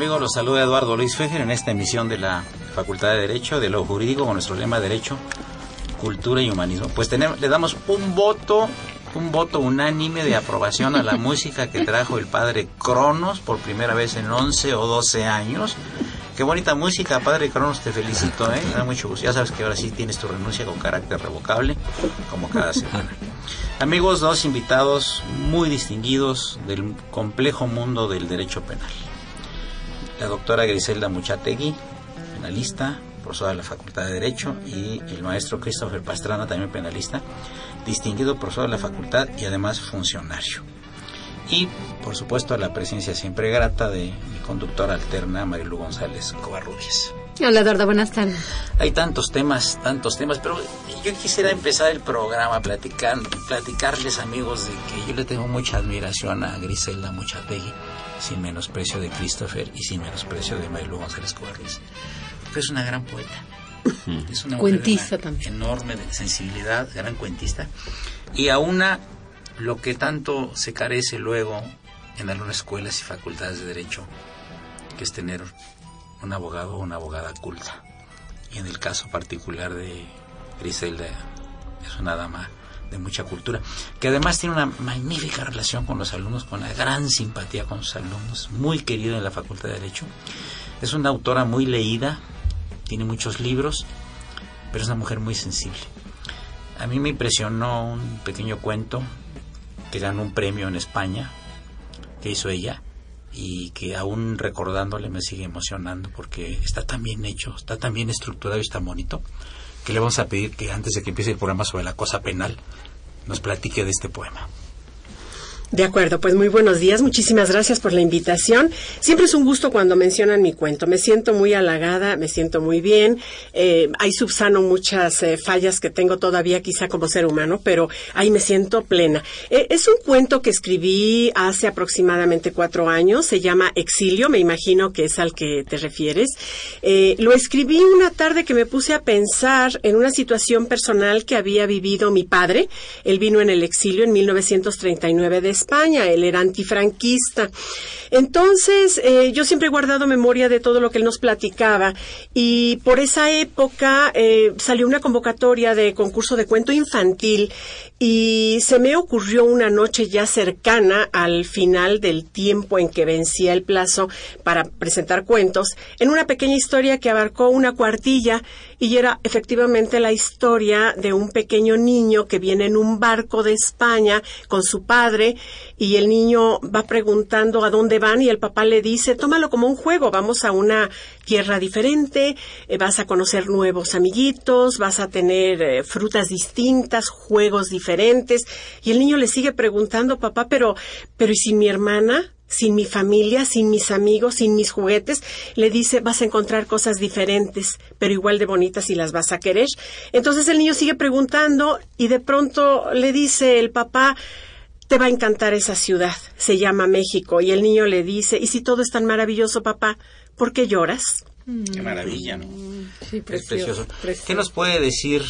Amigos? 0.00 0.18
Los 0.18 0.32
saluda 0.32 0.62
Eduardo 0.62 0.96
Luis 0.96 1.14
Fejer 1.14 1.42
en 1.42 1.50
esta 1.50 1.72
emisión 1.72 2.08
de 2.08 2.16
la 2.16 2.42
Facultad 2.74 3.10
de 3.10 3.18
Derecho, 3.18 3.60
de 3.60 3.68
lo 3.68 3.84
jurídico, 3.84 4.24
con 4.24 4.32
nuestro 4.32 4.54
lema 4.54 4.80
Derecho, 4.80 5.18
Cultura 6.00 6.40
y 6.40 6.48
Humanismo. 6.48 6.88
Pues 6.88 7.10
tenemos, 7.10 7.38
le 7.38 7.50
damos 7.50 7.76
un 7.86 8.14
voto, 8.14 8.66
un 9.14 9.30
voto 9.30 9.60
unánime 9.60 10.24
de 10.24 10.36
aprobación 10.36 10.96
a 10.96 11.02
la 11.02 11.16
música 11.18 11.70
que 11.70 11.84
trajo 11.84 12.16
el 12.16 12.26
padre 12.26 12.66
Cronos 12.78 13.40
por 13.40 13.58
primera 13.58 13.92
vez 13.92 14.16
en 14.16 14.30
11 14.30 14.72
o 14.72 14.86
12 14.86 15.26
años. 15.26 15.76
Qué 16.34 16.44
bonita 16.44 16.74
música, 16.74 17.20
padre 17.20 17.50
Cronos, 17.50 17.80
te 17.80 17.92
felicito, 17.92 18.50
¿eh? 18.54 18.62
Me 18.70 18.76
da 18.76 18.84
mucho 18.84 19.06
gusto. 19.06 19.26
Ya 19.26 19.34
sabes 19.34 19.52
que 19.52 19.64
ahora 19.64 19.76
sí 19.76 19.90
tienes 19.90 20.16
tu 20.16 20.28
renuncia 20.28 20.64
con 20.64 20.78
carácter 20.78 21.20
revocable, 21.20 21.76
como 22.30 22.48
cada 22.48 22.72
semana. 22.72 23.10
Amigos, 23.80 24.20
dos 24.20 24.46
invitados 24.46 25.22
muy 25.50 25.68
distinguidos 25.68 26.58
del 26.66 26.96
complejo 27.10 27.66
mundo 27.66 28.08
del 28.08 28.28
derecho 28.28 28.62
penal 28.62 28.88
la 30.20 30.26
doctora 30.26 30.66
Griselda 30.66 31.08
Muchategui, 31.08 31.74
penalista, 32.34 33.00
profesora 33.22 33.52
de 33.52 33.56
la 33.56 33.62
Facultad 33.62 34.04
de 34.04 34.12
Derecho, 34.12 34.54
y 34.66 35.00
el 35.08 35.22
maestro 35.22 35.58
Christopher 35.58 36.02
Pastrana, 36.02 36.46
también 36.46 36.70
penalista, 36.70 37.22
distinguido 37.86 38.38
profesor 38.38 38.64
de 38.64 38.70
la 38.70 38.78
facultad 38.78 39.28
y 39.38 39.46
además 39.46 39.80
funcionario. 39.80 40.62
Y, 41.48 41.66
por 42.04 42.14
supuesto, 42.14 42.56
la 42.58 42.72
presencia 42.72 43.14
siempre 43.14 43.50
grata 43.50 43.88
de 43.88 44.12
mi 44.32 44.38
conductora 44.46 44.94
alterna, 44.94 45.46
Marilu 45.46 45.78
González 45.78 46.34
Covarrubias. 46.42 47.12
Hola, 47.40 47.60
Eduardo, 47.60 47.86
buenas 47.86 48.12
tardes. 48.12 48.38
Hay 48.78 48.90
tantos 48.90 49.30
temas, 49.32 49.80
tantos 49.82 50.18
temas, 50.18 50.38
pero 50.38 50.58
yo 51.02 51.14
quisiera 51.14 51.50
empezar 51.50 51.90
el 51.90 52.00
programa 52.00 52.60
platicando, 52.60 53.30
platicarles, 53.48 54.18
amigos, 54.18 54.66
de 54.66 54.72
que 54.72 55.08
yo 55.08 55.16
le 55.16 55.24
tengo 55.24 55.48
mucha 55.48 55.78
admiración 55.78 56.44
a 56.44 56.58
Griselda 56.58 57.10
Muchategui 57.10 57.72
sin 58.20 58.42
menosprecio 58.42 59.00
de 59.00 59.08
Christopher 59.08 59.70
y 59.74 59.82
sin 59.82 60.02
menosprecio 60.02 60.58
de 60.58 60.68
Marilu 60.68 60.98
González 60.98 61.32
Covarrubias. 61.34 61.80
Es 62.54 62.68
una 62.68 62.84
gran 62.84 63.04
poeta. 63.04 63.44
Es 64.30 64.44
una 64.44 64.58
Cuentista 64.58 65.16
mujer 65.16 65.20
también. 65.20 65.54
enorme 65.54 65.96
de 65.96 66.12
sensibilidad, 66.12 66.88
gran 66.94 67.14
cuentista. 67.14 67.66
Y 68.34 68.48
a 68.48 68.58
una, 68.58 69.00
lo 69.58 69.80
que 69.80 69.94
tanto 69.94 70.54
se 70.54 70.72
carece 70.72 71.18
luego 71.18 71.62
en 72.18 72.28
algunas 72.28 72.56
escuelas 72.56 73.00
y 73.00 73.04
facultades 73.04 73.60
de 73.60 73.66
Derecho, 73.66 74.04
que 74.98 75.04
es 75.04 75.12
tener 75.12 75.42
un 76.22 76.32
abogado 76.32 76.76
o 76.76 76.80
una 76.80 76.96
abogada 76.96 77.32
culta. 77.40 77.82
Y 78.52 78.58
en 78.58 78.66
el 78.66 78.78
caso 78.78 79.08
particular 79.10 79.72
de 79.72 80.04
Griselda, 80.60 81.06
es 81.86 81.96
una 81.98 82.16
dama 82.16 82.50
de 82.90 82.98
mucha 82.98 83.24
cultura, 83.24 83.60
que 83.98 84.08
además 84.08 84.38
tiene 84.38 84.54
una 84.54 84.66
magnífica 84.66 85.44
relación 85.44 85.86
con 85.86 85.98
los 85.98 86.12
alumnos, 86.12 86.44
con 86.44 86.60
la 86.60 86.72
gran 86.72 87.08
simpatía 87.08 87.64
con 87.64 87.82
sus 87.82 87.96
alumnos, 87.96 88.50
muy 88.50 88.80
querida 88.80 89.16
en 89.16 89.24
la 89.24 89.30
Facultad 89.30 89.68
de 89.68 89.74
Derecho. 89.74 90.06
Es 90.82 90.92
una 90.92 91.08
autora 91.08 91.44
muy 91.44 91.66
leída, 91.66 92.18
tiene 92.84 93.04
muchos 93.04 93.40
libros, 93.40 93.86
pero 94.72 94.82
es 94.82 94.88
una 94.88 94.96
mujer 94.96 95.20
muy 95.20 95.34
sensible. 95.34 95.80
A 96.78 96.86
mí 96.86 96.98
me 96.98 97.10
impresionó 97.10 97.92
un 97.92 98.20
pequeño 98.24 98.58
cuento 98.58 99.02
que 99.92 99.98
ganó 99.98 100.22
un 100.22 100.32
premio 100.32 100.68
en 100.68 100.76
España, 100.76 101.30
que 102.22 102.30
hizo 102.30 102.48
ella, 102.48 102.82
y 103.32 103.70
que 103.70 103.96
aún 103.96 104.38
recordándole 104.38 105.08
me 105.08 105.20
sigue 105.20 105.44
emocionando 105.44 106.10
porque 106.10 106.52
está 106.64 106.84
tan 106.84 107.02
bien 107.02 107.24
hecho, 107.24 107.54
está 107.56 107.76
tan 107.76 107.94
bien 107.94 108.10
estructurado 108.10 108.58
y 108.58 108.62
está 108.62 108.78
bonito, 108.78 109.22
que 109.84 109.92
le 109.92 109.98
vamos 109.98 110.18
a 110.18 110.26
pedir 110.26 110.54
que 110.56 110.70
antes 110.72 110.94
de 110.94 111.02
que 111.02 111.10
empiece 111.10 111.32
el 111.32 111.38
programa 111.38 111.64
sobre 111.64 111.84
la 111.84 111.94
cosa 111.94 112.20
penal, 112.20 112.56
nos 113.26 113.40
platique 113.40 113.84
de 113.84 113.90
este 113.90 114.08
poema. 114.08 114.48
De 115.72 115.84
acuerdo, 115.84 116.20
pues 116.20 116.34
muy 116.34 116.48
buenos 116.48 116.80
días. 116.80 117.00
Muchísimas 117.00 117.48
gracias 117.52 117.78
por 117.78 117.92
la 117.92 118.00
invitación. 118.00 118.72
Siempre 118.98 119.26
es 119.26 119.34
un 119.34 119.44
gusto 119.44 119.70
cuando 119.70 119.94
mencionan 119.94 120.42
mi 120.42 120.52
cuento. 120.52 120.88
Me 120.88 120.98
siento 120.98 121.32
muy 121.32 121.54
halagada, 121.54 122.16
me 122.16 122.26
siento 122.26 122.60
muy 122.60 122.80
bien. 122.80 123.20
Eh, 123.52 123.88
ahí 124.00 124.12
subsano 124.12 124.62
muchas 124.62 125.22
eh, 125.22 125.38
fallas 125.38 125.78
que 125.78 125.88
tengo 125.88 126.18
todavía 126.18 126.60
quizá 126.60 126.88
como 126.88 127.06
ser 127.06 127.24
humano, 127.24 127.60
pero 127.62 127.88
ahí 128.14 128.32
me 128.32 128.40
siento 128.40 128.82
plena. 128.82 129.22
Eh, 129.48 129.68
es 129.70 129.86
un 129.86 129.94
cuento 130.04 130.42
que 130.42 130.50
escribí 130.50 131.30
hace 131.36 131.68
aproximadamente 131.68 132.50
cuatro 132.50 132.88
años. 132.88 133.26
Se 133.26 133.38
llama 133.38 133.70
Exilio, 133.76 134.28
me 134.28 134.40
imagino 134.40 134.92
que 134.92 135.04
es 135.04 135.20
al 135.20 135.34
que 135.34 135.64
te 135.68 135.76
refieres. 135.76 136.30
Eh, 136.82 137.14
lo 137.20 137.32
escribí 137.32 137.78
una 137.78 138.10
tarde 138.10 138.44
que 138.44 138.54
me 138.54 138.66
puse 138.66 138.92
a 138.92 139.02
pensar 139.02 139.78
en 139.84 139.94
una 139.94 140.10
situación 140.10 140.66
personal 140.66 141.24
que 141.24 141.36
había 141.36 141.66
vivido 141.66 142.10
mi 142.10 142.24
padre. 142.24 142.68
Él 143.04 143.20
vino 143.20 143.40
en 143.40 143.50
el 143.50 143.62
exilio 143.62 144.02
en 144.02 144.12
1939 144.12 145.40
de 145.40 145.59
España, 145.60 146.06
él 146.06 146.24
era 146.24 146.40
antifranquista. 146.40 147.50
Entonces, 148.10 149.00
eh, 149.04 149.30
yo 149.32 149.44
siempre 149.44 149.68
he 149.68 149.70
guardado 149.70 150.06
memoria 150.06 150.48
de 150.48 150.58
todo 150.58 150.80
lo 150.80 150.90
que 150.90 150.98
él 150.98 151.04
nos 151.04 151.18
platicaba 151.18 151.94
y 152.34 152.78
por 152.78 152.98
esa 152.98 153.30
época 153.30 154.10
eh, 154.14 154.52
salió 154.58 154.86
una 154.86 155.00
convocatoria 155.00 155.74
de 155.74 155.94
concurso 155.94 156.34
de 156.34 156.46
cuento 156.46 156.72
infantil 156.72 157.52
y 158.00 158.58
se 158.62 158.78
me 158.78 158.96
ocurrió 158.96 159.44
una 159.44 159.70
noche 159.70 160.08
ya 160.08 160.26
cercana 160.26 161.08
al 161.12 161.44
final 161.44 162.00
del 162.00 162.24
tiempo 162.24 162.78
en 162.78 162.88
que 162.88 163.04
vencía 163.04 163.52
el 163.52 163.62
plazo 163.62 164.08
para 164.42 164.64
presentar 164.64 165.24
cuentos, 165.24 165.76
en 165.98 166.08
una 166.08 166.26
pequeña 166.26 166.56
historia 166.56 166.98
que 166.98 167.10
abarcó 167.10 167.50
una 167.50 167.72
cuartilla 167.72 168.42
y 168.78 168.96
era 168.96 169.20
efectivamente 169.22 170.00
la 170.00 170.12
historia 170.12 170.94
de 170.96 171.12
un 171.12 171.28
pequeño 171.28 171.76
niño 171.76 172.26
que 172.26 172.38
viene 172.38 172.64
en 172.64 172.76
un 172.76 172.98
barco 172.98 173.42
de 173.42 173.52
España 173.52 174.22
con 174.48 174.62
su 174.62 174.84
padre 174.84 175.36
y 175.78 175.96
el 175.96 176.08
niño 176.08 176.60
va 176.60 176.86
preguntando 176.86 177.64
a 177.64 177.70
dónde 177.70 177.98
van 177.98 178.22
y 178.22 178.28
el 178.28 178.38
papá 178.38 178.64
le 178.64 178.82
dice, 178.82 179.14
tómalo 179.14 179.50
como 179.50 179.66
un 179.66 179.76
juego, 179.76 180.10
vamos 180.10 180.44
a 180.44 180.52
una 180.52 180.90
tierra 181.24 181.58
diferente, 181.58 182.36
eh, 182.68 182.78
vas 182.78 182.98
a 182.98 183.06
conocer 183.06 183.48
nuevos 183.48 183.94
amiguitos, 183.94 184.78
vas 184.78 185.00
a 185.00 185.08
tener 185.08 185.62
eh, 185.62 185.84
frutas 185.84 186.28
distintas, 186.28 187.08
juegos 187.08 187.68
diferentes 187.68 188.42
y 188.82 188.90
el 188.90 188.98
niño 188.98 189.16
le 189.16 189.28
sigue 189.28 189.52
preguntando, 189.52 190.18
papá, 190.18 190.48
pero 190.48 190.74
pero 191.16 191.32
¿y 191.32 191.36
sin 191.36 191.58
mi 191.58 191.68
hermana? 191.68 192.32
sin 192.50 192.74
mi 192.74 192.84
familia, 192.84 193.44
sin 193.44 193.70
mis 193.70 193.90
amigos, 193.90 194.34
sin 194.34 194.56
mis 194.56 194.72
juguetes, 194.72 195.22
le 195.54 195.70
dice 195.70 196.00
vas 196.00 196.20
a 196.20 196.24
encontrar 196.24 196.66
cosas 196.66 196.96
diferentes, 196.96 197.78
pero 197.98 198.12
igual 198.12 198.38
de 198.38 198.46
bonitas 198.46 198.90
y 198.90 198.96
las 198.96 199.12
vas 199.12 199.32
a 199.32 199.38
querer. 199.38 199.68
Entonces 200.12 200.48
el 200.48 200.58
niño 200.58 200.74
sigue 200.74 200.96
preguntando 200.96 201.78
y 201.96 202.08
de 202.08 202.20
pronto 202.20 202.92
le 202.92 203.12
dice 203.12 203.60
el 203.60 203.70
papá, 203.70 204.16
te 204.90 204.98
va 204.98 205.04
a 205.04 205.08
encantar 205.08 205.54
esa 205.54 205.76
ciudad, 205.76 206.16
se 206.36 206.58
llama 206.58 206.88
México. 206.88 207.40
Y 207.40 207.52
el 207.52 207.62
niño 207.62 207.86
le 207.86 208.02
dice, 208.02 208.38
¿y 208.38 208.48
si 208.48 208.60
todo 208.60 208.82
es 208.82 208.90
tan 208.90 209.04
maravilloso, 209.04 209.62
papá, 209.62 209.96
por 210.34 210.52
qué 210.52 210.66
lloras? 210.66 211.24
Qué 211.72 211.80
maravilla, 211.80 212.36
¿no? 212.36 212.46
Sí, 213.08 213.18
Es 213.18 213.22
precioso, 213.22 213.86
precioso. 214.02 214.26
¿Qué 214.26 214.34
nos 214.34 214.50
puede 214.50 214.80
decir 214.80 215.22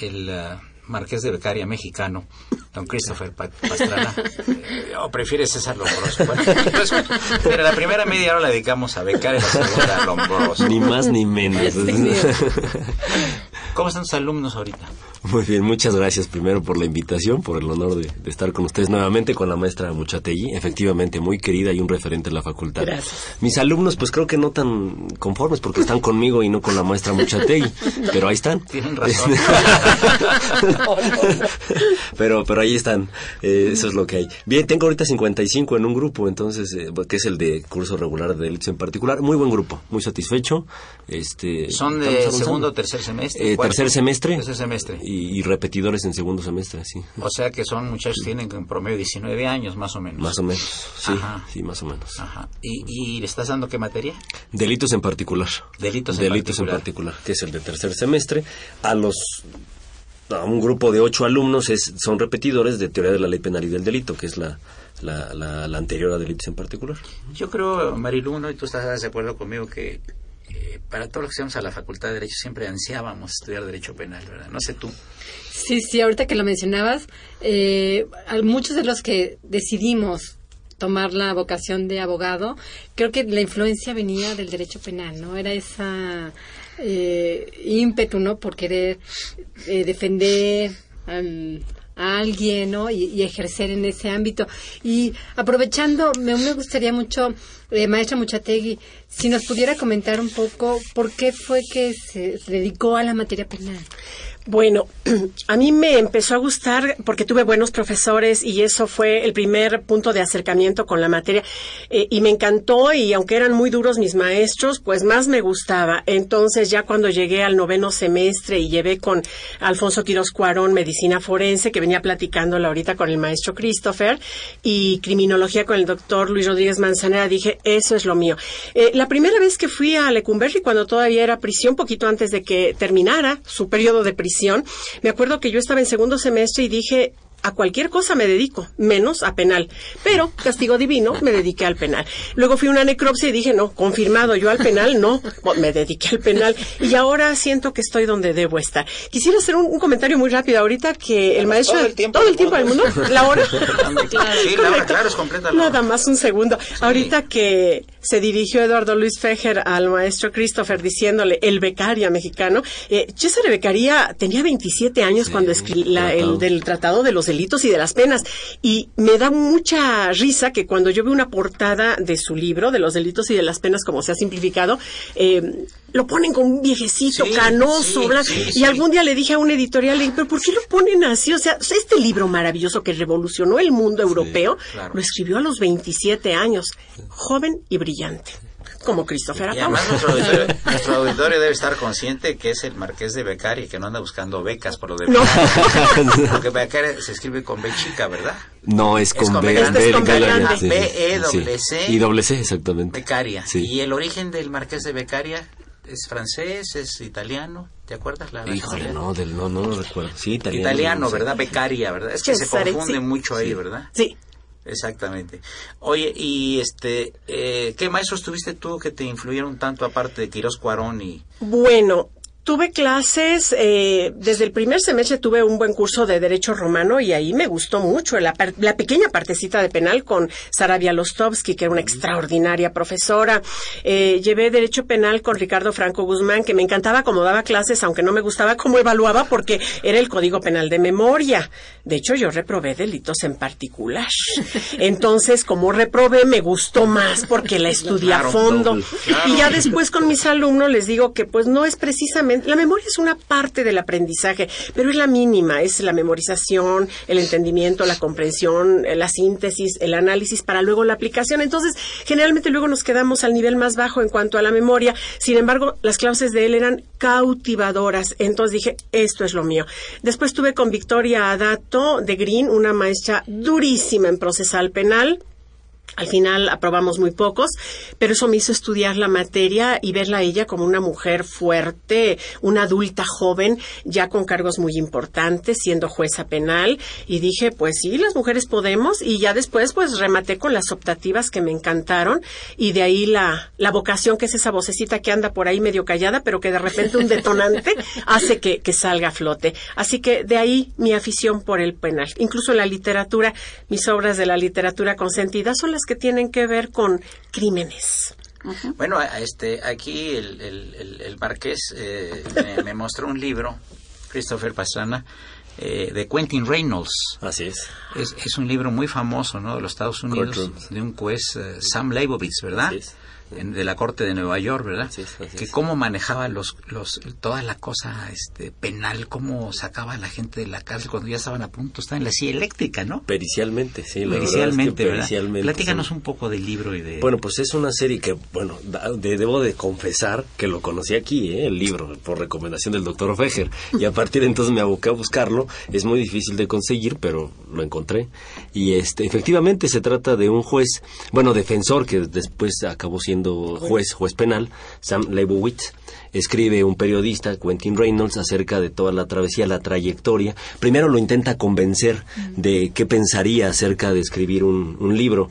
el, 0.00 0.30
uh, 0.30 0.58
marqués 0.86 1.22
de 1.22 1.30
Becaria 1.30 1.66
mexicano, 1.66 2.26
don 2.72 2.86
Christopher 2.86 3.32
Pastrana, 3.32 4.14
o 5.02 5.10
prefiere 5.10 5.46
César 5.46 5.76
Lombroso. 5.76 6.24
Bueno, 6.26 6.42
pero 7.42 7.62
la 7.62 7.72
primera 7.72 8.04
media 8.04 8.32
hora 8.32 8.40
la 8.40 8.48
dedicamos 8.48 8.96
a 8.96 9.02
Becaria 9.02 9.38
y 9.38 9.42
la 9.42 9.48
segunda 9.48 10.02
a 10.02 10.06
Lombroso. 10.06 10.68
Ni 10.68 10.80
más 10.80 11.08
ni 11.08 11.26
menos. 11.26 11.74
¿Cómo 13.74 13.88
están 13.88 14.04
tus 14.04 14.14
alumnos 14.14 14.54
ahorita? 14.54 14.88
Muy 15.24 15.42
bien, 15.42 15.62
muchas 15.62 15.96
gracias 15.96 16.28
primero 16.28 16.62
por 16.62 16.76
la 16.76 16.84
invitación, 16.84 17.42
por 17.42 17.60
el 17.60 17.68
honor 17.70 17.94
de, 17.94 18.10
estar 18.30 18.52
con 18.52 18.66
ustedes 18.66 18.90
nuevamente 18.90 19.34
con 19.34 19.48
la 19.48 19.56
maestra 19.56 19.90
Muchategui, 19.90 20.54
efectivamente 20.54 21.18
muy 21.18 21.38
querida 21.38 21.72
y 21.72 21.80
un 21.80 21.88
referente 21.88 22.28
en 22.28 22.34
la 22.34 22.42
facultad. 22.42 22.82
Gracias. 22.82 23.36
Mis 23.40 23.56
alumnos, 23.56 23.96
pues 23.96 24.10
creo 24.10 24.26
que 24.26 24.36
no 24.36 24.50
tan 24.50 25.08
conformes 25.18 25.60
porque 25.60 25.80
están 25.80 26.00
conmigo 26.00 26.42
y 26.42 26.50
no 26.50 26.60
con 26.60 26.76
la 26.76 26.82
maestra 26.82 27.14
Muchategui, 27.14 27.72
pero 28.12 28.28
ahí 28.28 28.34
están. 28.34 28.60
Tienen 28.60 28.96
razón. 28.96 29.32
pero, 32.18 32.44
pero 32.44 32.60
ahí 32.60 32.76
están, 32.76 33.08
eh, 33.40 33.70
eso 33.72 33.88
es 33.88 33.94
lo 33.94 34.06
que 34.06 34.16
hay. 34.16 34.28
Bien, 34.44 34.66
tengo 34.66 34.86
ahorita 34.86 35.06
55 35.06 35.78
en 35.78 35.86
un 35.86 35.94
grupo, 35.94 36.28
entonces, 36.28 36.70
eh, 36.74 36.88
que 37.08 37.16
es 37.16 37.24
el 37.24 37.38
de 37.38 37.62
curso 37.62 37.96
regular 37.96 38.36
de 38.36 38.44
delitos 38.44 38.68
en 38.68 38.76
particular. 38.76 39.22
Muy 39.22 39.38
buen 39.38 39.50
grupo, 39.50 39.80
muy 39.88 40.02
satisfecho. 40.02 40.66
Este, 41.08 41.70
¿Son 41.70 41.98
de 41.98 42.30
segundo 42.30 42.68
o 42.68 42.72
tercer 42.72 43.00
semestre? 43.00 43.52
Eh, 43.52 43.56
tercer 43.68 43.90
semestre. 43.90 44.36
Tercer 44.36 44.56
semestre 44.56 44.98
y, 45.02 45.42
repetidores 45.42 46.04
en 46.04 46.14
segundo 46.14 46.42
semestre, 46.42 46.84
sí. 46.84 47.00
O 47.20 47.28
sea 47.30 47.50
que 47.50 47.64
son 47.64 47.90
muchachos 47.90 48.18
que 48.20 48.32
tienen 48.32 48.50
en 48.52 48.66
promedio 48.66 48.96
19 48.96 49.46
años, 49.46 49.76
más 49.76 49.94
o 49.96 50.00
menos. 50.00 50.20
Más 50.20 50.38
o 50.38 50.42
menos, 50.42 50.62
sí, 50.98 51.12
sí, 51.52 51.62
más 51.62 51.82
o 51.82 51.86
menos. 51.86 52.18
Ajá. 52.18 52.48
¿Y, 52.62 53.20
le 53.20 53.26
estás 53.26 53.48
dando 53.48 53.68
qué 53.68 53.78
materia? 53.78 54.14
Delitos 54.52 54.92
en 54.92 55.00
particular. 55.00 55.48
Delitos 55.78 56.18
en 56.18 56.24
Delitos 56.24 56.56
particular. 56.56 56.74
en 56.74 56.80
particular, 56.80 57.14
que 57.24 57.32
es 57.32 57.42
el 57.42 57.52
de 57.52 57.60
tercer 57.60 57.94
semestre. 57.94 58.44
A 58.82 58.94
los 58.94 59.14
a 60.30 60.44
un 60.44 60.60
grupo 60.60 60.90
de 60.90 61.00
ocho 61.00 61.24
alumnos 61.24 61.68
es, 61.68 61.94
son 61.98 62.18
repetidores 62.18 62.78
de 62.78 62.88
teoría 62.88 63.12
de 63.12 63.18
la 63.18 63.28
ley 63.28 63.40
penal 63.40 63.64
y 63.64 63.68
del 63.68 63.84
delito, 63.84 64.16
que 64.16 64.26
es 64.26 64.38
la, 64.38 64.58
la, 65.02 65.34
la, 65.34 65.78
anterior 65.78 66.12
a 66.12 66.18
delitos 66.18 66.48
en 66.48 66.54
particular. 66.54 66.96
Yo 67.34 67.50
creo, 67.50 67.94
Mariluno, 67.96 68.50
y 68.50 68.54
tú 68.54 68.64
estás 68.64 69.02
de 69.02 69.06
acuerdo 69.06 69.36
conmigo, 69.36 69.66
que 69.66 70.00
eh, 70.50 70.80
para 70.90 71.08
todos 71.08 71.22
los 71.22 71.30
que 71.30 71.34
estamos 71.34 71.56
a 71.56 71.62
la 71.62 71.72
Facultad 71.72 72.08
de 72.08 72.14
Derecho 72.14 72.36
siempre 72.36 72.66
ansiábamos 72.68 73.32
estudiar 73.32 73.64
Derecho 73.64 73.94
Penal, 73.94 74.24
¿verdad? 74.26 74.48
No 74.50 74.60
sé 74.60 74.74
tú. 74.74 74.90
Sí, 75.50 75.80
sí, 75.80 76.00
ahorita 76.00 76.26
que 76.26 76.34
lo 76.34 76.44
mencionabas, 76.44 77.06
eh, 77.40 78.06
muchos 78.42 78.76
de 78.76 78.84
los 78.84 79.02
que 79.02 79.38
decidimos 79.42 80.36
tomar 80.78 81.14
la 81.14 81.32
vocación 81.32 81.88
de 81.88 82.00
abogado, 82.00 82.56
creo 82.94 83.10
que 83.10 83.24
la 83.24 83.40
influencia 83.40 83.94
venía 83.94 84.34
del 84.34 84.50
derecho 84.50 84.80
penal, 84.80 85.20
¿no? 85.20 85.36
Era 85.36 85.52
esa 85.52 86.32
eh, 86.78 87.46
ímpetu, 87.64 88.18
¿no? 88.18 88.38
Por 88.38 88.56
querer 88.56 88.98
eh, 89.66 89.84
defender 89.84 90.72
a 91.96 92.18
alguien, 92.18 92.72
¿no? 92.72 92.90
Y, 92.90 93.22
ejercer 93.22 93.70
en 93.70 93.84
ese 93.84 94.10
ámbito. 94.10 94.46
Y 94.82 95.12
aprovechando, 95.36 96.12
me, 96.18 96.36
me 96.36 96.52
gustaría 96.52 96.92
mucho, 96.92 97.34
eh, 97.70 97.86
maestra 97.86 98.16
Muchategui, 98.16 98.78
si 99.08 99.28
nos 99.28 99.44
pudiera 99.46 99.76
comentar 99.76 100.20
un 100.20 100.30
poco 100.30 100.80
por 100.94 101.10
qué 101.10 101.32
fue 101.32 101.60
que 101.72 101.92
se 101.94 102.38
dedicó 102.46 102.96
a 102.96 103.02
la 103.02 103.14
materia 103.14 103.46
penal. 103.46 103.78
Bueno, 104.46 104.88
a 105.48 105.56
mí 105.56 105.72
me 105.72 105.98
empezó 105.98 106.34
a 106.34 106.38
gustar 106.38 106.98
porque 107.06 107.24
tuve 107.24 107.44
buenos 107.44 107.70
profesores 107.70 108.44
y 108.44 108.60
eso 108.60 108.86
fue 108.86 109.24
el 109.24 109.32
primer 109.32 109.80
punto 109.84 110.12
de 110.12 110.20
acercamiento 110.20 110.84
con 110.84 111.00
la 111.00 111.08
materia 111.08 111.42
eh, 111.88 112.08
y 112.10 112.20
me 112.20 112.28
encantó 112.28 112.92
y 112.92 113.14
aunque 113.14 113.36
eran 113.36 113.54
muy 113.54 113.70
duros 113.70 113.96
mis 113.96 114.14
maestros, 114.14 114.80
pues 114.80 115.02
más 115.02 115.28
me 115.28 115.40
gustaba. 115.40 116.02
Entonces 116.04 116.68
ya 116.68 116.82
cuando 116.82 117.08
llegué 117.08 117.42
al 117.42 117.56
noveno 117.56 117.90
semestre 117.90 118.58
y 118.58 118.68
llevé 118.68 118.98
con 118.98 119.22
Alfonso 119.60 120.04
Quiroz 120.04 120.30
Cuarón 120.30 120.74
medicina 120.74 121.20
forense 121.20 121.72
que 121.72 121.80
venía 121.80 122.02
platicándola 122.02 122.68
ahorita 122.68 122.96
con 122.96 123.08
el 123.08 123.16
maestro 123.16 123.54
Christopher 123.54 124.20
y 124.62 124.98
criminología 124.98 125.64
con 125.64 125.76
el 125.76 125.86
doctor 125.86 126.28
Luis 126.28 126.46
Rodríguez 126.46 126.78
Manzanera, 126.78 127.28
dije, 127.28 127.56
eso 127.64 127.96
es 127.96 128.04
lo 128.04 128.14
mío. 128.14 128.36
Eh, 128.74 128.90
la 128.92 129.08
primera 129.08 129.40
vez 129.40 129.56
que 129.56 129.68
fui 129.68 129.96
a 129.96 130.10
Lecumberri 130.10 130.60
cuando 130.60 130.86
todavía 130.86 131.22
era 131.22 131.38
prisión, 131.38 131.76
poquito 131.76 132.06
antes 132.06 132.30
de 132.30 132.42
que 132.42 132.76
terminara 132.78 133.40
su 133.46 133.70
periodo 133.70 134.02
de 134.02 134.12
prisión, 134.12 134.33
me 135.02 135.10
acuerdo 135.10 135.40
que 135.40 135.50
yo 135.50 135.58
estaba 135.58 135.80
en 135.80 135.86
segundo 135.86 136.18
semestre 136.18 136.64
y 136.64 136.68
dije, 136.68 137.14
a 137.44 137.52
cualquier 137.52 137.90
cosa 137.90 138.14
me 138.14 138.26
dedico, 138.26 138.66
menos 138.78 139.22
a 139.22 139.34
penal. 139.34 139.68
Pero, 140.02 140.32
castigo 140.42 140.78
divino, 140.78 141.12
me 141.20 141.30
dediqué 141.30 141.66
al 141.66 141.76
penal. 141.76 142.06
Luego 142.36 142.56
fui 142.56 142.68
a 142.68 142.70
una 142.70 142.84
necropsia 142.84 143.28
y 143.28 143.32
dije, 143.32 143.52
no, 143.52 143.72
confirmado, 143.72 144.34
yo 144.34 144.48
al 144.48 144.56
penal 144.56 144.98
no, 144.98 145.20
me 145.58 145.70
dediqué 145.70 146.08
al 146.08 146.20
penal. 146.20 146.56
Y 146.80 146.94
ahora 146.94 147.36
siento 147.36 147.74
que 147.74 147.82
estoy 147.82 148.06
donde 148.06 148.32
debo 148.32 148.58
estar. 148.58 148.86
Quisiera 149.10 149.38
hacer 149.38 149.56
un, 149.56 149.78
comentario 149.78 150.16
muy 150.16 150.30
rápido 150.30 150.58
ahorita 150.60 150.94
que 150.94 151.38
el 151.38 151.46
maestro... 151.46 151.76
Todo 151.76 151.86
el 151.86 151.94
tiempo, 151.94 152.18
¿todo 152.18 152.28
el 152.30 152.36
tiempo 152.36 152.56
del 152.56 152.64
mundo. 152.64 152.84
La 153.10 153.24
hora. 153.24 153.44
sí, 154.42 154.56
la 154.56 154.70
hora, 154.70 154.86
claro, 154.86 155.08
es 155.08 155.14
completa. 155.14 155.52
Nada 155.52 155.82
más 155.82 156.06
un 156.06 156.16
segundo. 156.16 156.56
Ahorita 156.80 157.24
que 157.24 157.84
se 158.04 158.20
dirigió 158.20 158.62
Eduardo 158.62 158.94
Luis 158.94 159.18
Fejer 159.18 159.62
al 159.64 159.88
maestro 159.88 160.30
Christopher 160.30 160.82
diciéndole 160.82 161.38
el 161.42 161.60
becaria 161.60 162.10
mexicano. 162.10 162.62
Eh, 162.88 163.06
César 163.16 163.44
Becaria 163.48 164.14
tenía 164.18 164.42
27 164.42 165.02
años 165.02 165.30
cuando 165.30 165.52
escribió 165.52 166.08
el 166.08 166.38
del 166.38 166.62
Tratado 166.62 167.02
de 167.02 167.12
los 167.12 167.26
Delitos 167.26 167.64
y 167.64 167.70
de 167.70 167.78
las 167.78 167.94
Penas. 167.94 168.22
Y 168.62 168.90
me 168.96 169.18
da 169.18 169.30
mucha 169.30 170.12
risa 170.12 170.52
que 170.52 170.66
cuando 170.66 170.90
yo 170.90 171.02
veo 171.04 171.12
una 171.12 171.30
portada 171.30 171.96
de 171.96 172.16
su 172.16 172.36
libro 172.36 172.70
de 172.70 172.78
los 172.78 172.94
delitos 172.94 173.30
y 173.30 173.34
de 173.34 173.42
las 173.42 173.60
penas 173.60 173.84
como 173.84 174.02
se 174.02 174.12
ha 174.12 174.14
simplificado, 174.14 174.78
eh, 175.14 175.66
lo 175.92 176.06
ponen 176.06 176.32
con 176.32 176.44
un 176.44 176.62
viejecito 176.62 177.24
canoso, 177.34 178.08
y 178.54 178.64
algún 178.64 178.90
día 178.90 179.04
le 179.04 179.14
dije 179.14 179.34
a 179.34 179.38
un 179.38 179.50
editorial, 179.50 180.12
pero 180.14 180.26
¿por 180.26 180.40
qué 180.40 180.50
lo 180.50 180.60
ponen 180.68 181.04
así? 181.04 181.32
O 181.32 181.38
sea, 181.38 181.56
este 181.60 182.00
libro 182.00 182.26
maravilloso 182.26 182.82
que 182.82 182.92
revolucionó 182.92 183.60
el 183.60 183.70
mundo 183.70 184.02
europeo, 184.02 184.58
lo 184.92 185.00
escribió 185.00 185.38
a 185.38 185.40
los 185.40 185.60
27 185.60 186.34
años, 186.34 186.72
joven 187.08 187.60
y 187.68 187.78
brillante 187.78 187.93
como 188.84 189.04
Christopher 189.04 189.54
Y 189.54 189.60
además 189.60 189.82
nuestro 190.64 190.94
auditorio, 190.94 191.40
debe 191.40 191.52
estar 191.52 191.76
consciente 191.76 192.36
que 192.36 192.50
es 192.50 192.64
el 192.64 192.74
marqués 192.74 193.14
de 193.14 193.22
Becari, 193.22 193.66
que 193.66 193.78
no 193.78 193.86
anda 193.86 193.98
buscando 193.98 194.42
becas 194.42 194.76
por 194.76 194.90
lo 194.90 194.96
de 194.96 195.08
no. 195.08 195.20
Porque 196.30 196.50
Becari 196.50 197.00
se 197.00 197.12
escribe 197.12 197.42
con 197.42 197.60
B 197.62 197.70
chica, 197.82 198.08
¿verdad? 198.08 198.36
No, 198.62 198.98
es 198.98 199.14
con, 199.14 199.40
B, 199.40 199.60
este 199.60 199.88
es 199.88 199.94
con 199.94 200.04
B, 200.04 200.20
B, 200.62 201.14
E, 201.14 201.58
C. 201.58 201.86
Y 201.90 201.98
doble 201.98 202.22
C, 202.22 202.40
exactamente. 202.40 203.00
Becaria. 203.00 203.44
¿Y 203.54 203.80
el 203.80 203.92
origen 203.92 204.30
del 204.30 204.50
marqués 204.50 204.82
de 204.82 204.92
Becaria? 204.92 205.48
¿Es 205.86 206.06
francés? 206.08 206.76
¿Es 206.76 207.00
italiano? 207.00 207.68
¿Te 207.84 207.94
acuerdas 207.94 208.32
la 208.32 208.48
Híjole, 208.48 208.90
no, 208.92 209.12
del, 209.12 209.36
no, 209.36 209.50
no 209.50 209.66
lo 209.66 209.82
recuerdo. 209.82 210.10
Sí, 210.16 210.34
italiano. 210.34 210.68
Italiano, 210.68 211.10
¿verdad? 211.10 211.36
Becaria, 211.36 211.92
¿verdad? 211.92 212.12
Es 212.14 212.22
que 212.22 212.34
se 212.34 212.46
confunde 212.46 213.00
mucho 213.00 213.36
ahí, 213.36 213.52
¿verdad? 213.52 213.88
Sí. 213.92 214.16
Exactamente. 214.64 215.40
Oye, 215.80 216.12
y 216.14 216.60
este, 216.60 217.12
eh, 217.28 217.74
¿qué 217.76 217.90
maestros 217.90 218.22
tuviste 218.22 218.54
tú 218.54 218.78
que 218.78 218.90
te 218.90 219.04
influyeron 219.04 219.58
tanto 219.58 219.84
aparte 219.84 220.22
de 220.22 220.30
Quirós 220.30 220.56
Cuarón 220.56 221.02
y... 221.02 221.22
Bueno, 221.40 222.08
Tuve 222.44 222.72
clases, 222.72 223.54
eh, 223.58 224.12
desde 224.16 224.44
el 224.44 224.52
primer 224.52 224.78
semestre 224.78 225.16
tuve 225.16 225.42
un 225.42 225.56
buen 225.56 225.72
curso 225.72 226.04
de 226.04 226.20
Derecho 226.20 226.52
Romano 226.52 227.00
y 227.00 227.14
ahí 227.14 227.32
me 227.32 227.46
gustó 227.46 227.80
mucho 227.80 228.20
la, 228.20 228.34
pequeña 228.34 229.08
partecita 229.08 229.62
de 229.62 229.70
penal 229.70 230.04
con 230.04 230.30
Sara 230.50 230.76
Bialostovsky, 230.76 231.54
que 231.54 231.64
era 231.64 231.72
una 231.72 231.80
extraordinaria 231.80 232.74
profesora. 232.74 233.40
Eh, 233.82 234.20
llevé 234.22 234.50
Derecho 234.50 234.84
Penal 234.84 235.22
con 235.22 235.36
Ricardo 235.36 235.72
Franco 235.72 236.02
Guzmán, 236.02 236.44
que 236.44 236.52
me 236.52 236.60
encantaba 236.60 237.02
cómo 237.02 237.22
daba 237.22 237.44
clases, 237.44 237.82
aunque 237.82 238.02
no 238.02 238.12
me 238.12 238.20
gustaba 238.20 238.58
cómo 238.58 238.78
evaluaba 238.78 239.24
porque 239.24 239.58
era 239.82 239.98
el 239.98 240.10
Código 240.10 240.40
Penal 240.40 240.68
de 240.68 240.78
memoria. 240.78 241.50
De 241.84 241.96
hecho, 241.96 242.14
yo 242.14 242.30
reprobé 242.30 242.74
delitos 242.74 243.22
en 243.22 243.36
particular. 243.36 244.08
Entonces, 244.78 245.44
como 245.44 245.72
reprobé, 245.72 246.26
me 246.26 246.40
gustó 246.40 246.84
más 246.84 247.24
porque 247.26 247.58
la 247.58 247.70
estudié 247.70 248.12
a 248.12 248.24
fondo. 248.24 248.76
Y 249.26 249.36
ya 249.38 249.48
después 249.48 249.90
con 249.90 250.06
mis 250.06 250.26
alumnos 250.26 250.70
les 250.70 250.86
digo 250.86 251.14
que 251.14 251.24
pues 251.24 251.46
no 251.46 251.64
es 251.64 251.76
precisamente 251.76 252.33
la 252.44 252.56
memoria 252.56 252.86
es 252.86 252.98
una 252.98 253.16
parte 253.16 253.64
del 253.64 253.78
aprendizaje, 253.78 254.48
pero 254.74 254.90
es 254.90 254.96
la 254.96 255.06
mínima, 255.06 255.62
es 255.62 255.80
la 255.80 255.92
memorización, 255.92 256.88
el 257.08 257.18
entendimiento, 257.18 257.84
la 257.84 257.98
comprensión, 257.98 258.84
eh, 258.84 258.96
la 258.96 259.08
síntesis, 259.08 259.78
el 259.80 259.94
análisis 259.94 260.42
para 260.42 260.62
luego 260.62 260.84
la 260.84 260.94
aplicación. 260.94 261.40
Entonces, 261.40 261.74
generalmente 262.04 262.50
luego 262.50 262.68
nos 262.68 262.84
quedamos 262.84 263.24
al 263.24 263.34
nivel 263.34 263.56
más 263.56 263.76
bajo 263.76 264.02
en 264.02 264.08
cuanto 264.08 264.38
a 264.38 264.42
la 264.42 264.50
memoria. 264.50 264.94
Sin 265.18 265.36
embargo, 265.36 265.76
las 265.82 265.98
clases 265.98 266.32
de 266.32 266.46
él 266.46 266.54
eran 266.54 266.82
cautivadoras. 266.98 268.14
Entonces 268.18 268.52
dije, 268.52 268.76
esto 268.92 269.24
es 269.24 269.34
lo 269.34 269.44
mío. 269.44 269.66
Después 270.02 270.32
tuve 270.32 270.54
con 270.54 270.70
Victoria 270.70 271.30
Adato 271.30 272.00
de 272.00 272.16
Green, 272.16 272.48
una 272.48 272.72
maestra 272.72 273.24
durísima 273.26 274.08
en 274.08 274.18
procesal 274.18 274.70
penal 274.70 275.20
Al 275.96 276.08
final 276.08 276.48
aprobamos 276.48 276.98
muy 276.98 277.12
pocos, 277.12 277.50
pero 277.98 278.14
eso 278.14 278.26
me 278.26 278.36
hizo 278.36 278.50
estudiar 278.50 278.96
la 278.96 279.06
materia 279.06 279.78
y 279.80 279.92
verla 279.92 280.18
a 280.18 280.22
ella 280.22 280.44
como 280.44 280.64
una 280.64 280.80
mujer 280.80 281.22
fuerte, 281.22 282.18
una 282.40 282.62
adulta 282.62 283.04
joven, 283.06 283.58
ya 283.84 284.08
con 284.08 284.24
cargos 284.24 284.58
muy 284.58 284.72
importantes, 284.76 285.58
siendo 285.62 285.88
jueza 285.88 286.26
penal. 286.26 286.80
Y 287.06 287.20
dije, 287.20 287.52
pues 287.52 287.76
sí, 287.80 287.96
las 287.96 288.16
mujeres 288.16 288.46
podemos. 288.46 289.02
Y 289.02 289.20
ya 289.20 289.34
después, 289.34 289.72
pues 289.72 289.98
rematé 289.98 290.36
con 290.36 290.52
las 290.52 290.72
optativas 290.72 291.30
que 291.30 291.40
me 291.40 291.52
encantaron. 291.52 292.22
Y 292.56 292.72
de 292.72 292.82
ahí 292.82 293.06
la, 293.06 293.52
la 293.56 293.70
vocación, 293.70 294.16
que 294.18 294.26
es 294.26 294.34
esa 294.34 294.50
vocecita 294.50 294.98
que 294.98 295.12
anda 295.12 295.32
por 295.32 295.46
ahí 295.46 295.60
medio 295.60 295.84
callada, 295.84 296.22
pero 296.24 296.40
que 296.40 296.50
de 296.50 296.58
repente 296.58 296.96
un 296.96 297.06
detonante 297.06 297.72
hace 298.06 298.40
que, 298.40 298.58
que 298.58 298.72
salga 298.72 299.08
a 299.08 299.12
flote. 299.12 299.54
Así 299.76 300.00
que 300.00 300.24
de 300.24 300.38
ahí 300.38 300.72
mi 300.76 300.92
afición 300.92 301.40
por 301.42 301.60
el 301.60 301.74
penal. 301.74 302.12
Incluso 302.18 302.52
la 302.52 302.66
literatura, 302.66 303.32
mis 303.68 303.86
obras 303.86 304.16
de 304.16 304.26
la 304.26 304.36
literatura 304.36 304.96
consentida 304.96 305.54
son 305.54 305.70
las 305.74 305.84
que 305.86 305.96
tienen 305.96 306.30
que 306.30 306.46
ver 306.46 306.70
con 306.70 307.02
crímenes. 307.30 308.14
Bueno, 308.76 309.00
este, 309.00 309.62
aquí 309.64 310.10
el, 310.10 310.40
el, 310.40 311.00
el, 311.00 311.18
Marqués 311.18 311.74
eh, 311.74 312.22
me, 312.34 312.62
me, 312.62 312.74
mostró 312.74 313.06
un 313.06 313.18
libro, 313.18 313.56
Christopher 314.08 314.52
Pastrana, 314.52 315.02
eh, 315.56 315.92
de 315.92 316.06
Quentin 316.06 316.44
Reynolds. 316.44 317.18
Así 317.22 317.44
es. 317.44 317.68
es. 317.96 318.14
es. 318.22 318.36
un 318.36 318.46
libro 318.46 318.70
muy 318.70 318.86
famoso, 318.86 319.40
¿no? 319.40 319.56
De 319.56 319.62
los 319.62 319.72
Estados 319.72 320.02
Unidos, 320.02 320.50
de 320.68 320.82
un 320.82 320.94
juez, 320.94 321.36
uh, 321.36 321.60
Sam 321.60 321.90
Leibovitz, 321.90 322.42
¿verdad? 322.42 322.66
Así 322.66 322.76
es 322.76 322.94
de 323.34 323.64
la 323.64 323.76
corte 323.76 324.04
de 324.04 324.14
Nueva 324.14 324.38
York, 324.38 324.64
¿verdad? 324.64 324.90
Sí, 324.90 325.02
sí, 325.04 325.24
sí, 325.30 325.36
que 325.36 325.48
cómo 325.48 325.76
manejaba 325.76 326.28
los, 326.28 326.56
los, 326.68 327.00
toda 327.20 327.42
la 327.42 327.56
cosa 327.56 328.10
este, 328.12 328.50
penal, 328.50 329.08
cómo 329.08 329.52
sacaba 329.52 329.94
a 329.94 329.98
la 329.98 330.08
gente 330.08 330.40
de 330.40 330.46
la 330.46 330.60
cárcel 330.60 330.90
cuando 330.90 331.08
ya 331.08 331.16
estaban 331.16 331.42
a 331.42 331.48
punto, 331.48 331.80
estaban 331.80 332.02
en 332.02 332.04
la 332.04 332.12
silla 332.12 332.32
eléctrica, 332.32 332.84
¿no? 332.84 333.02
Pericialmente, 333.02 333.84
sí. 333.84 334.04
La 334.04 334.16
pericialmente, 334.16 334.84
verdad, 334.84 335.00
es 335.04 335.08
que 335.08 335.16
pericialmente 335.16 335.44
Platícanos 335.44 335.90
un 335.90 336.00
poco 336.00 336.28
del 336.28 336.44
libro 336.44 336.74
y 336.74 336.82
de... 336.82 337.00
Bueno, 337.00 337.18
pues 337.18 337.38
es 337.38 337.54
una 337.54 337.72
serie 337.72 338.00
que, 338.00 338.16
bueno, 338.32 338.58
de, 338.62 339.16
debo 339.16 339.40
de 339.40 339.54
confesar 339.54 340.24
que 340.36 340.46
lo 340.46 340.60
conocí 340.60 340.94
aquí, 340.94 341.32
¿eh? 341.32 341.46
el 341.46 341.58
libro, 341.58 341.96
por 342.02 342.18
recomendación 342.18 342.72
del 342.72 342.84
doctor 342.84 343.16
Fejer, 343.16 343.50
y 343.78 343.84
a 343.84 343.92
partir 343.92 344.22
de 344.22 344.28
entonces 344.28 344.54
me 344.54 344.60
aboqué 344.60 344.88
a 344.88 344.92
buscarlo. 344.92 345.46
Es 345.72 345.84
muy 345.84 345.98
difícil 346.00 346.36
de 346.36 346.46
conseguir, 346.46 346.96
pero 346.96 347.30
lo 347.52 347.62
encontré. 347.62 348.08
Y 348.52 348.74
este, 348.74 349.04
efectivamente 349.06 349.68
se 349.68 349.80
trata 349.80 350.16
de 350.16 350.28
un 350.28 350.42
juez, 350.42 350.82
bueno, 351.12 351.32
defensor 351.32 351.86
que 351.86 352.00
después 352.00 352.62
acabó 352.68 353.00
siendo 353.00 353.23
juez, 353.32 353.92
juez 353.92 354.14
penal, 354.14 354.50
Sam 354.80 355.06
Leibowitz, 355.10 355.72
escribe 356.12 356.64
un 356.64 356.76
periodista, 356.76 357.36
Quentin 357.36 357.76
Reynolds, 357.76 358.16
acerca 358.16 358.60
de 358.60 358.70
toda 358.70 358.92
la 358.92 359.06
travesía, 359.06 359.46
la 359.46 359.60
trayectoria. 359.60 360.34
Primero 360.60 360.88
lo 360.88 360.98
intenta 360.98 361.36
convencer 361.36 362.04
de 362.36 362.72
qué 362.74 362.86
pensaría 362.86 363.48
acerca 363.48 363.92
de 363.92 364.00
escribir 364.00 364.44
un, 364.44 364.76
un 364.80 364.96
libro 364.96 365.30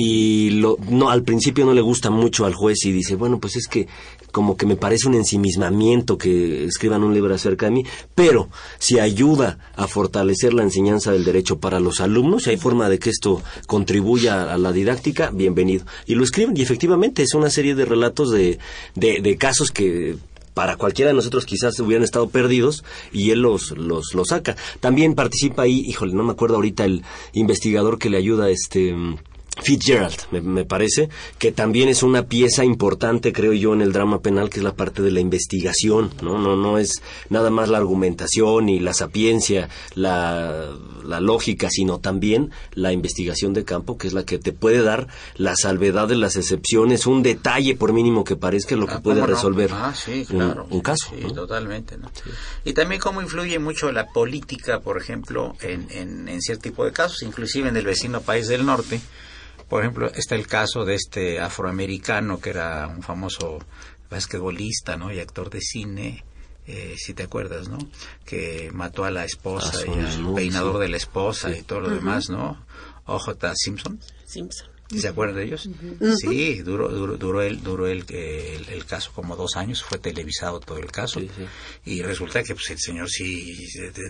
y 0.00 0.50
lo, 0.50 0.78
no 0.88 1.10
al 1.10 1.24
principio 1.24 1.66
no 1.66 1.74
le 1.74 1.80
gusta 1.80 2.08
mucho 2.08 2.46
al 2.46 2.54
juez 2.54 2.84
y 2.84 2.92
dice 2.92 3.16
bueno 3.16 3.40
pues 3.40 3.56
es 3.56 3.66
que 3.66 3.88
como 4.30 4.56
que 4.56 4.64
me 4.64 4.76
parece 4.76 5.08
un 5.08 5.14
ensimismamiento 5.14 6.16
que 6.16 6.64
escriban 6.64 7.02
un 7.02 7.12
libro 7.12 7.34
acerca 7.34 7.66
de 7.66 7.72
mí 7.72 7.84
pero 8.14 8.48
si 8.78 9.00
ayuda 9.00 9.58
a 9.74 9.88
fortalecer 9.88 10.54
la 10.54 10.62
enseñanza 10.62 11.10
del 11.10 11.24
derecho 11.24 11.58
para 11.58 11.80
los 11.80 12.00
alumnos 12.00 12.44
si 12.44 12.50
hay 12.50 12.58
forma 12.58 12.88
de 12.88 13.00
que 13.00 13.10
esto 13.10 13.42
contribuya 13.66 14.54
a 14.54 14.56
la 14.56 14.70
didáctica 14.70 15.30
bienvenido 15.32 15.84
y 16.06 16.14
lo 16.14 16.22
escriben 16.22 16.56
y 16.56 16.62
efectivamente 16.62 17.24
es 17.24 17.34
una 17.34 17.50
serie 17.50 17.74
de 17.74 17.84
relatos 17.84 18.30
de, 18.30 18.60
de, 18.94 19.20
de 19.20 19.36
casos 19.36 19.72
que 19.72 20.16
para 20.54 20.76
cualquiera 20.76 21.10
de 21.10 21.14
nosotros 21.14 21.44
quizás 21.44 21.78
hubieran 21.80 22.04
estado 22.04 22.28
perdidos 22.30 22.84
y 23.12 23.30
él 23.30 23.42
los, 23.42 23.70
los, 23.78 24.12
los 24.12 24.26
saca. 24.26 24.56
También 24.80 25.14
participa 25.14 25.62
ahí, 25.62 25.84
híjole, 25.86 26.14
no 26.14 26.24
me 26.24 26.32
acuerdo 26.32 26.56
ahorita 26.56 26.84
el 26.84 27.04
investigador 27.32 27.96
que 27.96 28.10
le 28.10 28.16
ayuda, 28.16 28.50
este 28.50 28.92
Fitzgerald, 29.62 30.16
me, 30.30 30.40
me, 30.40 30.64
parece, 30.64 31.08
que 31.38 31.52
también 31.52 31.88
es 31.88 32.02
una 32.02 32.26
pieza 32.26 32.64
importante, 32.64 33.32
creo 33.32 33.52
yo, 33.52 33.74
en 33.74 33.80
el 33.82 33.92
drama 33.92 34.20
penal, 34.22 34.50
que 34.50 34.58
es 34.60 34.64
la 34.64 34.74
parte 34.74 35.02
de 35.02 35.10
la 35.10 35.20
investigación, 35.20 36.10
¿no? 36.22 36.38
No, 36.38 36.56
no 36.56 36.78
es 36.78 37.02
nada 37.28 37.50
más 37.50 37.68
la 37.68 37.78
argumentación 37.78 38.68
y 38.68 38.78
la 38.80 38.94
sapiencia, 38.94 39.68
la, 39.94 40.70
la 41.04 41.20
lógica, 41.20 41.68
sino 41.70 41.98
también 41.98 42.50
la 42.72 42.92
investigación 42.92 43.52
de 43.52 43.64
campo, 43.64 43.98
que 43.98 44.06
es 44.06 44.12
la 44.12 44.24
que 44.24 44.38
te 44.38 44.52
puede 44.52 44.82
dar 44.82 45.08
la 45.36 45.54
salvedad 45.56 46.08
de 46.08 46.16
las 46.16 46.36
excepciones, 46.36 47.06
un 47.06 47.22
detalle, 47.22 47.74
por 47.74 47.92
mínimo 47.92 48.24
que 48.24 48.36
parezca, 48.36 48.76
lo 48.76 48.86
que 48.86 48.94
Ah, 48.94 49.02
puede 49.02 49.26
resolver 49.26 49.70
Ah, 49.72 49.92
sí, 49.94 50.24
claro. 50.28 50.66
un, 50.70 50.76
un 50.76 50.80
caso. 50.80 51.08
Sí, 51.10 51.22
¿no? 51.22 51.32
totalmente. 51.32 51.98
¿no? 51.98 52.10
Y 52.64 52.72
también 52.72 53.00
cómo 53.00 53.20
influye 53.22 53.58
mucho 53.58 53.90
la 53.92 54.06
política, 54.08 54.80
por 54.80 54.98
ejemplo, 54.98 55.54
en, 55.62 55.88
en, 55.90 56.28
en 56.28 56.40
cierto 56.40 56.62
tipo 56.62 56.84
de 56.84 56.92
casos, 56.92 57.22
inclusive 57.22 57.68
en 57.68 57.76
el 57.76 57.84
vecino 57.84 58.20
país 58.20 58.48
del 58.48 58.64
norte. 58.64 59.00
Por 59.68 59.82
ejemplo, 59.82 60.10
está 60.14 60.34
el 60.34 60.46
caso 60.46 60.84
de 60.84 60.94
este 60.94 61.40
afroamericano 61.40 62.40
que 62.40 62.50
era 62.50 62.86
un 62.86 63.02
famoso 63.02 63.58
basquetbolista 64.10 64.96
¿no? 64.96 65.12
y 65.12 65.20
actor 65.20 65.50
de 65.50 65.60
cine, 65.60 66.24
eh, 66.66 66.94
si 66.96 67.14
te 67.14 67.22
acuerdas, 67.24 67.68
¿no? 67.68 67.78
Que 68.24 68.70
mató 68.72 69.04
a 69.04 69.10
la 69.10 69.24
esposa 69.24 69.72
Ah, 69.74 69.86
y 69.86 70.00
al 70.00 70.34
peinador 70.34 70.74
sí. 70.76 70.80
de 70.80 70.88
la 70.88 70.96
esposa 70.96 71.52
Sí. 71.52 71.60
y 71.60 71.62
todo 71.62 71.80
lo 71.80 71.90
demás, 71.90 72.28
¿no? 72.30 72.64
O.J. 73.06 73.52
Simpson. 73.56 74.00
Simpson. 74.26 74.68
¿Se 74.96 75.08
acuerdan 75.08 75.36
de 75.36 75.44
ellos? 75.44 75.68
Sí, 76.18 76.62
duró, 76.62 76.88
duró, 76.88 77.18
duró, 77.18 77.42
el, 77.42 77.62
duró 77.62 77.86
el, 77.86 78.04
el, 78.08 78.68
el 78.70 78.84
caso 78.86 79.12
como 79.14 79.36
dos 79.36 79.56
años, 79.56 79.82
fue 79.82 79.98
televisado 79.98 80.60
todo 80.60 80.78
el 80.78 80.90
caso. 80.90 81.20
Sí, 81.20 81.28
sí. 81.36 81.44
Y 81.84 82.02
resulta 82.02 82.42
que 82.42 82.54
pues, 82.54 82.70
el 82.70 82.78
señor 82.78 83.10
sí 83.10 83.54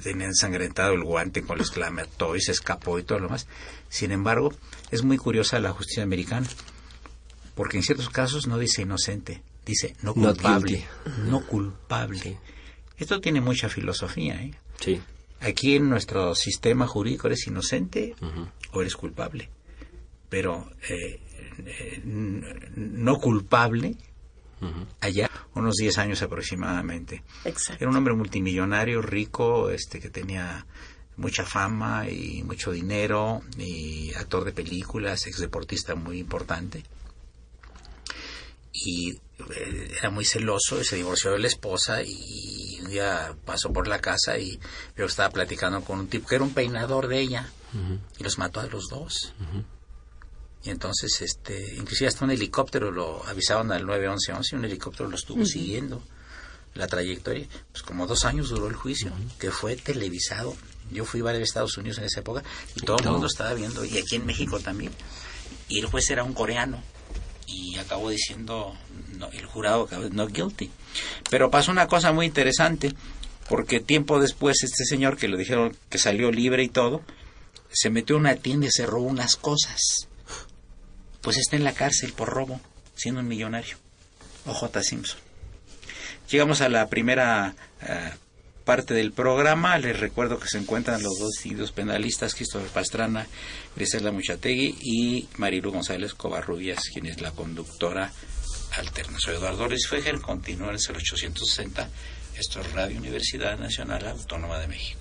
tenía 0.04 0.26
ensangrentado 0.26 0.92
el 0.92 1.02
guante 1.02 1.42
con 1.42 1.58
la 1.76 1.90
mató 1.90 2.36
y 2.36 2.40
se 2.40 2.52
escapó 2.52 2.98
y 2.98 3.02
todo 3.02 3.18
lo 3.18 3.26
demás. 3.26 3.48
Sin 3.88 4.12
embargo, 4.12 4.54
es 4.92 5.02
muy 5.02 5.16
curiosa 5.16 5.58
la 5.58 5.72
justicia 5.72 6.04
americana, 6.04 6.46
porque 7.56 7.76
en 7.78 7.82
ciertos 7.82 8.08
casos 8.08 8.46
no 8.46 8.56
dice 8.56 8.82
inocente, 8.82 9.42
dice 9.66 9.96
no 10.02 10.12
Not 10.14 10.36
culpable. 10.36 10.70
guilty. 10.70 10.86
No 11.28 11.44
culpable. 11.44 12.38
Esto 12.98 13.20
tiene 13.20 13.40
mucha 13.40 13.68
filosofía, 13.68 14.40
¿eh? 14.42 14.54
Sí. 14.80 15.00
Aquí 15.40 15.74
en 15.76 15.88
nuestro 15.88 16.34
sistema 16.36 16.86
jurídico 16.86 17.26
eres 17.26 17.46
inocente 17.48 18.14
o 18.72 18.80
eres 18.80 18.94
culpable. 18.96 19.50
Pero 20.28 20.70
eh, 20.88 21.20
eh, 21.64 22.00
no 22.04 23.16
culpable, 23.16 23.96
allá, 25.00 25.30
unos 25.54 25.76
10 25.76 25.98
años 25.98 26.22
aproximadamente. 26.22 27.22
Exacto. 27.44 27.82
Era 27.82 27.90
un 27.90 27.96
hombre 27.96 28.14
multimillonario, 28.14 29.02
rico, 29.02 29.70
este 29.70 30.00
que 30.00 30.10
tenía 30.10 30.66
mucha 31.16 31.44
fama 31.44 32.08
y 32.08 32.42
mucho 32.44 32.70
dinero, 32.70 33.42
y 33.56 34.12
actor 34.14 34.44
de 34.44 34.52
películas, 34.52 35.26
ex 35.26 35.38
deportista 35.38 35.94
muy 35.94 36.18
importante. 36.18 36.84
Y 38.72 39.10
eh, 39.10 39.94
era 39.98 40.10
muy 40.10 40.24
celoso, 40.24 40.80
y 40.80 40.84
se 40.84 40.96
divorció 40.96 41.32
de 41.32 41.40
la 41.40 41.48
esposa 41.48 42.02
y 42.02 42.78
un 42.80 42.90
día 42.90 43.34
pasó 43.44 43.72
por 43.72 43.88
la 43.88 44.00
casa 44.00 44.38
y 44.38 44.58
yo 44.96 45.06
estaba 45.06 45.30
platicando 45.30 45.82
con 45.82 45.98
un 45.98 46.08
tipo 46.08 46.28
que 46.28 46.36
era 46.36 46.44
un 46.44 46.54
peinador 46.54 47.08
de 47.08 47.20
ella 47.20 47.50
y 48.18 48.22
los 48.22 48.38
mató 48.38 48.60
a 48.60 48.66
los 48.66 48.84
dos. 48.88 49.34
Y 50.68 50.70
entonces, 50.70 51.22
este, 51.22 51.76
inclusive 51.76 52.08
hasta 52.08 52.26
un 52.26 52.30
helicóptero 52.30 52.90
lo 52.90 53.26
avisaron 53.26 53.72
al 53.72 53.86
911 53.86 54.54
y 54.54 54.58
un 54.58 54.66
helicóptero 54.66 55.08
lo 55.08 55.16
estuvo 55.16 55.46
siguiendo 55.46 56.02
la 56.74 56.86
trayectoria. 56.86 57.46
Pues 57.72 57.82
como 57.82 58.06
dos 58.06 58.26
años 58.26 58.50
duró 58.50 58.68
el 58.68 58.74
juicio, 58.74 59.10
que 59.38 59.50
fue 59.50 59.76
televisado. 59.76 60.54
Yo 60.92 61.06
fui 61.06 61.26
a 61.26 61.32
Estados 61.32 61.78
Unidos 61.78 61.96
en 61.96 62.04
esa 62.04 62.20
época 62.20 62.42
y 62.76 62.80
todo 62.82 62.98
el 62.98 63.08
mundo 63.08 63.28
estaba 63.28 63.54
viendo, 63.54 63.82
y 63.82 63.96
aquí 63.96 64.16
en 64.16 64.26
México 64.26 64.60
también. 64.60 64.92
Y 65.70 65.80
el 65.80 65.86
juez 65.86 66.10
era 66.10 66.22
un 66.22 66.34
coreano 66.34 66.82
y 67.46 67.78
acabó 67.78 68.10
diciendo, 68.10 68.76
no, 69.16 69.30
el 69.30 69.46
jurado 69.46 69.84
acabó 69.84 70.06
no 70.10 70.26
guilty. 70.26 70.70
Pero 71.30 71.50
pasó 71.50 71.72
una 71.72 71.88
cosa 71.88 72.12
muy 72.12 72.26
interesante, 72.26 72.92
porque 73.48 73.80
tiempo 73.80 74.20
después 74.20 74.58
este 74.62 74.84
señor 74.84 75.16
que 75.16 75.28
le 75.28 75.38
dijeron 75.38 75.74
que 75.88 75.96
salió 75.96 76.30
libre 76.30 76.62
y 76.62 76.68
todo, 76.68 77.00
se 77.72 77.88
metió 77.88 78.16
a 78.16 78.18
una 78.18 78.36
tienda 78.36 78.66
y 78.66 78.70
se 78.70 78.84
robó 78.84 79.06
unas 79.06 79.36
cosas. 79.36 80.07
Pues 81.20 81.36
está 81.36 81.56
en 81.56 81.64
la 81.64 81.74
cárcel 81.74 82.12
por 82.12 82.28
robo, 82.28 82.60
siendo 82.94 83.20
un 83.20 83.28
millonario. 83.28 83.76
O.J. 84.46 84.82
Simpson. 84.82 85.20
Llegamos 86.30 86.60
a 86.60 86.68
la 86.68 86.88
primera 86.88 87.54
eh, 87.82 88.10
parte 88.64 88.92
del 88.92 89.12
programa. 89.12 89.78
Les 89.78 89.98
recuerdo 89.98 90.38
que 90.38 90.46
se 90.46 90.58
encuentran 90.58 91.02
los 91.02 91.18
dos 91.18 91.30
distintos 91.30 91.72
penalistas, 91.72 92.34
Christopher 92.34 92.68
Pastrana, 92.68 93.26
Grisela 93.74 94.12
Muchategui 94.12 94.76
y 94.82 95.28
Marilu 95.38 95.72
González 95.72 96.12
Covarrubias, 96.12 96.84
quien 96.92 97.06
es 97.06 97.22
la 97.22 97.30
conductora 97.30 98.12
alterna. 98.76 99.16
Soy 99.18 99.36
Eduardo 99.36 99.68
Luis 99.68 99.88
Fejer, 99.88 100.20
continúa 100.20 100.68
en 100.68 100.74
el 100.74 100.80
0860. 100.80 101.88
Esto 102.36 102.60
es 102.60 102.72
Radio 102.72 102.98
Universidad 102.98 103.58
Nacional 103.58 104.06
Autónoma 104.06 104.58
de 104.58 104.68
México. 104.68 105.00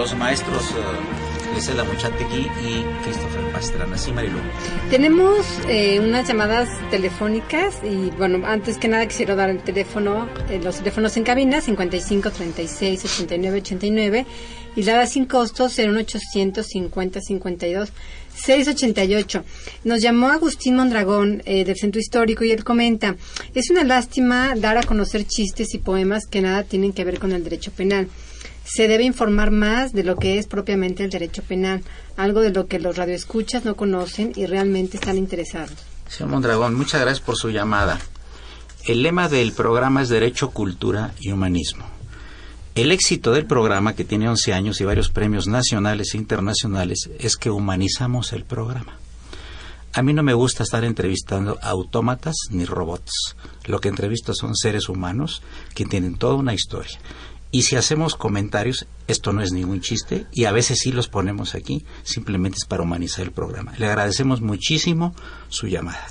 Los 0.00 0.16
maestros 0.16 0.62
uh, 0.70 1.54
Gisela 1.54 1.84
Muchategui 1.84 2.48
y 2.64 2.82
Christopher 3.04 3.52
Pastrana. 3.52 3.98
Sí, 3.98 4.10
Marilu. 4.12 4.38
Tenemos 4.88 5.44
eh, 5.68 6.00
unas 6.00 6.26
llamadas 6.26 6.70
telefónicas 6.90 7.74
y 7.84 8.08
bueno, 8.16 8.46
antes 8.46 8.78
que 8.78 8.88
nada 8.88 9.06
quisiera 9.06 9.34
dar 9.34 9.50
el 9.50 9.62
teléfono, 9.62 10.26
eh, 10.48 10.58
los 10.64 10.76
teléfonos 10.78 11.18
en 11.18 11.24
cabina 11.24 11.60
55 11.60 12.30
36 12.30 13.04
89 13.04 13.58
89 13.58 14.26
y 14.74 14.82
la 14.84 15.06
sin 15.06 15.26
costo 15.26 15.68
01800 15.68 16.66
50 16.66 17.20
52 17.20 17.92
688. 18.36 19.44
Nos 19.84 20.00
llamó 20.00 20.28
Agustín 20.28 20.76
Mondragón 20.76 21.42
eh, 21.44 21.66
del 21.66 21.76
Centro 21.76 22.00
Histórico 22.00 22.42
y 22.42 22.52
él 22.52 22.64
comenta, 22.64 23.16
es 23.54 23.68
una 23.68 23.84
lástima 23.84 24.54
dar 24.56 24.78
a 24.78 24.82
conocer 24.82 25.26
chistes 25.26 25.74
y 25.74 25.78
poemas 25.78 26.26
que 26.26 26.40
nada 26.40 26.62
tienen 26.62 26.94
que 26.94 27.04
ver 27.04 27.18
con 27.18 27.32
el 27.32 27.44
derecho 27.44 27.70
penal. 27.70 28.08
Se 28.72 28.86
debe 28.86 29.02
informar 29.02 29.50
más 29.50 29.92
de 29.92 30.04
lo 30.04 30.14
que 30.14 30.38
es 30.38 30.46
propiamente 30.46 31.02
el 31.02 31.10
derecho 31.10 31.42
penal, 31.42 31.82
algo 32.16 32.40
de 32.40 32.50
lo 32.50 32.68
que 32.68 32.78
los 32.78 32.96
radioescuchas 32.96 33.64
no 33.64 33.74
conocen 33.74 34.32
y 34.36 34.46
realmente 34.46 34.96
están 34.96 35.18
interesados. 35.18 35.74
Señor 36.06 36.30
Mondragón, 36.30 36.76
muchas 36.76 37.00
gracias 37.00 37.20
por 37.20 37.36
su 37.36 37.50
llamada. 37.50 37.98
El 38.86 39.02
lema 39.02 39.28
del 39.28 39.52
programa 39.52 40.02
es 40.02 40.08
Derecho, 40.08 40.50
Cultura 40.50 41.12
y 41.18 41.32
Humanismo. 41.32 41.84
El 42.76 42.92
éxito 42.92 43.32
del 43.32 43.44
programa, 43.44 43.96
que 43.96 44.04
tiene 44.04 44.28
11 44.28 44.52
años 44.52 44.80
y 44.80 44.84
varios 44.84 45.08
premios 45.08 45.48
nacionales 45.48 46.14
e 46.14 46.18
internacionales, 46.18 47.10
es 47.18 47.36
que 47.36 47.50
humanizamos 47.50 48.32
el 48.32 48.44
programa. 48.44 48.96
A 49.92 50.02
mí 50.02 50.12
no 50.12 50.22
me 50.22 50.34
gusta 50.34 50.62
estar 50.62 50.84
entrevistando 50.84 51.58
autómatas 51.60 52.36
ni 52.50 52.64
robots. 52.64 53.34
Lo 53.64 53.80
que 53.80 53.88
entrevisto 53.88 54.32
son 54.34 54.54
seres 54.54 54.88
humanos 54.88 55.42
que 55.74 55.84
tienen 55.84 56.14
toda 56.14 56.34
una 56.34 56.54
historia. 56.54 56.96
Y 57.52 57.62
si 57.62 57.76
hacemos 57.76 58.14
comentarios, 58.14 58.86
esto 59.08 59.32
no 59.32 59.42
es 59.42 59.52
ningún 59.52 59.80
chiste 59.80 60.26
y 60.32 60.44
a 60.44 60.52
veces 60.52 60.78
sí 60.78 60.92
los 60.92 61.08
ponemos 61.08 61.54
aquí, 61.54 61.84
simplemente 62.04 62.58
es 62.58 62.64
para 62.64 62.82
humanizar 62.82 63.24
el 63.24 63.32
programa. 63.32 63.74
Le 63.78 63.86
agradecemos 63.86 64.40
muchísimo 64.40 65.14
su 65.48 65.66
llamada. 65.66 66.06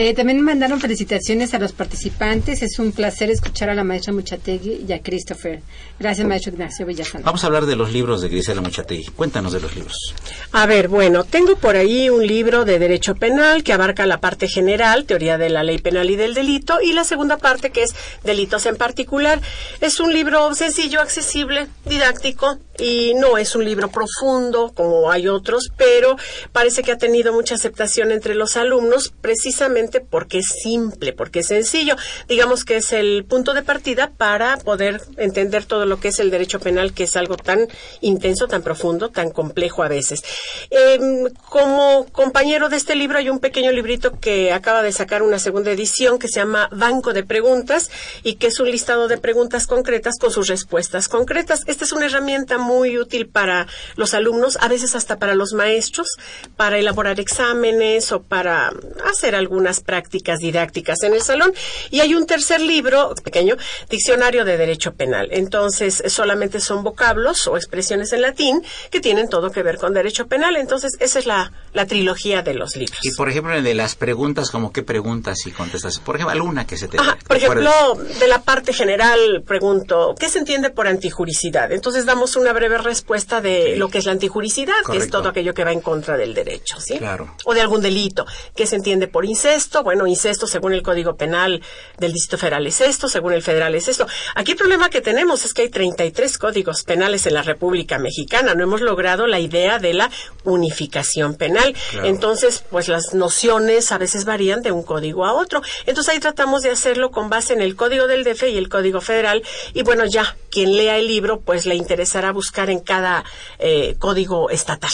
Eh, 0.00 0.14
también 0.14 0.40
mandaron 0.42 0.80
felicitaciones 0.80 1.54
a 1.54 1.58
los 1.58 1.72
participantes. 1.72 2.62
Es 2.62 2.78
un 2.78 2.92
placer 2.92 3.30
escuchar 3.30 3.68
a 3.68 3.74
la 3.74 3.82
maestra 3.82 4.12
Muchategui 4.12 4.84
y 4.88 4.92
a 4.92 5.02
Christopher. 5.02 5.60
Gracias, 5.98 6.24
maestro 6.24 6.52
Ignacio 6.52 6.86
Villasana. 6.86 7.24
Vamos 7.24 7.42
a 7.42 7.48
hablar 7.48 7.66
de 7.66 7.74
los 7.74 7.92
libros 7.92 8.22
de 8.22 8.28
Grisela 8.28 8.60
Muchategui. 8.60 9.06
Cuéntanos 9.06 9.52
de 9.52 9.60
los 9.60 9.74
libros. 9.74 10.14
A 10.52 10.66
ver, 10.66 10.86
bueno, 10.86 11.24
tengo 11.24 11.56
por 11.56 11.74
ahí 11.74 12.10
un 12.10 12.24
libro 12.24 12.64
de 12.64 12.78
Derecho 12.78 13.16
Penal 13.16 13.64
que 13.64 13.72
abarca 13.72 14.06
la 14.06 14.20
parte 14.20 14.46
general, 14.46 15.04
teoría 15.04 15.36
de 15.36 15.48
la 15.48 15.64
ley 15.64 15.78
penal 15.78 16.08
y 16.10 16.14
del 16.14 16.32
delito, 16.32 16.80
y 16.80 16.92
la 16.92 17.02
segunda 17.02 17.36
parte 17.36 17.70
que 17.70 17.82
es 17.82 17.96
delitos 18.22 18.66
en 18.66 18.76
particular. 18.76 19.40
Es 19.80 19.98
un 19.98 20.12
libro 20.12 20.54
sencillo, 20.54 21.00
accesible, 21.00 21.66
didáctico, 21.86 22.60
y 22.78 23.14
no 23.14 23.36
es 23.36 23.56
un 23.56 23.64
libro 23.64 23.90
profundo 23.90 24.72
como 24.76 25.10
hay 25.10 25.26
otros, 25.26 25.72
pero 25.76 26.16
parece 26.52 26.84
que 26.84 26.92
ha 26.92 26.98
tenido 26.98 27.32
mucha 27.32 27.56
aceptación 27.56 28.12
entre 28.12 28.36
los 28.36 28.56
alumnos 28.56 29.12
precisamente 29.20 29.87
porque 30.00 30.38
es 30.38 30.46
simple, 30.62 31.12
porque 31.12 31.40
es 31.40 31.48
sencillo. 31.48 31.96
Digamos 32.28 32.64
que 32.64 32.76
es 32.76 32.92
el 32.92 33.24
punto 33.24 33.54
de 33.54 33.62
partida 33.62 34.10
para 34.16 34.56
poder 34.58 35.00
entender 35.16 35.64
todo 35.64 35.86
lo 35.86 36.00
que 36.00 36.08
es 36.08 36.18
el 36.18 36.30
derecho 36.30 36.60
penal, 36.60 36.92
que 36.92 37.04
es 37.04 37.16
algo 37.16 37.36
tan 37.36 37.68
intenso, 38.00 38.48
tan 38.48 38.62
profundo, 38.62 39.10
tan 39.10 39.30
complejo 39.30 39.82
a 39.82 39.88
veces. 39.88 40.22
Em, 40.70 41.28
como 41.48 42.06
compañero 42.12 42.68
de 42.68 42.76
este 42.76 42.94
libro 42.94 43.18
hay 43.18 43.30
un 43.30 43.40
pequeño 43.40 43.72
librito 43.72 44.18
que 44.20 44.52
acaba 44.52 44.82
de 44.82 44.92
sacar 44.92 45.22
una 45.22 45.38
segunda 45.38 45.70
edición 45.70 46.18
que 46.18 46.28
se 46.28 46.40
llama 46.40 46.68
Banco 46.72 47.12
de 47.12 47.24
Preguntas 47.24 47.90
y 48.22 48.34
que 48.34 48.48
es 48.48 48.60
un 48.60 48.70
listado 48.70 49.08
de 49.08 49.18
preguntas 49.18 49.66
concretas 49.66 50.18
con 50.18 50.30
sus 50.30 50.48
respuestas 50.48 51.08
concretas. 51.08 51.62
Esta 51.66 51.84
es 51.84 51.92
una 51.92 52.06
herramienta 52.06 52.58
muy 52.58 52.98
útil 52.98 53.28
para 53.28 53.66
los 53.96 54.14
alumnos, 54.14 54.58
a 54.60 54.68
veces 54.68 54.94
hasta 54.94 55.18
para 55.18 55.34
los 55.34 55.52
maestros, 55.52 56.08
para 56.56 56.78
elaborar 56.78 57.20
exámenes 57.20 58.12
o 58.12 58.22
para 58.22 58.72
hacer 59.04 59.34
prácticas 59.80 60.40
didácticas 60.40 61.02
en 61.02 61.14
el 61.14 61.22
salón. 61.22 61.52
Y 61.90 62.00
hay 62.00 62.14
un 62.14 62.26
tercer 62.26 62.60
libro, 62.60 63.14
pequeño, 63.22 63.56
Diccionario 63.88 64.44
de 64.44 64.56
Derecho 64.56 64.94
Penal. 64.94 65.28
Entonces, 65.30 66.02
solamente 66.06 66.60
son 66.60 66.82
vocablos 66.82 67.46
o 67.46 67.56
expresiones 67.56 68.12
en 68.12 68.22
latín 68.22 68.62
que 68.90 69.00
tienen 69.00 69.28
todo 69.28 69.50
que 69.50 69.62
ver 69.62 69.78
con 69.78 69.94
derecho 69.94 70.26
penal. 70.26 70.56
Entonces, 70.56 70.96
esa 71.00 71.18
es 71.18 71.26
la, 71.26 71.52
la 71.72 71.86
trilogía 71.86 72.42
de 72.42 72.54
los 72.54 72.76
libros. 72.76 72.98
Y 73.02 73.12
por 73.12 73.28
ejemplo, 73.28 73.54
el 73.54 73.64
de 73.64 73.74
las 73.74 73.94
preguntas, 73.94 74.50
como 74.50 74.72
qué 74.72 74.82
preguntas 74.82 75.46
y 75.46 75.50
contestas. 75.50 75.98
Por 75.98 76.16
ejemplo, 76.16 76.32
alguna 76.32 76.66
que 76.66 76.76
se 76.76 76.88
te. 76.88 76.98
Ajá, 76.98 77.18
por 77.26 77.36
ejemplo, 77.36 77.70
de 78.18 78.28
la 78.28 78.42
parte 78.42 78.72
general 78.72 79.42
pregunto, 79.46 80.14
¿qué 80.18 80.28
se 80.28 80.38
entiende 80.38 80.70
por 80.70 80.86
antijuricidad? 80.86 81.72
Entonces 81.72 82.06
damos 82.06 82.36
una 82.36 82.52
breve 82.52 82.78
respuesta 82.78 83.40
de 83.40 83.76
lo 83.76 83.88
que 83.88 83.98
es 83.98 84.04
la 84.04 84.12
antijuricidad, 84.12 84.74
que 84.90 84.98
es 84.98 85.10
todo 85.10 85.28
aquello 85.28 85.54
que 85.54 85.64
va 85.64 85.72
en 85.72 85.80
contra 85.80 86.16
del 86.16 86.34
derecho, 86.34 86.80
¿sí? 86.80 86.98
Claro. 86.98 87.34
O 87.44 87.54
de 87.54 87.60
algún 87.60 87.80
delito. 87.82 88.26
¿Qué 88.54 88.66
se 88.66 88.76
entiende 88.76 89.08
por 89.08 89.24
incesto? 89.24 89.57
Bueno, 89.82 90.06
incesto 90.06 90.46
según 90.46 90.72
el 90.72 90.82
Código 90.82 91.16
Penal 91.16 91.62
del 91.98 92.12
Distrito 92.12 92.38
Federal 92.38 92.66
es 92.66 92.80
esto, 92.80 93.08
según 93.08 93.32
el 93.32 93.42
federal 93.42 93.74
es 93.74 93.88
esto. 93.88 94.06
Aquí 94.36 94.52
el 94.52 94.58
problema 94.58 94.88
que 94.88 95.00
tenemos 95.00 95.44
es 95.44 95.52
que 95.52 95.62
hay 95.62 95.68
33 95.68 96.38
códigos 96.38 96.84
penales 96.84 97.26
en 97.26 97.34
la 97.34 97.42
República 97.42 97.98
Mexicana. 97.98 98.54
No 98.54 98.62
hemos 98.62 98.80
logrado 98.80 99.26
la 99.26 99.40
idea 99.40 99.78
de 99.78 99.94
la 99.94 100.10
unificación 100.44 101.34
penal. 101.34 101.74
Claro. 101.90 102.06
Entonces, 102.06 102.64
pues 102.70 102.88
las 102.88 103.14
nociones 103.14 103.90
a 103.90 103.98
veces 103.98 104.24
varían 104.24 104.62
de 104.62 104.70
un 104.70 104.82
código 104.84 105.24
a 105.24 105.34
otro. 105.34 105.60
Entonces 105.86 106.14
ahí 106.14 106.20
tratamos 106.20 106.62
de 106.62 106.70
hacerlo 106.70 107.10
con 107.10 107.28
base 107.28 107.52
en 107.52 107.60
el 107.60 107.74
código 107.74 108.06
del 108.06 108.24
DF 108.24 108.44
y 108.44 108.58
el 108.58 108.68
código 108.68 109.00
federal. 109.00 109.42
Y 109.74 109.82
bueno, 109.82 110.04
ya, 110.06 110.36
quien 110.50 110.76
lea 110.76 110.98
el 110.98 111.08
libro, 111.08 111.40
pues 111.40 111.66
le 111.66 111.74
interesará 111.74 112.32
buscar 112.32 112.70
en 112.70 112.80
cada 112.80 113.24
eh, 113.58 113.96
código 113.98 114.50
estatal. 114.50 114.92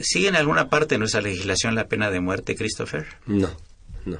¿Sigue 0.00 0.28
en 0.28 0.36
alguna 0.36 0.68
parte 0.68 0.94
de 0.94 0.98
nuestra 0.98 1.20
legislación 1.20 1.74
la 1.74 1.88
pena 1.88 2.10
de 2.10 2.20
muerte, 2.20 2.56
Christopher? 2.56 3.06
No, 3.26 3.50
no. 4.04 4.18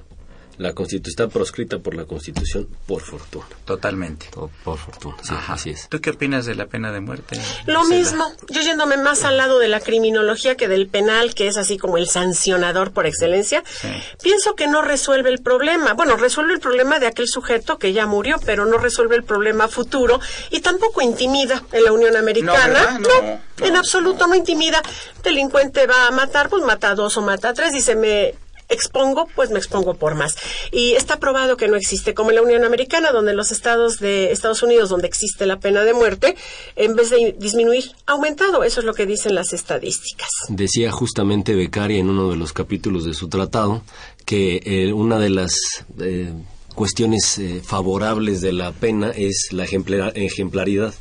La 0.58 0.72
Constitución 0.72 1.10
está 1.10 1.28
proscrita 1.28 1.78
por 1.78 1.94
la 1.94 2.04
Constitución 2.04 2.68
por 2.86 3.02
fortuna. 3.02 3.46
Totalmente. 3.64 4.26
Por 4.32 4.78
fortuna, 4.78 5.16
sí, 5.22 5.34
Ajá. 5.34 5.54
así 5.54 5.70
es. 5.70 5.88
¿Tú 5.88 6.00
qué 6.00 6.10
opinas 6.10 6.46
de 6.46 6.54
la 6.54 6.66
pena 6.66 6.92
de 6.92 7.00
muerte? 7.00 7.40
Lo 7.66 7.80
Marcela? 7.80 7.96
mismo, 7.98 8.32
yo 8.50 8.60
yéndome 8.62 8.96
más 8.96 9.24
al 9.24 9.36
lado 9.36 9.58
de 9.58 9.68
la 9.68 9.80
criminología 9.80 10.56
que 10.56 10.68
del 10.68 10.86
penal, 10.88 11.34
que 11.34 11.48
es 11.48 11.56
así 11.56 11.76
como 11.78 11.98
el 11.98 12.08
sancionador 12.08 12.92
por 12.92 13.06
excelencia, 13.06 13.62
Sí. 13.66 13.88
pienso 14.22 14.54
que 14.54 14.66
no 14.68 14.82
resuelve 14.82 15.30
el 15.30 15.40
problema. 15.42 15.94
Bueno, 15.94 16.16
resuelve 16.16 16.54
el 16.54 16.60
problema 16.60 16.98
de 17.00 17.06
aquel 17.06 17.28
sujeto 17.28 17.78
que 17.78 17.92
ya 17.92 18.06
murió, 18.06 18.36
pero 18.44 18.64
no 18.66 18.78
resuelve 18.78 19.16
el 19.16 19.24
problema 19.24 19.68
futuro 19.68 20.20
y 20.50 20.60
tampoco 20.60 21.02
intimida 21.02 21.62
en 21.72 21.84
la 21.84 21.92
Unión 21.92 22.16
Americana. 22.16 22.98
No, 23.00 23.08
no, 23.08 23.40
en 23.66 23.76
absoluto 23.76 24.26
no 24.26 24.34
intimida. 24.34 24.82
Delincuente 25.22 25.86
va 25.86 26.06
a 26.08 26.10
matar, 26.10 26.48
pues 26.48 26.62
mata 26.64 26.90
a 26.90 26.94
dos 26.94 27.16
o 27.16 27.22
mata 27.22 27.50
a 27.50 27.54
tres, 27.54 27.72
dice 27.72 27.94
me 27.94 28.34
expongo, 28.74 29.28
pues 29.34 29.50
me 29.50 29.58
expongo 29.58 29.94
por 29.94 30.14
más. 30.14 30.36
Y 30.70 30.92
está 30.92 31.18
probado 31.18 31.56
que 31.56 31.68
no 31.68 31.76
existe, 31.76 32.12
como 32.14 32.30
en 32.30 32.36
la 32.36 32.42
Unión 32.42 32.64
Americana, 32.64 33.12
donde 33.12 33.32
los 33.34 33.52
estados 33.52 33.98
de 33.98 34.32
Estados 34.32 34.62
Unidos, 34.62 34.88
donde 34.90 35.06
existe 35.08 35.46
la 35.46 35.58
pena 35.60 35.84
de 35.84 35.94
muerte, 35.94 36.36
en 36.76 36.94
vez 36.94 37.10
de 37.10 37.34
disminuir, 37.38 37.92
ha 38.06 38.12
aumentado. 38.12 38.64
Eso 38.64 38.80
es 38.80 38.86
lo 38.86 38.94
que 38.94 39.06
dicen 39.06 39.34
las 39.34 39.52
estadísticas. 39.52 40.28
Decía 40.48 40.90
justamente 40.92 41.54
Beccaria 41.54 41.98
en 41.98 42.10
uno 42.10 42.30
de 42.30 42.36
los 42.36 42.52
capítulos 42.52 43.04
de 43.04 43.14
su 43.14 43.28
tratado 43.28 43.82
que 44.26 44.60
eh, 44.64 44.92
una 44.92 45.18
de 45.18 45.30
las 45.30 45.54
eh, 46.00 46.32
cuestiones 46.74 47.38
eh, 47.38 47.62
favorables 47.64 48.40
de 48.40 48.52
la 48.52 48.72
pena 48.72 49.10
es 49.14 49.48
la 49.52 49.64
ejemplar- 49.64 50.12
ejemplaridad. 50.16 50.94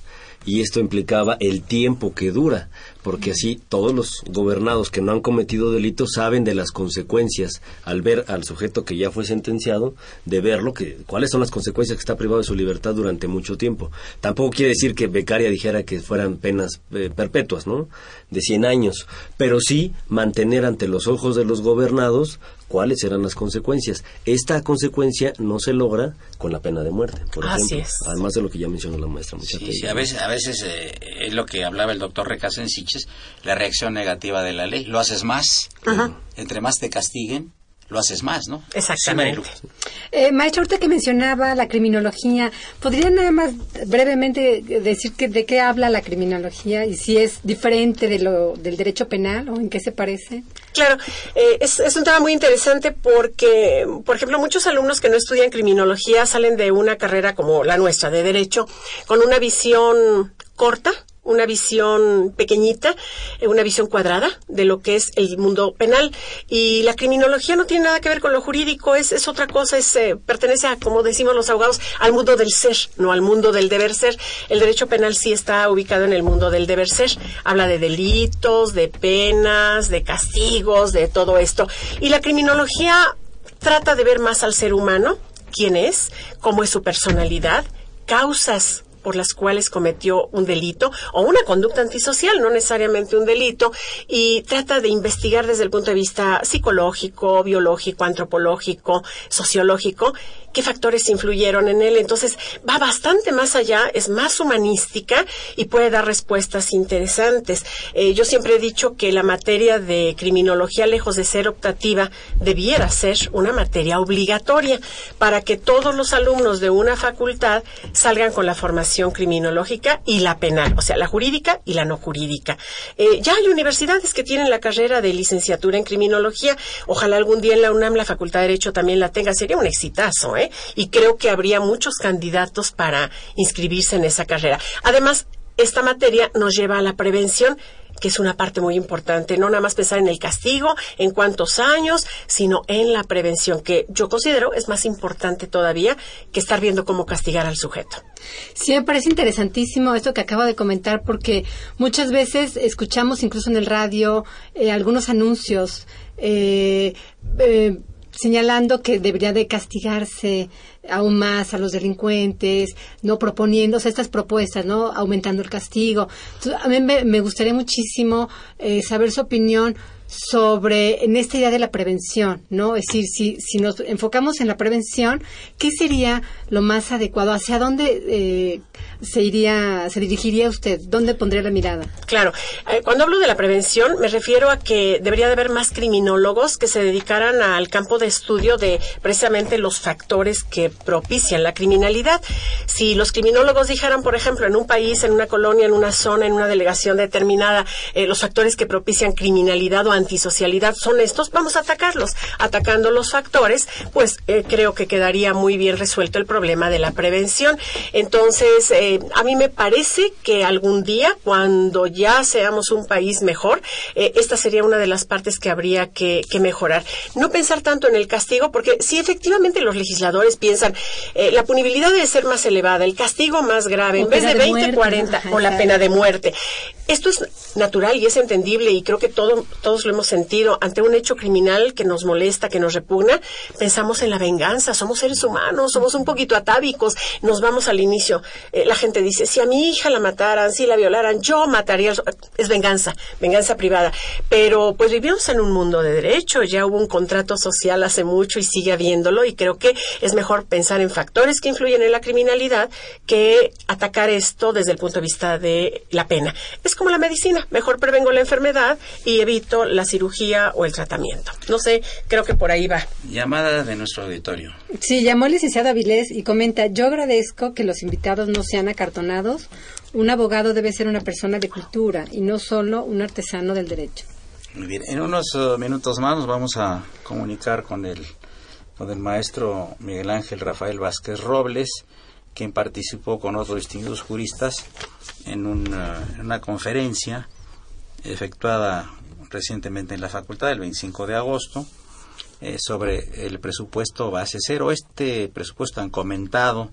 Y 0.46 0.60
esto 0.60 0.82
implicaba 0.82 1.38
el 1.40 1.64
tiempo 1.64 2.14
que 2.14 2.32
dura, 2.32 2.70
porque 3.04 3.32
así 3.32 3.60
todos 3.70 3.94
los 3.94 4.24
gobernados 4.28 4.90
que 4.90 5.02
no 5.02 5.12
han 5.12 5.22
cometido 5.22 5.72
delitos 5.72 6.12
saben 6.16 6.44
de 6.44 6.56
las 6.56 6.72
consecuencias 6.72 7.62
al 7.84 8.02
ver 8.02 8.26
al 8.28 8.44
sujeto 8.44 8.86
que 8.86 8.98
ya 8.98 9.12
fue 9.12 9.26
sentenciado, 9.26 9.94
de 10.26 10.42
verlo, 10.42 10.74
que, 10.74 10.98
cuáles 11.06 11.30
son 11.30 11.42
las 11.42 11.52
consecuencias 11.52 11.98
que 11.98 12.02
está 12.02 12.16
privado 12.16 12.40
de 12.40 12.46
su 12.46 12.56
libertad 12.56 12.96
durante 12.96 13.28
mucho 13.28 13.58
tiempo. 13.58 13.92
Tampoco 14.22 14.52
quiere 14.52 14.70
decir 14.70 14.96
que 14.96 15.08
Becaria 15.08 15.50
dijera 15.50 15.84
que 15.84 16.00
fueran 16.00 16.38
penas 16.38 16.82
eh, 16.92 17.12
perpetuas, 17.14 17.68
¿no? 17.68 17.90
De 18.32 18.42
100 18.42 18.66
años, 18.66 19.08
pero 19.38 19.60
sí 19.60 19.94
mantener 20.08 20.66
ante 20.66 20.88
los 20.88 21.08
ojos 21.08 21.36
de 21.36 21.46
los 21.46 21.62
gobernados 21.62 22.40
cuáles 22.68 23.00
serán 23.00 23.22
las 23.22 23.36
consecuencias. 23.36 24.04
Esta 24.26 24.62
consecuencia 24.64 25.34
no 25.40 25.60
se 25.60 25.74
logra 25.74 26.16
con 26.38 26.52
la 26.52 26.62
pena 26.62 26.84
de 26.84 26.92
muerte, 26.92 27.22
por 27.34 27.46
Así 27.48 27.66
ejemplo. 27.76 27.86
es. 27.88 27.94
Además 28.08 28.34
de 28.34 28.42
lo 28.42 28.50
que 28.50 28.60
ya 28.60 28.68
mencionó 28.68 28.98
la 28.98 29.08
maestra 29.08 29.40
Sí, 29.42 29.72
sí, 29.74 29.88
a 29.88 29.94
veces, 29.94 30.20
a 30.20 30.28
veces 30.28 30.64
eh, 30.66 30.94
es 31.22 31.34
lo 31.34 31.46
que 31.46 31.64
hablaba 31.64 31.92
el 31.92 32.00
doctor 32.00 32.28
Recasensiches, 32.28 33.08
la 33.44 33.56
reacción 33.56 33.94
negativa 33.94 34.44
de 34.44 34.54
la 34.54 34.68
ley. 34.68 34.86
Lo 34.86 35.00
haces 35.00 35.24
más, 35.24 35.70
entre 36.36 36.62
más 36.62 36.76
te 36.80 36.90
castiguen, 36.90 37.52
lo 37.90 38.00
haces 38.00 38.24
más, 38.24 38.48
¿no? 38.48 38.64
Exactamente. 38.74 39.42
Sí. 39.62 39.68
Eh, 40.12 40.32
maestro, 40.32 40.62
ahorita 40.62 40.80
que 40.80 40.88
mencionaba 40.88 41.56
la 41.56 41.68
criminología, 41.68 42.52
¿podría 42.80 43.10
nada 43.10 43.32
más 43.32 43.54
brevemente 43.88 44.62
decir 44.62 45.14
que, 45.14 45.28
de 45.28 45.46
qué 45.46 45.60
habla 45.60 45.90
la 45.90 46.02
criminología 46.02 46.86
y 46.86 46.96
si 46.96 47.18
es 47.18 47.40
diferente 47.44 48.08
de 48.08 48.20
lo, 48.20 48.54
del 48.54 48.78
derecho 48.78 49.08
penal 49.08 49.50
o 49.50 49.56
en 49.58 49.70
qué 49.70 49.80
se 49.80 49.92
parece? 49.92 50.44
Claro, 50.74 50.98
eh, 51.36 51.58
es, 51.60 51.80
es 51.80 51.96
un 51.96 52.04
tema 52.04 52.20
muy 52.20 52.34
interesante 52.34 52.92
porque, 52.92 53.86
por 54.06 54.16
ejemplo, 54.16 54.40
muchos 54.40 54.68
alumnos 54.68 55.02
que 55.02 55.10
no 55.10 55.18
estudian 55.18 55.50
criminología 55.50 56.26
salen 56.26 56.58
de 56.58 56.72
una 56.72 56.98
carrera 56.98 57.36
como 57.36 57.64
la 57.64 57.78
nuestra, 57.78 58.10
de 58.10 58.24
derecho, 58.24 58.68
con 59.06 59.22
una 59.22 59.40
visión 59.40 60.34
corta, 60.56 60.92
una 61.24 61.46
visión 61.46 62.34
pequeñita, 62.36 62.96
eh, 63.40 63.48
una 63.48 63.64
visión 63.64 63.88
cuadrada 63.88 64.30
de 64.48 64.66
lo 64.66 64.82
que 64.82 64.96
es 64.96 65.12
el 65.16 65.38
mundo 65.38 65.74
penal. 65.74 66.12
Y 66.48 66.84
la 66.84 66.96
criminología 66.96 67.56
no 67.56 67.66
tiene 67.66 67.86
nada 67.86 68.02
que 68.02 68.10
ver 68.10 68.22
con 68.22 68.34
lo 68.34 68.42
jurídico, 68.42 68.96
es, 68.96 69.12
es 69.12 69.28
otra 69.28 69.48
cosa, 69.48 69.78
es, 69.78 69.96
eh, 69.96 70.16
pertenece 70.16 70.68
a, 70.68 70.78
como 70.78 71.04
decimos 71.04 71.36
los 71.36 71.50
abogados, 71.50 71.80
al 72.00 72.14
mundo 72.14 72.36
del 72.36 72.52
ser, 72.52 72.78
no 72.98 73.12
al 73.12 73.22
mundo 73.22 73.52
del 73.52 73.70
deber 73.70 73.94
ser. 73.94 74.18
El 74.50 74.60
derecho 74.60 74.88
penal 74.88 75.16
sí 75.16 75.34
está 75.34 75.70
ubicado 75.70 76.06
en 76.06 76.14
el 76.14 76.24
mundo 76.24 76.50
del 76.50 76.68
deber 76.68 76.90
ser. 76.90 77.12
Habla 77.44 77.68
de 77.68 77.80
delitos, 77.80 78.74
de 78.74 78.90
penas, 78.90 79.90
de 79.90 80.04
castigos, 80.04 80.92
de 80.92 81.08
todo 81.08 81.38
esto. 81.38 81.68
Y 82.02 82.10
la 82.10 82.22
criminología 82.22 83.16
trata 83.60 83.96
de 83.96 84.04
ver 84.04 84.20
más 84.20 84.44
al 84.44 84.54
ser 84.54 84.74
humano, 84.74 85.18
quién 85.52 85.76
es, 85.76 86.12
cómo 86.42 86.64
es 86.64 86.70
su 86.70 86.84
personalidad, 86.84 87.66
causas 88.06 88.84
por 89.04 89.16
las 89.16 89.34
cuales 89.34 89.70
cometió 89.70 90.28
un 90.32 90.46
delito 90.46 90.92
o 91.12 91.22
una 91.22 91.44
conducta 91.44 91.82
antisocial, 91.82 92.40
no 92.42 92.50
necesariamente 92.50 93.18
un 93.18 93.26
delito, 93.26 93.72
y 94.08 94.42
trata 94.44 94.80
de 94.80 94.88
investigar 94.88 95.46
desde 95.46 95.64
el 95.64 95.70
punto 95.70 95.92
de 95.92 95.96
vista 95.96 96.42
psicológico, 96.44 97.44
biológico, 97.44 98.04
antropológico, 98.04 99.04
sociológico, 99.30 100.14
qué 100.54 100.62
factores 100.62 101.10
influyeron 101.10 101.68
en 101.68 101.82
él. 101.82 101.98
Entonces, 101.98 102.38
va 102.68 102.78
bastante 102.78 103.32
más 103.32 103.56
allá, 103.56 103.90
es 103.94 104.10
más 104.10 104.40
humanística 104.40 105.26
y 105.56 105.66
puede 105.66 105.90
dar 105.90 106.06
respuestas 106.06 106.72
interesantes. 106.72 107.66
Eh, 107.94 108.14
yo 108.14 108.24
siempre 108.24 108.56
he 108.56 108.60
dicho 108.60 108.96
que 108.96 109.12
la 109.12 109.24
materia 109.24 109.80
de 109.80 110.16
criminología, 110.18 110.88
lejos 110.88 111.16
de 111.16 111.26
ser 111.26 111.48
optativa, 111.48 112.12
debiera 112.40 112.90
ser 112.90 113.18
una 113.32 113.52
materia 113.52 114.00
obligatoria 114.00 114.80
para 115.18 115.42
que 115.42 115.58
todos 115.58 115.96
los 115.96 116.14
alumnos 116.14 116.60
de 116.60 116.70
una 116.70 116.96
facultad 116.96 117.64
salgan 117.92 118.32
con 118.32 118.46
la 118.46 118.56
formación 118.56 119.12
criminológica 119.12 120.02
y 120.06 120.20
la 120.20 120.38
penal, 120.38 120.74
o 120.78 120.82
sea, 120.82 120.98
la 120.98 121.08
jurídica 121.08 121.62
y 121.66 121.74
la 121.74 121.86
no 121.86 121.98
jurídica. 121.98 122.58
Eh, 122.98 123.22
ya 123.22 123.36
hay 123.36 123.48
universidades 123.48 124.14
que 124.14 124.24
tienen 124.24 124.50
la 124.50 124.60
carrera 124.60 125.02
de 125.02 125.14
licenciatura 125.14 125.78
en 125.78 125.84
criminología. 125.84 126.58
Ojalá 126.88 127.18
algún 127.18 127.42
día 127.42 127.54
en 127.54 127.62
la 127.62 127.72
UNAM 127.72 127.96
la 127.96 128.06
Facultad 128.06 128.42
de 128.42 128.48
Derecho 128.48 128.74
también 128.74 129.00
la 129.00 129.12
tenga. 129.12 129.34
Sería 129.34 129.58
un 129.58 129.66
exitazo, 129.66 130.38
¿eh? 130.38 130.43
Y 130.76 130.90
creo 130.90 131.18
que 131.18 131.30
habría 131.30 131.60
muchos 131.60 131.96
candidatos 131.96 132.72
para 132.72 133.12
inscribirse 133.36 133.96
en 133.96 134.06
esa 134.06 134.26
carrera. 134.26 134.60
Además, 134.84 135.28
esta 135.58 135.84
materia 135.84 136.32
nos 136.34 136.56
lleva 136.56 136.78
a 136.78 136.82
la 136.82 136.96
prevención 136.96 137.58
que 138.00 138.10
es 138.10 138.20
una 138.20 138.36
parte 138.36 138.60
muy 138.60 138.76
importante, 138.76 139.38
no 139.38 139.50
nada 139.50 139.62
más 139.62 139.76
pensar 139.76 140.00
en 140.00 140.08
el 140.08 140.20
castigo, 140.20 140.76
en 140.98 141.12
cuántos 141.12 141.60
años, 141.60 142.06
sino 142.28 142.64
en 142.68 142.92
la 142.92 143.04
prevención, 143.04 143.62
que 143.62 143.86
yo 143.88 144.10
considero 144.10 144.52
es 144.52 144.68
más 144.68 144.84
importante 144.84 145.48
todavía 145.48 145.96
que 146.34 146.42
estar 146.42 146.60
viendo 146.60 146.84
cómo 146.84 147.06
castigar 147.06 147.46
al 147.46 147.56
sujeto. 147.56 148.04
Sí, 148.56 148.74
me 148.74 148.84
parece 148.84 149.10
interesantísimo 149.10 149.96
esto 149.96 150.14
que 150.14 150.20
acaba 150.20 150.46
de 150.46 150.56
comentar 150.56 151.04
porque 151.04 151.46
muchas 151.78 152.12
veces 152.12 152.58
escuchamos 152.58 153.24
incluso 153.24 153.50
en 153.50 153.56
el 153.56 153.66
radio 153.66 154.26
eh, 154.54 154.72
algunos 154.72 155.08
anuncios 155.08 155.88
eh, 156.18 156.96
eh, 157.40 157.80
señalando 158.14 158.82
que 158.82 159.00
debería 159.00 159.34
de 159.34 159.48
castigarse 159.48 160.50
aún 160.90 161.18
más 161.18 161.54
a 161.54 161.58
los 161.58 161.72
delincuentes, 161.72 162.76
no 163.02 163.18
proponiendo 163.18 163.78
estas 163.78 164.08
propuestas, 164.08 164.66
no 164.66 164.92
aumentando 164.92 165.42
el 165.42 165.50
castigo. 165.50 166.08
A 166.62 166.68
mí 166.68 166.82
me, 166.82 167.04
me 167.04 167.20
gustaría 167.22 167.54
muchísimo 167.54 168.30
eh, 168.60 168.82
saber 168.82 169.12
su 169.12 169.22
opinión 169.22 169.76
sobre 170.08 171.04
en 171.04 171.16
esta 171.16 171.38
idea 171.38 171.50
de 171.50 171.60
la 171.60 171.72
prevención, 171.72 172.42
¿no? 172.50 172.76
Es 172.76 172.86
decir, 172.86 173.06
si, 173.06 173.38
si 173.40 173.58
nos 173.58 173.80
enfocamos 173.80 174.42
en 174.42 174.48
la 174.48 174.58
prevención, 174.58 175.24
¿qué 175.58 175.72
sería 175.72 176.22
lo 176.50 176.62
más 176.62 176.92
adecuado? 176.92 177.32
¿Hacia 177.32 177.58
dónde 177.58 178.04
eh, 178.08 178.62
se 179.04 179.22
iría, 179.22 179.90
se 179.90 180.00
dirigiría 180.00 180.50
usted? 180.50 180.80
¿Dónde 180.84 181.16
pondría 181.16 181.42
la 181.42 181.50
mirada? 181.50 181.86
Claro, 182.06 182.34
eh, 182.72 182.82
cuando 182.84 183.04
hablo 183.04 183.20
de 183.20 183.28
la 183.28 183.36
prevención 183.36 184.00
me 184.00 184.08
refiero 184.08 184.50
a 184.50 184.58
que 184.58 185.00
debería 185.02 185.28
de 185.28 185.34
haber 185.34 185.50
más 185.50 185.72
criminólogos 185.72 186.58
que 186.58 186.68
se 186.68 186.84
dedicaran 186.84 187.42
al 187.42 187.70
campo 187.70 187.98
de 187.98 188.08
estudio 188.08 188.58
de 188.58 188.80
precisamente 189.02 189.58
los 189.58 189.80
factores 189.80 190.44
que 190.44 190.70
propician 190.70 191.44
la 191.44 191.54
criminalidad. 191.54 192.22
Si 192.66 192.96
los 192.96 193.12
criminólogos 193.12 193.68
dijeran, 193.68 194.04
por 194.04 194.16
ejemplo, 194.16 194.46
en 194.46 194.56
un 194.56 194.68
país, 194.68 195.04
en 195.04 195.12
una 195.12 195.28
colonia, 195.28 195.66
en 195.66 195.74
una 195.74 195.92
zona, 195.92 196.26
en 196.26 196.34
una 196.34 196.48
delegación 196.48 196.98
determinada, 196.98 197.66
eh, 197.94 198.08
los 198.08 198.22
factores 198.22 198.56
que 198.56 198.66
propician 198.66 199.14
criminalidad 199.14 199.86
o 199.88 199.92
antisocialidad 199.92 200.76
son 200.76 201.00
estos, 201.00 201.32
vamos 201.32 201.56
a 201.56 201.62
atacarlos. 201.62 202.12
Atacando 202.40 202.92
los 202.92 203.12
factores, 203.12 203.68
pues 203.94 204.18
eh, 204.28 204.44
creo 204.48 204.74
que 204.74 204.88
quedaría 204.88 205.34
muy 205.34 205.58
bien 205.58 205.78
resuelto 205.78 206.20
el 206.20 206.26
problema 206.26 206.70
de 206.70 206.80
la 206.80 206.92
prevención. 206.92 207.58
Entonces, 207.92 208.72
eh, 208.72 208.93
a 209.16 209.24
mí 209.24 209.36
me 209.36 209.50
parece 209.50 210.14
que 210.24 210.44
algún 210.44 210.84
día, 210.84 211.16
cuando 211.24 211.88
ya 211.88 212.24
seamos 212.24 212.72
un 212.72 212.86
país 212.86 213.22
mejor, 213.22 213.62
eh, 213.96 214.14
esta 214.16 214.38
sería 214.38 214.64
una 214.64 214.78
de 214.78 214.88
las 214.88 215.06
partes 215.06 215.40
que 215.40 215.50
habría 215.50 215.88
que, 215.88 216.22
que 216.30 216.40
mejorar. 216.40 216.84
No 217.16 217.30
pensar 217.30 217.62
tanto 217.62 217.88
en 217.88 217.96
el 217.96 218.08
castigo, 218.08 218.52
porque 218.52 218.78
si 218.80 218.98
efectivamente 218.98 219.62
los 219.62 219.76
legisladores 219.76 220.38
piensan, 220.38 220.76
eh, 221.16 221.32
la 221.32 221.44
punibilidad 221.44 221.92
debe 221.92 222.08
ser 222.08 222.26
más 222.26 222.46
elevada, 222.46 222.86
el 222.86 222.96
castigo 222.96 223.42
más 223.42 223.68
grave, 223.68 224.02
O 224.02 224.04
en 224.04 224.10
vez 224.10 224.24
de 224.24 224.32
pena 224.32 224.46
de 224.46 224.52
20, 224.52 224.60
muerte, 224.60 224.76
40, 224.76 225.18
ajá, 225.18 225.30
o 225.32 225.40
la 225.40 225.58
pena 225.58 225.78
de 225.78 225.90
muerte. 225.90 226.34
Esto 226.88 227.10
es 227.10 227.56
natural 227.56 227.98
y 227.98 228.06
es 228.06 228.18
entendible 228.18 228.72
y 228.72 228.84
creo 228.84 229.00
que 229.00 229.08
todo, 229.08 229.46
todos 229.62 229.86
lo 229.86 229.94
hemos 229.94 230.08
sentido. 230.08 230.58
Ante 230.60 230.82
un 230.82 230.94
hecho 230.94 231.16
criminal 231.16 231.74
que 231.74 231.86
nos 231.86 232.04
molesta, 232.04 232.50
que 232.50 232.60
nos 232.60 232.74
repugna, 232.74 233.22
pensamos 233.58 234.02
en 234.02 234.10
la 234.10 234.18
venganza. 234.18 234.74
Somos 234.74 235.00
seres 235.00 235.24
humanos, 235.24 235.72
somos 235.72 235.96
un 235.96 236.04
poquito 236.04 236.36
atávicos. 236.36 236.96
Nos 237.22 237.40
vamos 237.40 237.70
al 237.70 237.80
inicio. 237.80 238.22
Eh, 238.52 238.66
la 238.66 238.76
gente 238.76 239.02
dice, 239.02 239.26
si 239.26 239.40
a 239.40 239.46
mi 239.46 239.70
hija 239.70 239.90
la 239.90 240.00
mataran, 240.00 240.52
si 240.52 240.66
la 240.66 240.76
violaran, 240.76 241.22
yo 241.22 241.48
mataría. 241.48 241.94
Es 242.38 242.50
venganza, 242.50 242.96
venganza 243.22 243.56
privada. 243.56 243.94
Pero 244.28 244.76
pues 244.78 244.92
vivimos 244.92 245.28
en 245.30 245.40
un 245.40 245.52
mundo 245.52 245.82
de 245.82 245.94
derecho. 245.94 246.44
Ya 246.44 246.66
hubo 246.66 246.78
un 246.78 246.88
contrato 246.88 247.38
social 247.38 247.82
hace 247.84 248.04
mucho 248.04 248.40
y 248.40 248.44
sigue 248.44 248.74
habiéndolo 248.74 249.24
y 249.24 249.36
creo 249.36 249.58
que 249.58 249.74
es 250.02 250.14
mejor 250.14 250.46
pensar 250.46 250.82
en 250.82 250.90
factores 250.90 251.40
que 251.40 251.50
influyen 251.50 251.82
en 251.82 251.92
la 251.92 252.02
criminalidad 252.02 252.70
que 253.06 253.54
atacar 253.68 254.10
esto 254.10 254.52
desde 254.52 254.74
el 254.74 254.78
punto 254.78 254.96
de 254.96 255.02
vista 255.02 255.40
de 255.40 255.86
la 255.90 256.08
pena. 256.08 256.34
Como 256.76 256.90
la 256.90 256.98
medicina, 256.98 257.48
mejor 257.50 257.80
prevengo 257.80 258.12
la 258.12 258.22
enfermedad 258.22 258.78
y 259.06 259.20
evito 259.20 259.66
la 259.66 259.86
cirugía 259.86 260.52
o 260.56 260.66
el 260.66 260.74
tratamiento. 260.74 261.32
No 261.50 261.60
sé, 261.60 261.82
creo 262.08 262.24
que 262.24 262.34
por 262.34 262.52
ahí 262.52 262.68
va. 262.68 262.86
Llamada 263.10 263.64
de 263.64 263.76
nuestro 263.76 264.04
auditorio. 264.04 264.52
Sí, 264.80 265.04
llamó 265.04 265.26
el 265.26 265.34
licenciado 265.34 265.70
Avilés 265.70 266.12
y 266.12 266.24
comenta, 266.24 266.68
yo 266.68 266.88
agradezco 266.88 267.54
que 267.54 267.64
los 267.64 267.84
invitados 267.84 268.28
no 268.28 268.44
sean 268.44 268.68
acartonados. 268.68 269.50
Un 269.94 270.10
abogado 270.10 270.54
debe 270.54 270.74
ser 270.74 270.88
una 270.88 271.02
persona 271.02 271.40
de 271.40 271.50
cultura 271.50 272.06
y 272.12 272.22
no 272.22 272.40
solo 272.40 272.84
un 272.84 273.02
artesano 273.02 273.54
del 273.54 273.68
derecho. 273.68 274.06
Muy 274.56 274.68
bien, 274.68 274.84
en 274.88 275.02
unos 275.02 275.26
eh, 275.36 275.56
minutos 275.58 275.98
más 276.00 276.18
nos 276.18 276.28
vamos 276.28 276.58
a 276.58 276.84
comunicar 277.04 277.64
con 277.64 277.86
el, 277.86 278.06
con 278.78 278.90
el 278.92 279.00
maestro 279.00 279.76
Miguel 279.80 280.12
Ángel 280.12 280.40
Rafael 280.40 280.80
Vázquez 280.80 281.20
Robles, 281.22 281.70
quien 282.34 282.52
participó 282.52 283.20
con 283.20 283.36
otros 283.36 283.58
distinguidos 283.58 284.02
juristas 284.02 284.66
en 285.26 285.46
una, 285.46 286.02
en 286.14 286.22
una 286.22 286.42
conferencia 286.42 287.28
efectuada 288.04 288.92
recientemente 289.30 289.96
en 289.96 290.02
la 290.02 290.10
facultad 290.10 290.52
el 290.52 290.60
25 290.60 291.08
de 291.08 291.16
agosto 291.16 291.66
eh, 292.42 292.58
sobre 292.60 293.26
el 293.26 293.40
presupuesto 293.40 294.12
base 294.12 294.38
cero. 294.46 294.72
Este 294.72 295.30
presupuesto 295.30 295.82
han 295.82 295.90
comentado 295.90 296.72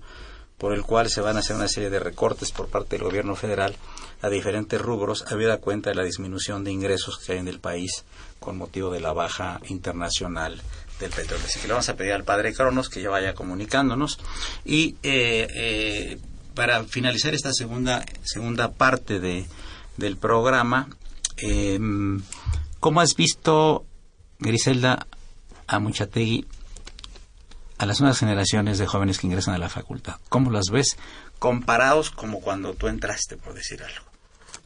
por 0.57 0.73
el 0.73 0.83
cual 0.83 1.09
se 1.09 1.21
van 1.21 1.37
a 1.37 1.39
hacer 1.39 1.55
una 1.55 1.67
serie 1.67 1.89
de 1.89 1.99
recortes 1.99 2.51
por 2.51 2.67
parte 2.67 2.97
del 2.97 3.05
gobierno 3.05 3.35
federal 3.35 3.75
a 4.21 4.29
diferentes 4.29 4.79
rubros, 4.79 5.25
habida 5.31 5.57
cuenta 5.57 5.89
de 5.89 5.95
la 5.95 6.03
disminución 6.03 6.63
de 6.63 6.71
ingresos 6.71 7.17
que 7.17 7.31
hay 7.31 7.39
en 7.39 7.47
el 7.47 7.59
país 7.59 8.05
con 8.39 8.57
motivo 8.57 8.91
de 8.91 8.99
la 8.99 9.13
baja 9.13 9.59
internacional 9.69 10.61
del 11.01 11.11
petróleo. 11.11 11.45
Así 11.45 11.59
que 11.59 11.67
le 11.67 11.73
vamos 11.73 11.89
a 11.89 11.95
pedir 11.95 12.13
al 12.13 12.23
padre 12.23 12.53
Cronos 12.53 12.89
que 12.89 13.01
ya 13.01 13.09
vaya 13.09 13.33
comunicándonos. 13.33 14.19
Y 14.63 14.95
eh, 15.03 15.47
eh, 15.53 16.17
para 16.53 16.83
finalizar 16.85 17.33
esta 17.33 17.51
segunda, 17.53 18.05
segunda 18.23 18.71
parte 18.71 19.19
de, 19.19 19.45
del 19.97 20.17
programa, 20.17 20.87
eh, 21.37 21.79
¿cómo 22.79 23.01
has 23.01 23.15
visto, 23.15 23.85
Griselda, 24.39 25.07
a 25.67 25.79
Muchategui 25.79 26.45
a 27.77 27.85
las 27.87 27.99
nuevas 27.99 28.19
generaciones 28.19 28.77
de 28.77 28.85
jóvenes 28.85 29.17
que 29.17 29.27
ingresan 29.27 29.55
a 29.55 29.57
la 29.57 29.69
facultad? 29.69 30.17
¿Cómo 30.29 30.51
las 30.51 30.69
ves 30.71 30.97
comparados 31.39 32.11
como 32.11 32.39
cuando 32.39 32.73
tú 32.73 32.87
entraste, 32.87 33.37
por 33.37 33.55
decir 33.55 33.81
algo? 33.81 34.11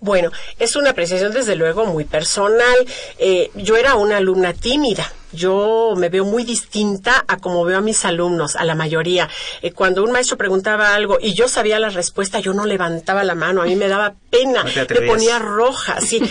Bueno, 0.02 0.32
es 0.60 0.76
una 0.76 0.90
apreciación 0.90 1.32
desde 1.34 1.56
luego 1.56 1.86
muy 1.86 2.04
personal. 2.04 2.76
Eh, 3.18 3.52
yo 3.56 3.78
era 3.78 3.96
una 3.96 4.18
alumna 4.18 4.54
tímida. 4.54 5.12
Yo 5.36 5.94
me 5.98 6.10
veo 6.10 6.26
muy 6.26 6.44
distinta 6.44 7.24
a 7.28 7.38
como 7.38 7.64
veo 7.64 7.78
a 7.78 7.82
mis 7.82 8.06
alumnos, 8.06 8.56
a 8.56 8.64
la 8.64 8.76
mayoría. 8.76 9.30
Eh, 9.62 9.72
cuando 9.72 10.04
un 10.04 10.12
maestro 10.12 10.38
preguntaba 10.38 10.94
algo 10.96 11.18
y 11.22 11.34
yo 11.34 11.48
sabía 11.48 11.80
la 11.80 11.90
respuesta, 11.90 12.40
yo 12.40 12.54
no 12.54 12.66
levantaba 12.66 13.24
la 13.24 13.36
mano. 13.36 13.62
A 13.62 13.66
mí 13.66 13.76
me 13.76 13.88
daba 13.88 14.16
pena, 14.30 14.64
No 14.64 14.86
me 15.02 15.08
ponía 15.08 15.40
roja. 15.40 16.02
Sí. 16.02 16.22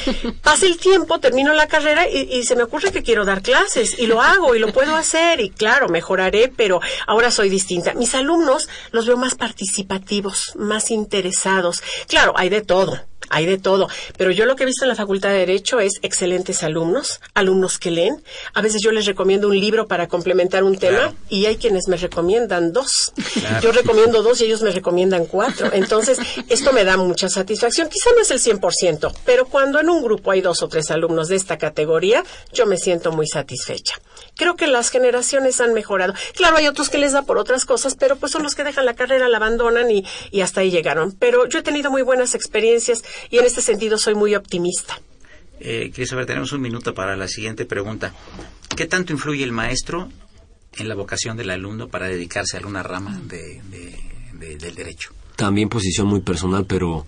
Pasa 0.42 0.66
el 0.66 0.78
tiempo, 0.78 1.20
termino 1.20 1.54
la 1.54 1.66
carrera 1.66 2.08
y, 2.08 2.28
y 2.32 2.44
se 2.44 2.56
me 2.56 2.62
ocurre 2.62 2.92
que 2.92 3.02
quiero 3.02 3.24
dar 3.24 3.42
clases 3.42 3.98
y 3.98 4.06
lo 4.06 4.20
hago 4.20 4.54
y 4.54 4.58
lo 4.58 4.72
puedo 4.72 4.94
hacer 4.96 5.40
y 5.40 5.50
claro, 5.50 5.88
mejoraré, 5.88 6.52
pero 6.54 6.80
ahora 7.06 7.30
soy 7.30 7.48
distinta. 7.48 7.94
Mis 7.94 8.14
alumnos 8.14 8.68
los 8.92 9.06
veo 9.06 9.16
más 9.16 9.34
participativos, 9.34 10.52
más 10.56 10.90
interesados. 10.90 11.82
Claro, 12.08 12.34
hay 12.36 12.48
de 12.48 12.62
todo. 12.62 12.98
Hay 13.30 13.46
de 13.46 13.58
todo, 13.58 13.88
pero 14.16 14.30
yo 14.30 14.46
lo 14.46 14.56
que 14.56 14.62
he 14.64 14.66
visto 14.66 14.84
en 14.84 14.88
la 14.88 14.94
Facultad 14.96 15.30
de 15.30 15.38
Derecho 15.38 15.80
es 15.80 15.94
excelentes 16.02 16.62
alumnos, 16.62 17.20
alumnos 17.34 17.78
que 17.78 17.90
leen. 17.90 18.22
A 18.54 18.62
veces 18.62 18.82
yo 18.82 18.92
les 18.92 19.06
recomiendo 19.06 19.48
un 19.48 19.58
libro 19.58 19.86
para 19.86 20.06
complementar 20.08 20.62
un 20.64 20.76
tema 20.78 20.98
Claro. 20.98 21.14
y 21.28 21.46
hay 21.46 21.56
quienes 21.56 21.88
me 21.88 21.96
recomiendan 21.96 22.72
dos. 22.72 23.12
Claro. 23.34 23.60
Yo 23.62 23.72
recomiendo 23.72 24.22
dos 24.22 24.40
y 24.40 24.44
ellos 24.44 24.62
me 24.62 24.70
recomiendan 24.70 25.26
cuatro. 25.26 25.70
Entonces, 25.72 26.18
esto 26.48 26.72
me 26.72 26.84
da 26.84 26.96
mucha 26.96 27.28
satisfacción. 27.28 27.88
Quizá 27.88 28.10
no 28.14 28.20
es 28.22 28.30
el 28.30 28.38
100%, 28.40 29.12
pero 29.24 29.46
cuando 29.46 29.80
en 29.80 29.88
un 29.90 30.02
grupo 30.02 30.30
hay 30.30 30.40
dos 30.40 30.62
o 30.62 30.68
tres 30.68 30.90
alumnos 30.90 31.28
de 31.28 31.36
esta 31.36 31.58
categoría, 31.58 32.22
yo 32.52 32.66
me 32.66 32.76
siento 32.76 33.12
muy 33.12 33.26
satisfecha. 33.26 33.94
Creo 34.36 34.56
que 34.56 34.66
las 34.66 34.90
generaciones 34.90 35.60
han 35.60 35.72
mejorado. 35.74 36.14
Claro, 36.34 36.56
hay 36.56 36.66
otros 36.66 36.88
que 36.88 36.98
les 36.98 37.12
da 37.12 37.22
por 37.22 37.38
otras 37.38 37.64
cosas, 37.64 37.94
pero 37.98 38.16
pues 38.16 38.32
son 38.32 38.42
los 38.42 38.54
que 38.54 38.64
dejan 38.64 38.84
la 38.86 38.94
carrera, 38.94 39.28
la 39.28 39.36
abandonan 39.36 39.90
y, 39.90 40.04
y 40.30 40.40
hasta 40.40 40.60
ahí 40.60 40.70
llegaron. 40.70 41.12
Pero 41.12 41.46
yo 41.48 41.58
he 41.60 41.62
tenido 41.62 41.90
muy 41.90 42.02
buenas 42.02 42.34
experiencias 42.34 43.02
y 43.30 43.38
en 43.38 43.44
este 43.44 43.62
sentido 43.62 43.98
soy 43.98 44.14
muy 44.14 44.34
optimista. 44.34 45.00
Eh, 45.60 45.90
quería 45.92 46.06
saber, 46.06 46.26
tenemos 46.26 46.52
un 46.52 46.60
minuto 46.60 46.94
para 46.94 47.16
la 47.16 47.28
siguiente 47.28 47.64
pregunta. 47.64 48.12
¿Qué 48.76 48.86
tanto 48.86 49.12
influye 49.12 49.44
el 49.44 49.52
maestro 49.52 50.10
en 50.76 50.88
la 50.88 50.94
vocación 50.94 51.36
del 51.36 51.50
alumno 51.50 51.88
para 51.88 52.08
dedicarse 52.08 52.56
a 52.56 52.60
alguna 52.60 52.82
rama 52.82 53.20
de, 53.24 53.62
de- 53.70 53.98
de- 54.34 54.56
del 54.56 54.74
derecho? 54.74 55.10
También 55.36 55.68
posición 55.68 56.06
muy 56.08 56.20
personal, 56.20 56.64
pero 56.66 57.06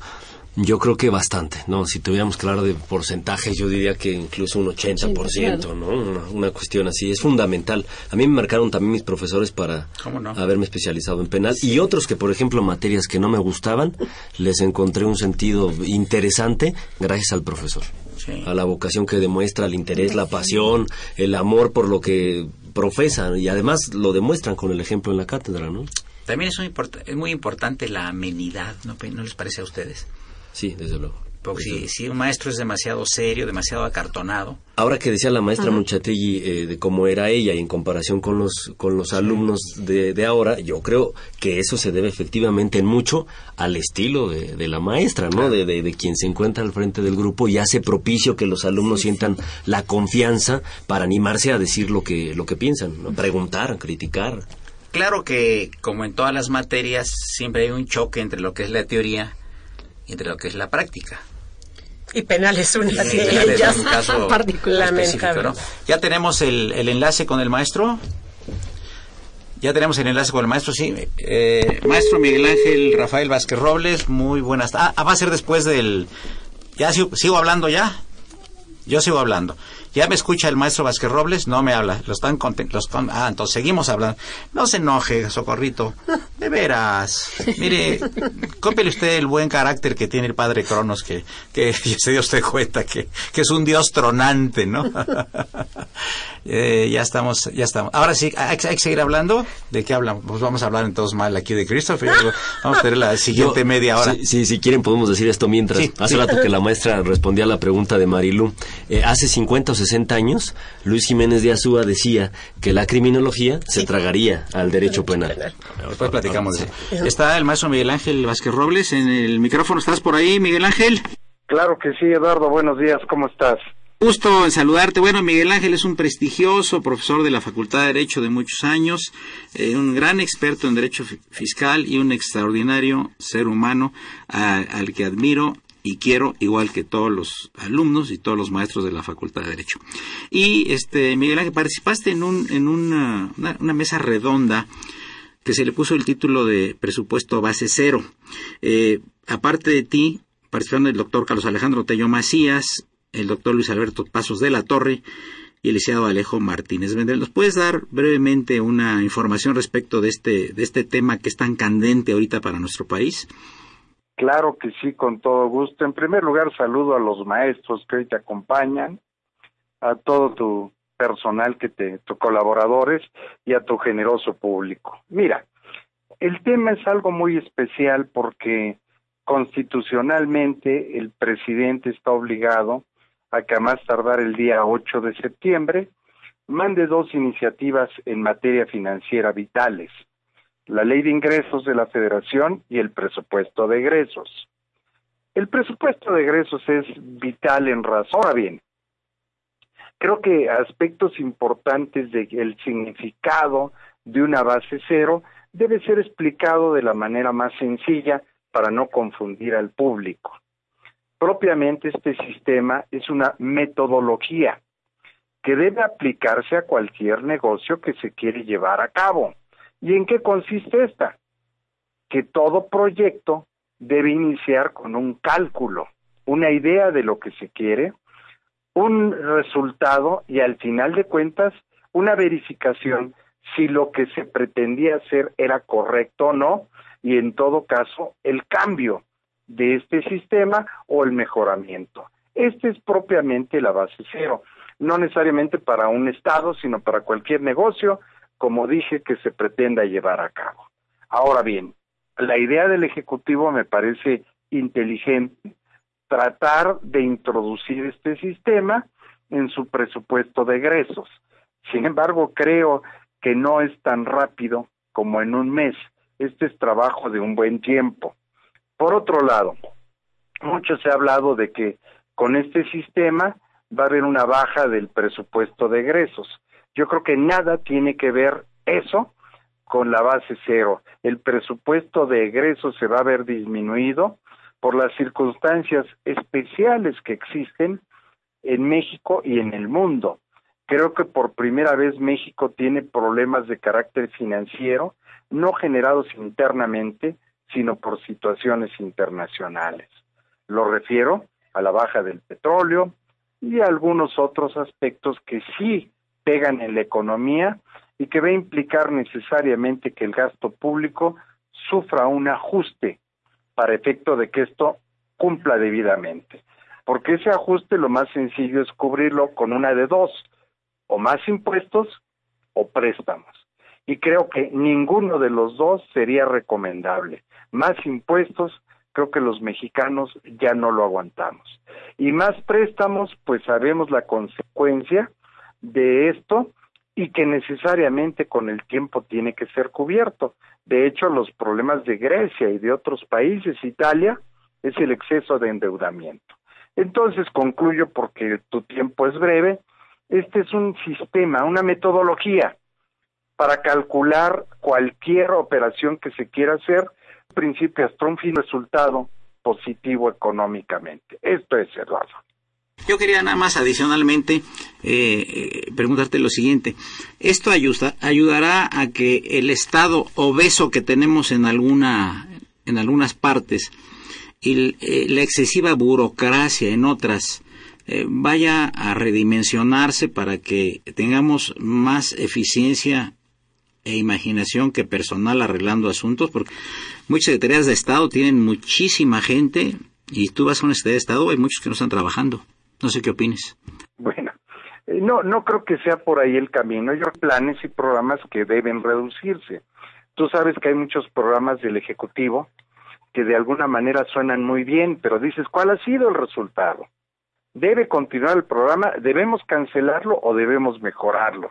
yo 0.57 0.79
creo 0.79 0.97
que 0.97 1.11
bastante, 1.11 1.59
¿no? 1.67 1.87
Si 1.87 1.99
tuviéramos 2.01 2.37
claro 2.39 2.63
de 2.63 2.75
porcentajes, 2.75 3.57
yo 3.59 3.69
diría 3.69 3.95
que 3.95 4.13
incluso 4.13 4.59
un 4.59 4.67
80%, 4.69 5.75
¿no? 5.77 5.89
Una, 5.89 6.21
una 6.31 6.51
cuestión 6.51 6.89
así. 6.89 7.11
Es 7.11 7.21
fundamental. 7.21 7.85
A 8.11 8.17
mí 8.17 8.27
me 8.27 8.35
marcaron 8.35 8.71
también 8.71 8.93
mis 8.93 9.03
profesores 9.03 9.51
para 9.53 9.89
¿Cómo 10.03 10.19
no? 10.19 10.31
haberme 10.31 10.65
especializado 10.65 11.21
en 11.21 11.27
penal 11.27 11.55
y 11.63 11.79
otros 11.79 12.07
que, 12.07 12.17
por 12.17 12.31
ejemplo, 12.31 12.63
materias 12.63 13.07
que 13.07 13.19
no 13.19 13.29
me 13.29 13.39
gustaban, 13.39 13.97
les 14.39 14.61
encontré 14.61 15.05
un 15.05 15.17
sentido 15.17 15.73
interesante 15.85 16.75
gracias 17.01 17.33
al 17.33 17.43
profesor. 17.43 17.83
Sí. 18.17 18.43
A 18.47 18.55
la 18.55 18.65
vocación 18.65 19.05
que 19.07 19.17
demuestra, 19.19 19.67
el 19.67 19.75
interés, 19.75 20.15
la 20.15 20.27
pasión, 20.27 20.87
el 21.17 21.35
amor 21.35 21.73
por 21.73 21.87
lo 21.89 22.01
que 22.01 22.47
profesan 22.73 23.37
y 23.39 23.49
además 23.49 23.93
lo 23.95 24.13
demuestran 24.13 24.57
con 24.57 24.71
el 24.73 24.81
ejemplo 24.81 25.13
en 25.13 25.19
la 25.19 25.27
cátedra, 25.27 25.71
¿no? 25.71 25.85
También 26.25 26.49
es 26.51 26.59
muy, 26.59 26.69
import- 26.69 27.03
es 27.07 27.15
muy 27.15 27.31
importante 27.31 27.89
la 27.89 28.09
amenidad, 28.09 28.75
¿no, 28.85 28.97
pe- 28.97 29.11
¿no 29.11 29.23
les 29.23 29.35
parece 29.35 29.61
a 29.61 29.65
ustedes? 29.65 30.07
Sí, 30.57 30.75
desde 30.77 30.99
luego. 30.99 31.15
Porque 31.43 31.63
si, 31.63 31.89
si 31.89 32.09
un 32.09 32.17
maestro 32.17 32.51
es 32.51 32.57
demasiado 32.57 33.05
serio, 33.07 33.45
demasiado 33.47 33.85
acartonado, 33.85 34.59
Ahora 34.75 34.99
que 34.99 35.11
decía 35.11 35.31
la 35.31 35.43
maestra 35.43 35.71
Muchategui 35.71 36.39
eh, 36.39 36.67
de 36.67 36.79
cómo 36.79 37.07
era 37.07 37.29
ella 37.29 37.53
y 37.53 37.59
en 37.59 37.69
comparación 37.69 38.21
con 38.21 38.39
los, 38.39 38.73
con 38.79 38.97
los 38.97 39.13
alumnos 39.13 39.61
de, 39.77 40.13
de 40.13 40.27
ahora, 40.27 40.59
yo 40.59 40.81
creo 40.81 41.13
que 41.39 41.61
eso 41.61 41.77
se 41.77 41.93
debe 41.93 42.09
efectivamente 42.09 42.79
en 42.79 42.87
mucho 42.87 43.27
al 43.57 43.77
estilo 43.77 44.29
de, 44.29 44.57
de 44.57 44.69
la 44.69 44.81
maestra, 44.81 45.29
¿no? 45.29 45.51
De, 45.51 45.67
de, 45.67 45.83
de 45.83 45.95
quien 45.95 46.17
se 46.17 46.27
encuentra 46.27 46.65
al 46.65 46.73
frente 46.73 47.01
del 47.03 47.17
grupo 47.17 47.49
y 47.49 47.59
hace 47.59 47.81
propicio 47.81 48.35
que 48.35 48.47
los 48.47 48.65
alumnos 48.65 49.03
sientan 49.03 49.37
la 49.67 49.83
confianza 49.85 50.63
para 50.87 51.05
animarse 51.05 51.53
a 51.53 51.59
decir 51.59 51.91
lo 51.91 52.03
que, 52.03 52.35
lo 52.35 52.45
que 52.45 52.57
piensan, 52.57 53.03
¿no? 53.03 53.13
preguntar, 53.13 53.79
criticar. 53.79 54.47
claro 54.91 55.23
que 55.23 55.71
como 55.81 56.05
en 56.05 56.15
todas 56.15 56.35
las 56.35 56.49
materias 56.49 57.09
siempre 57.37 57.65
hay 57.65 57.71
un 57.71 57.87
choque 57.87 58.21
entre 58.21 58.41
lo 58.41 58.53
que 58.53 58.65
es 58.65 58.71
la 58.71 58.85
teoría 58.85 59.37
entre 60.09 60.29
lo 60.29 60.37
que 60.37 60.49
es 60.49 60.55
la 60.55 60.71
práctica. 60.71 61.21
Y 62.15 62.23
penal 62.23 62.57
es 62.57 62.75
una 62.77 63.03
Sí, 63.05 63.17
de 63.17 63.25
penal 63.27 63.49
es 63.51 63.61
ellas. 63.61 63.77
un 63.77 63.85
caso 63.85 64.29
particularmente. 64.29 65.19
¿no? 65.43 65.55
Ya 65.87 65.99
tenemos 65.99 66.41
el, 66.43 66.73
el 66.73 66.89
enlace 66.89 67.27
con 67.27 67.41
el 67.41 67.51
maestro. 67.51 67.99
Ya 69.61 69.73
tenemos 69.73 69.99
el 69.99 70.07
enlace 70.07 70.33
con 70.33 70.43
el 70.43 70.47
maestro, 70.49 70.73
sí. 70.73 70.95
Eh, 71.17 71.81
maestro 71.87 72.19
Miguel 72.21 72.45
Ángel 72.47 72.95
Rafael 72.97 73.29
Vázquez 73.29 73.59
Robles, 73.59 74.09
muy 74.09 74.41
buenas. 74.41 74.75
Ah, 74.75 74.93
ah, 74.97 75.03
va 75.03 75.13
a 75.13 75.17
ser 75.17 75.31
después 75.31 75.65
del. 75.65 76.07
Ya 76.77 76.93
sigo, 76.93 77.17
sigo 77.17 77.37
hablando 77.39 77.69
ya. 77.69 78.01
Yo 78.85 79.01
sigo 79.01 79.19
hablando. 79.19 79.57
¿Ya 79.97 80.07
me 80.09 80.15
escucha 80.15 80.49
el 80.49 80.57
maestro 80.57 80.85
Vázquez 80.85 81.11
Robles? 81.11 81.49
No 81.49 81.63
me 81.63 81.73
habla. 81.73 82.03
Lo 82.07 82.13
están 82.13 82.39
los 82.71 82.87
con- 82.87 83.09
Ah, 83.11 83.27
entonces 83.29 83.55
seguimos 83.55 83.89
hablando. 83.89 84.19
No 84.53 84.67
se 84.67 84.77
enoje, 84.77 85.31
Socorrito. 85.31 85.95
De 86.39 86.51
veras. 86.51 87.31
Mire, 87.57 87.99
cópiele 88.61 88.91
usted 88.91 89.17
el 89.17 89.27
buen 89.27 89.49
carácter 89.49 89.95
que 89.95 90.07
tiene 90.07 90.27
el 90.27 90.35
padre 90.35 90.65
Cronos, 90.65 91.03
que, 91.03 91.25
que 91.53 91.73
se 91.99 92.11
dio 92.11 92.21
usted 92.21 92.43
cuenta 92.43 92.85
que, 92.85 93.09
que 93.33 93.41
es 93.41 93.51
un 93.51 93.65
dios 93.65 93.91
tronante, 93.93 94.67
¿no? 94.67 94.85
Eh, 96.49 96.89
ya 96.93 97.03
estamos, 97.03 97.51
ya 97.53 97.65
estamos. 97.65 97.93
Ahora 97.93 98.15
sí, 98.15 98.33
hay, 98.37 98.57
que- 98.57 98.69
hay 98.69 98.77
que 98.77 98.81
seguir 98.81 99.01
hablando. 99.01 99.45
¿De 99.73 99.83
qué 99.85 99.95
hablamos? 99.95 100.23
Pues 100.25 100.41
vamos 100.41 100.63
a 100.63 100.67
hablar 100.67 100.85
entonces 100.85 101.17
mal 101.17 101.37
aquí 101.37 101.55
de 101.55 101.67
Christopher. 101.67 102.13
Vamos 102.63 102.79
a 102.79 102.83
tener 102.83 102.99
la 102.99 103.17
siguiente 103.17 103.61
Yo- 103.61 103.67
media 103.67 103.99
hora. 103.99 104.15
Sí, 104.15 104.27
sí, 104.27 104.47
si 104.47 104.61
quieren 104.61 104.83
podemos 104.83 105.09
decir 105.09 105.27
esto 105.29 105.49
mientras. 105.49 105.81
Sí, 105.81 105.93
Hace 105.99 106.15
sí. 106.15 106.21
rato 106.21 106.41
que 106.41 106.49
la 106.49 106.61
maestra 106.61 107.03
respondía 107.03 107.43
a 107.43 107.49
la 107.49 107.59
pregunta 107.59 107.99
de 107.99 108.07
Marilú. 108.07 108.53
Eh, 108.89 109.03
hace 109.05 109.27
50 109.27 109.73
o 109.73 109.75
60 109.75 109.86
años, 109.93 110.55
Luis 110.85 111.07
Jiménez 111.07 111.43
de 111.43 111.53
Azúa 111.53 111.85
decía 111.85 112.33
que 112.61 112.73
la 112.73 112.87
criminología 112.87 113.61
se 113.67 113.85
tragaría 113.85 114.47
al 114.53 114.71
derecho 114.71 115.05
penal. 115.05 115.55
Después 115.89 116.11
platicamos 116.11 116.59
de 116.59 116.65
eso. 116.97 117.05
Está 117.07 117.37
el 117.39 117.45
maestro 117.45 117.69
Miguel 117.69 117.91
Ángel 117.91 118.25
Vázquez 118.27 118.53
Robles 118.55 118.93
en 118.93 119.09
el 119.09 119.39
micrófono. 119.41 119.81
¿Estás 119.81 120.01
por 120.01 120.15
ahí, 120.15 120.41
Miguel 120.41 120.65
Ángel? 120.65 121.01
Claro 121.47 121.79
que 121.81 121.91
sí, 122.01 122.07
Eduardo. 122.07 122.49
Buenos 122.51 122.79
días. 122.79 122.99
¿Cómo 123.09 123.27
estás? 123.27 123.59
Gusto 123.99 124.45
en 124.45 124.51
saludarte. 124.51 125.01
Bueno, 125.01 125.23
Miguel 125.23 125.51
Ángel 125.53 125.73
es 125.73 125.85
un 125.85 125.97
prestigioso 125.97 126.83
profesor 126.83 127.23
de 127.23 127.31
la 127.31 127.41
Facultad 127.41 127.81
de 127.81 127.87
Derecho 127.95 128.21
de 128.21 128.29
muchos 128.29 128.63
años, 128.63 129.11
eh, 129.55 129.75
un 129.75 129.95
gran 129.95 130.21
experto 130.21 130.69
en 130.69 130.75
Derecho 130.75 131.05
fi- 131.05 131.19
Fiscal 131.31 131.87
y 131.87 131.97
un 131.97 132.13
extraordinario 132.13 133.11
ser 133.19 133.47
humano 133.49 133.95
a- 134.29 134.59
al 134.59 134.93
que 134.93 135.07
admiro 135.07 135.55
y 135.87 135.99
quiero, 135.99 136.35
igual 136.41 136.73
que 136.73 136.83
todos 136.85 137.11
los 137.13 137.51
alumnos 137.55 138.11
y 138.11 138.19
todos 138.19 138.37
los 138.37 138.51
maestros 138.51 138.85
de 138.85 138.91
la 138.93 139.03
Facultad 139.05 139.43
de 139.43 139.51
Derecho. 139.51 139.79
Y, 140.31 140.73
este, 140.73 141.17
Miguel 141.17 141.39
Ángel, 141.39 141.53
participaste 141.53 142.11
en, 142.11 142.23
un, 142.23 142.47
en 142.51 142.67
una, 142.67 143.33
una- 143.37 143.73
mesa 143.73 143.99
redonda 143.99 144.67
que 145.45 145.55
se 145.55 145.65
le 145.65 145.71
puso 145.73 145.95
el 145.95 146.05
título 146.05 146.45
de 146.45 146.77
presupuesto 146.79 147.41
base 147.41 147.69
cero. 147.69 148.05
Eh, 148.63 148.99
aparte 149.29 149.71
de 149.71 149.85
ti, 149.85 150.21
participaron 150.51 150.89
el 150.89 150.97
doctor 150.97 151.25
Carlos 151.25 151.45
Alejandro 151.47 151.85
Tello 151.85 152.09
Macías, 152.09 152.85
el 153.13 153.29
doctor 153.29 153.55
Luis 153.55 153.71
Alberto 153.71 154.05
Pasos 154.05 154.41
de 154.41 154.51
la 154.51 154.63
Torre 154.65 155.03
y 155.63 155.69
el 155.69 155.75
licenciado 155.75 156.07
Alejo 156.07 156.41
Martínez 156.41 156.95
Vendel. 156.95 157.21
¿Nos 157.21 157.31
puedes 157.31 157.55
dar 157.55 157.87
brevemente 157.93 158.61
una 158.61 159.03
información 159.05 159.55
respecto 159.55 160.01
de 160.01 160.09
este, 160.09 160.53
de 160.53 160.63
este 160.65 160.83
tema 160.83 161.19
que 161.19 161.29
es 161.29 161.37
tan 161.37 161.55
candente 161.55 162.11
ahorita 162.13 162.41
para 162.41 162.59
nuestro 162.59 162.87
país? 162.87 163.29
Claro 164.17 164.57
que 164.57 164.71
sí, 164.81 164.95
con 164.95 165.21
todo 165.21 165.47
gusto. 165.49 165.85
En 165.85 165.93
primer 165.93 166.25
lugar, 166.25 166.55
saludo 166.57 166.97
a 166.97 166.99
los 166.99 167.27
maestros 167.27 167.87
que 167.87 167.97
hoy 167.97 168.07
te 168.07 168.17
acompañan, 168.17 168.99
a 169.81 169.95
todo 169.95 170.33
tu 170.33 170.73
personal 170.97 171.59
que 171.59 171.69
te, 171.69 171.99
tus 171.99 172.17
colaboradores 172.17 173.03
y 173.45 173.53
a 173.53 173.61
tu 173.61 173.77
generoso 173.77 174.35
público. 174.35 175.03
Mira, 175.11 175.45
el 176.19 176.43
tema 176.43 176.73
es 176.73 176.87
algo 176.87 177.11
muy 177.11 177.37
especial 177.37 178.07
porque 178.07 178.79
constitucionalmente 179.25 180.97
el 180.97 181.11
presidente 181.11 181.91
está 181.91 182.13
obligado 182.13 182.85
a 183.31 183.43
que 183.43 183.55
a 183.55 183.61
más 183.61 183.85
tardar 183.85 184.21
el 184.21 184.35
día 184.35 184.65
8 184.65 185.03
de 185.03 185.15
septiembre 185.17 185.91
mande 186.47 186.87
dos 186.87 187.13
iniciativas 187.13 187.91
en 188.07 188.23
materia 188.23 188.65
financiera 188.67 189.33
vitales 189.33 189.91
la 190.67 190.85
ley 190.85 191.03
de 191.03 191.11
ingresos 191.11 191.65
de 191.65 191.75
la 191.75 191.87
federación 191.87 192.63
y 192.69 192.79
el 192.79 192.91
presupuesto 192.91 193.69
de 193.69 193.79
egresos. 193.79 194.49
El 195.35 195.49
presupuesto 195.49 196.13
de 196.13 196.23
egresos 196.23 196.63
es 196.69 196.87
vital 196.97 197.69
en 197.69 197.83
razón. 197.83 198.21
Ahora 198.23 198.33
bien, 198.33 198.61
creo 199.99 200.21
que 200.21 200.49
aspectos 200.49 201.19
importantes 201.21 202.11
del 202.11 202.57
significado 202.65 203.73
de 204.05 204.23
una 204.23 204.43
base 204.43 204.81
cero 204.89 205.23
debe 205.53 205.81
ser 205.81 205.99
explicado 205.99 206.75
de 206.75 206.83
la 206.83 206.95
manera 206.95 207.33
más 207.33 207.53
sencilla 207.59 208.23
para 208.51 208.71
no 208.71 208.89
confundir 208.89 209.55
al 209.55 209.71
público. 209.71 210.33
Propiamente 211.19 211.89
este 211.89 212.15
sistema 212.17 212.85
es 212.91 213.09
una 213.09 213.35
metodología 213.39 214.61
que 215.43 215.57
debe 215.57 215.83
aplicarse 215.83 216.57
a 216.57 216.63
cualquier 216.63 217.23
negocio 217.23 217.81
que 217.81 217.95
se 217.95 218.13
quiere 218.13 218.45
llevar 218.45 218.81
a 218.81 218.89
cabo. 218.89 219.35
¿Y 219.81 219.95
en 219.95 220.07
qué 220.07 220.21
consiste 220.23 220.85
esta? 220.85 221.17
Que 222.09 222.23
todo 222.23 222.69
proyecto 222.69 223.47
debe 223.79 224.11
iniciar 224.11 224.73
con 224.73 224.97
un 224.97 225.15
cálculo, 225.15 225.89
una 226.25 226.51
idea 226.51 226.91
de 226.91 227.03
lo 227.03 227.19
que 227.19 227.31
se 227.33 227.49
quiere, 227.51 227.93
un 228.75 229.13
resultado 229.13 230.25
y 230.29 230.41
al 230.41 230.57
final 230.57 230.95
de 230.95 231.05
cuentas 231.05 231.55
una 231.93 232.15
verificación 232.15 233.15
si 233.55 233.69
lo 233.69 233.91
que 233.91 234.07
se 234.09 234.25
pretendía 234.25 234.97
hacer 234.97 235.33
era 235.39 235.61
correcto 235.61 236.29
o 236.29 236.33
no 236.33 236.69
y 237.03 237.17
en 237.17 237.33
todo 237.33 237.65
caso 237.65 238.15
el 238.23 238.47
cambio 238.47 239.03
de 239.47 239.77
este 239.77 240.03
sistema 240.03 240.67
o 240.87 241.05
el 241.05 241.13
mejoramiento. 241.13 242.07
Este 242.35 242.69
es 242.69 242.79
propiamente 242.81 243.61
la 243.61 243.71
base 243.71 244.05
cero, 244.13 244.43
no 244.79 244.99
necesariamente 244.99 245.59
para 245.59 245.89
un 245.89 246.09
Estado, 246.09 246.53
sino 246.55 246.81
para 246.81 247.01
cualquier 247.01 247.41
negocio, 247.41 248.01
como 248.39 248.67
dije, 248.67 249.03
que 249.03 249.17
se 249.17 249.31
pretenda 249.31 249.85
llevar 249.85 250.21
a 250.21 250.31
cabo. 250.31 250.69
Ahora 251.09 251.43
bien, 251.43 251.75
la 252.19 252.39
idea 252.39 252.69
del 252.69 252.85
Ejecutivo 252.85 253.51
me 253.53 253.65
parece 253.65 254.25
inteligente, 254.51 255.55
tratar 256.09 256.81
de 256.81 257.01
introducir 257.01 257.87
este 257.87 258.17
sistema 258.17 258.87
en 259.31 259.49
su 259.49 259.67
presupuesto 259.67 260.45
de 260.45 260.57
egresos. 260.57 261.09
Sin 261.73 261.85
embargo, 261.85 262.33
creo 262.35 262.83
que 263.21 263.35
no 263.35 263.61
es 263.61 263.81
tan 263.83 264.05
rápido 264.05 264.69
como 264.93 265.21
en 265.21 265.35
un 265.35 265.51
mes. 265.51 265.75
Este 266.19 266.47
es 266.47 266.59
trabajo 266.59 267.11
de 267.11 267.21
un 267.21 267.35
buen 267.35 267.61
tiempo. 267.61 268.15
Por 268.77 268.95
otro 268.95 269.21
lado, 269.21 269.57
mucho 270.43 270.77
se 270.79 270.89
ha 270.89 270.95
hablado 270.95 271.35
de 271.35 271.51
que 271.51 271.79
con 272.15 272.37
este 272.37 272.65
sistema 272.71 273.37
va 273.77 273.85
a 273.85 273.87
haber 273.87 274.05
una 274.05 274.25
baja 274.25 274.69
del 274.69 274.89
presupuesto 274.89 275.69
de 275.69 275.81
egresos. 275.81 276.29
Yo 276.77 276.87
creo 276.87 277.03
que 277.03 277.17
nada 277.17 277.57
tiene 277.57 277.97
que 277.97 278.13
ver 278.13 278.45
eso 278.67 279.15
con 279.65 279.91
la 279.91 280.03
base 280.03 280.37
cero. 280.45 280.83
El 281.03 281.19
presupuesto 281.19 282.07
de 282.07 282.27
egresos 282.27 282.77
se 282.79 282.87
va 282.87 282.99
a 282.99 283.03
ver 283.03 283.25
disminuido 283.25 284.19
por 284.61 284.75
las 284.75 284.95
circunstancias 284.97 285.87
especiales 286.05 286.95
que 287.03 287.15
existen 287.15 287.81
en 288.43 288.69
México 288.69 289.23
y 289.25 289.41
en 289.41 289.55
el 289.55 289.69
mundo. 289.69 290.21
Creo 290.67 290.93
que 290.93 291.05
por 291.05 291.33
primera 291.33 291.75
vez 291.77 291.99
México 291.99 292.51
tiene 292.51 292.83
problemas 292.83 293.49
de 293.49 293.59
carácter 293.59 294.11
financiero, 294.11 294.95
no 295.31 295.55
generados 295.55 296.07
internamente, 296.17 297.17
sino 297.55 297.77
por 297.77 298.01
situaciones 298.03 298.71
internacionales. 298.81 299.89
Lo 300.47 300.71
refiero 300.71 301.25
a 301.55 301.63
la 301.63 301.71
baja 301.71 302.03
del 302.03 302.21
petróleo 302.21 302.93
y 303.41 303.61
a 303.61 303.65
algunos 303.65 304.19
otros 304.19 304.57
aspectos 304.57 305.17
que 305.25 305.41
sí 305.57 305.93
pegan 306.27 306.61
en 306.61 306.75
la 306.75 306.81
economía 306.81 307.61
y 307.99 308.09
que 308.09 308.21
va 308.21 308.27
a 308.27 308.33
implicar 308.33 308.91
necesariamente 308.91 309.93
que 309.93 310.05
el 310.05 310.11
gasto 310.11 310.51
público 310.51 311.15
sufra 311.71 312.09
un 312.09 312.27
ajuste 312.27 312.99
para 313.55 313.75
efecto 313.75 314.17
de 314.17 314.29
que 314.29 314.43
esto 314.43 314.79
cumpla 315.17 315.57
debidamente. 315.57 316.43
Porque 316.85 317.15
ese 317.15 317.31
ajuste 317.31 317.79
lo 317.79 317.89
más 317.89 318.09
sencillo 318.13 318.61
es 318.61 318.73
cubrirlo 318.73 319.35
con 319.37 319.53
una 319.53 319.73
de 319.73 319.87
dos, 319.87 320.11
o 320.89 320.99
más 320.99 321.19
impuestos 321.29 321.87
o 322.55 322.69
préstamos. 322.71 323.33
Y 323.87 323.99
creo 323.99 324.29
que 324.29 324.51
ninguno 324.53 325.21
de 325.21 325.31
los 325.31 325.57
dos 325.57 325.81
sería 325.95 326.25
recomendable. 326.25 327.23
Más 327.53 327.75
impuestos 327.87 328.53
creo 328.93 329.13
que 329.13 329.21
los 329.21 329.41
mexicanos 329.41 330.11
ya 330.41 330.55
no 330.55 330.73
lo 330.73 330.83
aguantamos. 330.83 331.61
Y 331.99 332.11
más 332.11 332.35
préstamos, 332.47 333.17
pues 333.25 333.45
sabemos 333.45 333.93
la 333.93 334.03
consecuencia 334.03 335.13
de 335.61 336.11
esto 336.11 336.51
y 336.95 337.11
que 337.11 337.27
necesariamente 337.27 338.27
con 338.27 338.49
el 338.49 338.65
tiempo 338.65 339.03
tiene 339.03 339.35
que 339.35 339.47
ser 339.47 339.71
cubierto. 339.71 340.35
De 340.65 340.87
hecho, 340.87 341.09
los 341.09 341.31
problemas 341.33 341.85
de 341.85 341.97
Grecia 341.99 342.49
y 342.49 342.59
de 342.59 342.73
otros 342.73 343.05
países, 343.05 343.57
Italia, 343.63 344.19
es 344.63 344.77
el 344.79 344.91
exceso 344.91 345.39
de 345.39 345.49
endeudamiento. 345.49 346.35
Entonces, 346.75 347.27
concluyo 347.33 347.89
porque 347.91 348.41
tu 348.49 348.63
tiempo 348.63 349.07
es 349.07 349.19
breve, 349.19 349.61
este 350.09 350.41
es 350.41 350.53
un 350.53 350.77
sistema, 350.85 351.45
una 351.45 351.63
metodología 351.63 352.57
para 353.37 353.61
calcular 353.61 354.45
cualquier 354.61 355.31
operación 355.33 355.99
que 355.99 356.11
se 356.13 356.29
quiera 356.29 356.55
hacer, 356.55 356.89
principio 357.35 357.85
hasta 357.85 358.07
un 358.07 358.17
fin 358.17 358.35
resultado 358.35 359.09
positivo 359.43 360.09
económicamente. 360.11 361.19
Esto 361.23 361.59
es, 361.59 361.69
Eduardo. 361.77 362.15
Yo 362.89 362.99
quería 362.99 363.23
nada 363.23 363.37
más 363.37 363.57
adicionalmente 363.57 364.43
eh, 364.83 365.73
preguntarte 365.75 366.21
lo 366.21 366.31
siguiente. 366.31 366.77
¿Esto 367.19 367.51
ayuda, 367.51 367.97
ayudará 368.01 368.69
a 368.71 368.89
que 368.91 369.25
el 369.31 369.51
estado 369.51 370.07
obeso 370.15 370.71
que 370.71 370.83
tenemos 370.83 371.33
en, 371.33 371.47
alguna, 371.47 372.29
en 372.65 372.79
algunas 372.79 373.15
partes 373.15 373.73
y 374.41 374.77
eh, 374.81 375.07
la 375.09 375.23
excesiva 375.23 375.75
burocracia 375.75 376.69
en 376.71 376.85
otras 376.85 377.43
eh, 377.89 378.05
vaya 378.09 378.67
a 378.67 378.95
redimensionarse 378.95 380.09
para 380.09 380.39
que 380.39 380.83
tengamos 380.95 381.55
más 381.59 382.13
eficiencia 382.13 383.15
e 383.85 383.97
imaginación 383.97 384.71
que 384.71 384.85
personal 384.85 385.43
arreglando 385.43 385.89
asuntos? 385.89 386.31
Porque 386.31 386.53
muchas 387.09 387.27
secretarías 387.27 387.67
de 387.67 387.73
Estado 387.73 388.09
tienen 388.09 388.45
muchísima 388.45 389.23
gente 389.23 389.77
y 390.11 390.29
tú 390.29 390.45
vas 390.45 390.63
a 390.63 390.67
una 390.67 390.75
secretaría 390.75 390.95
de 390.95 390.99
Estado, 390.99 391.31
hay 391.31 391.37
muchos 391.37 391.61
que 391.63 391.69
no 391.69 391.75
están 391.75 391.89
trabajando. 391.89 392.45
No 392.83 392.89
sé 392.89 393.01
qué 393.03 393.11
opines. 393.11 393.59
Bueno, 393.99 394.33
eh, 394.87 395.01
no, 395.01 395.23
no 395.23 395.45
creo 395.45 395.65
que 395.65 395.79
sea 395.79 395.97
por 395.97 396.21
ahí 396.21 396.37
el 396.37 396.51
camino. 396.51 396.93
Hay 396.93 397.01
planes 397.21 397.57
y 397.65 397.69
programas 397.69 398.21
que 398.31 398.45
deben 398.45 398.83
reducirse. 398.83 399.63
Tú 400.15 400.29
sabes 400.29 400.57
que 400.61 400.69
hay 400.69 400.75
muchos 400.75 401.09
programas 401.11 401.61
del 401.61 401.77
Ejecutivo 401.77 402.49
que 403.13 403.25
de 403.25 403.35
alguna 403.35 403.67
manera 403.67 404.05
suenan 404.13 404.45
muy 404.45 404.65
bien, 404.65 404.99
pero 405.01 405.19
dices, 405.19 405.47
¿cuál 405.51 405.71
ha 405.71 405.79
sido 405.85 406.09
el 406.09 406.15
resultado? 406.15 406.87
¿Debe 407.55 407.89
continuar 407.89 408.37
el 408.37 408.45
programa? 408.45 408.93
¿Debemos 409.01 409.41
cancelarlo 409.47 410.19
o 410.23 410.35
debemos 410.35 410.83
mejorarlo? 410.83 411.49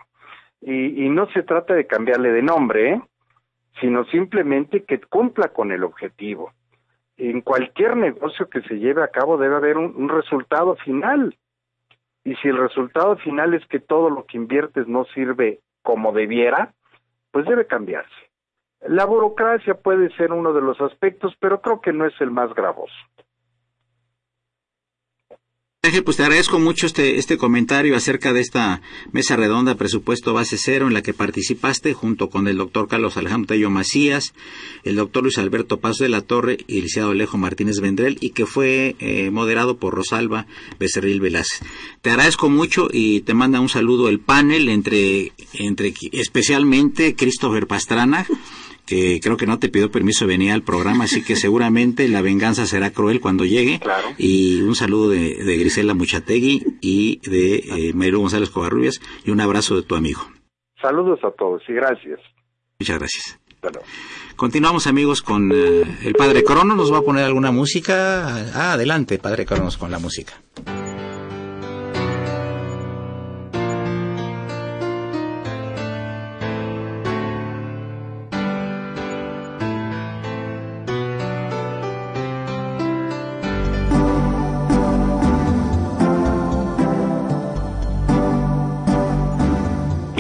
Y, 0.62 1.06
y 1.06 1.10
no 1.10 1.28
se 1.32 1.42
trata 1.42 1.74
de 1.74 1.88
cambiarle 1.88 2.32
de 2.32 2.44
nombre, 2.44 2.94
¿eh? 2.94 3.02
sino 3.82 4.06
simplemente 4.06 4.84
que 4.84 5.00
cumpla 5.02 5.50
con 5.50 5.72
el 5.72 5.84
objetivo 5.84 6.52
en 7.18 7.42
cualquier 7.42 7.96
negocio 7.96 8.50
que 8.50 8.62
se 8.62 8.76
lleve 8.76 9.04
a 9.04 9.10
cabo 9.10 9.38
debe 9.38 9.56
haber 9.56 9.78
un, 9.78 10.10
resultado 10.10 10.76
final. 10.78 11.38
Y 12.24 12.36
si 12.36 12.48
el 12.48 12.58
resultado 12.58 13.18
final 13.18 13.54
es 13.54 13.66
que 13.68 13.80
todo 13.80 14.10
lo 14.10 14.26
que 14.26 14.38
inviertes 14.38 14.88
no 14.88 15.06
sirve 15.06 15.60
como 15.84 16.12
debiera, 16.12 16.74
pues 17.32 17.46
debe 17.46 17.68
cambiarse. 17.68 18.14
La 18.88 19.06
burocracia 19.06 19.76
puede 19.76 20.10
ser 20.16 20.32
uno 20.32 20.54
de 20.54 20.62
los 20.62 20.80
aspectos, 20.82 21.36
pero 21.40 21.62
creo 21.62 21.82
que 21.82 21.94
no 21.94 22.06
es 22.06 22.20
el 22.20 22.32
más 22.32 22.54
gravoso 22.54 22.94
pues 26.04 26.18
te 26.18 26.24
agradezco 26.24 26.58
mucho 26.58 26.88
este, 26.88 27.18
este 27.18 27.38
comentario 27.38 27.96
acerca 27.96 28.34
de 28.34 28.42
esta 28.42 28.82
mesa 29.12 29.36
redonda 29.36 29.76
presupuesto 29.76 30.34
base 30.34 30.58
cero 30.58 30.88
en 30.88 30.94
la 30.94 31.04
que 31.04 31.14
participaste 31.14 31.94
junto 31.94 32.32
con 32.32 32.48
el 32.48 32.58
doctor 32.58 32.88
Carlos 32.88 33.18
Alejandro 33.18 33.50
Tello 33.50 33.70
Macías, 33.70 34.34
el 34.84 34.96
doctor 34.96 35.22
Luis 35.24 35.38
Alberto 35.38 35.80
Paso 35.80 36.04
de 36.04 36.10
la 36.10 36.22
Torre 36.22 36.58
y 36.68 36.78
el 36.78 36.84
licenciado 36.86 37.12
Alejo 37.12 37.38
Martínez 37.38 37.82
Vendrell 37.82 38.18
y 38.20 38.32
que 38.32 38.48
fue 38.48 38.96
eh, 39.00 39.30
moderado 39.30 39.78
por 39.78 39.94
Rosalba 39.94 40.48
Becerril 40.80 41.22
Velázquez. 41.22 41.62
Te 42.02 42.10
agradezco 42.10 42.50
mucho 42.50 42.90
y 42.92 43.22
te 43.22 43.36
manda 43.36 43.60
un 43.60 43.70
saludo 43.70 44.10
el 44.10 44.20
panel 44.20 44.70
entre, 44.70 45.34
entre 45.54 45.94
especialmente 46.14 47.16
Christopher 47.16 47.68
Pastrana 47.68 48.26
que 48.86 49.20
creo 49.22 49.38
que 49.38 49.48
no 49.48 49.60
te 49.60 49.70
pidió 49.70 49.92
permiso 49.92 50.26
de 50.26 50.30
venir 50.30 50.52
al 50.52 50.62
programa, 50.64 51.06
así 51.06 51.24
que 51.24 51.36
seguramente 51.36 52.08
la 52.08 52.22
venganza 52.22 52.66
será 52.66 52.92
cruel 52.92 53.20
cuando 53.20 53.46
llegue. 53.46 53.80
Y 54.18 54.62
un 54.62 54.76
saludo 54.76 55.10
de, 55.10 55.36
de 55.36 55.58
Grisela 55.58 55.94
Muchategui 55.94 56.78
y 56.82 57.20
de 57.30 57.56
eh, 57.56 58.12
González 58.12 58.50
Covarrubias 58.50 59.00
y 59.24 59.32
un 59.32 59.42
abrazo 59.42 59.76
de 59.76 59.84
tu 59.84 59.96
amigo. 59.96 60.22
Saludos 60.82 61.20
a 61.24 61.32
todos 61.32 61.62
y 61.68 61.74
gracias. 61.74 62.20
Muchas 62.80 63.00
gracias. 63.00 63.40
Continuamos 64.36 64.86
amigos 64.86 65.22
con 65.22 65.52
eh, 65.52 65.84
el 66.04 66.14
Padre 66.14 66.44
Crono, 66.44 66.76
nos 66.76 66.92
va 66.92 67.00
a 67.00 67.02
poner 67.02 67.24
alguna 67.24 67.52
música. 67.52 68.52
Ah, 68.54 68.74
adelante, 68.74 69.18
Padre 69.18 69.46
Cronos, 69.46 69.78
con 69.78 69.90
la 69.92 70.00
música. 70.00 70.34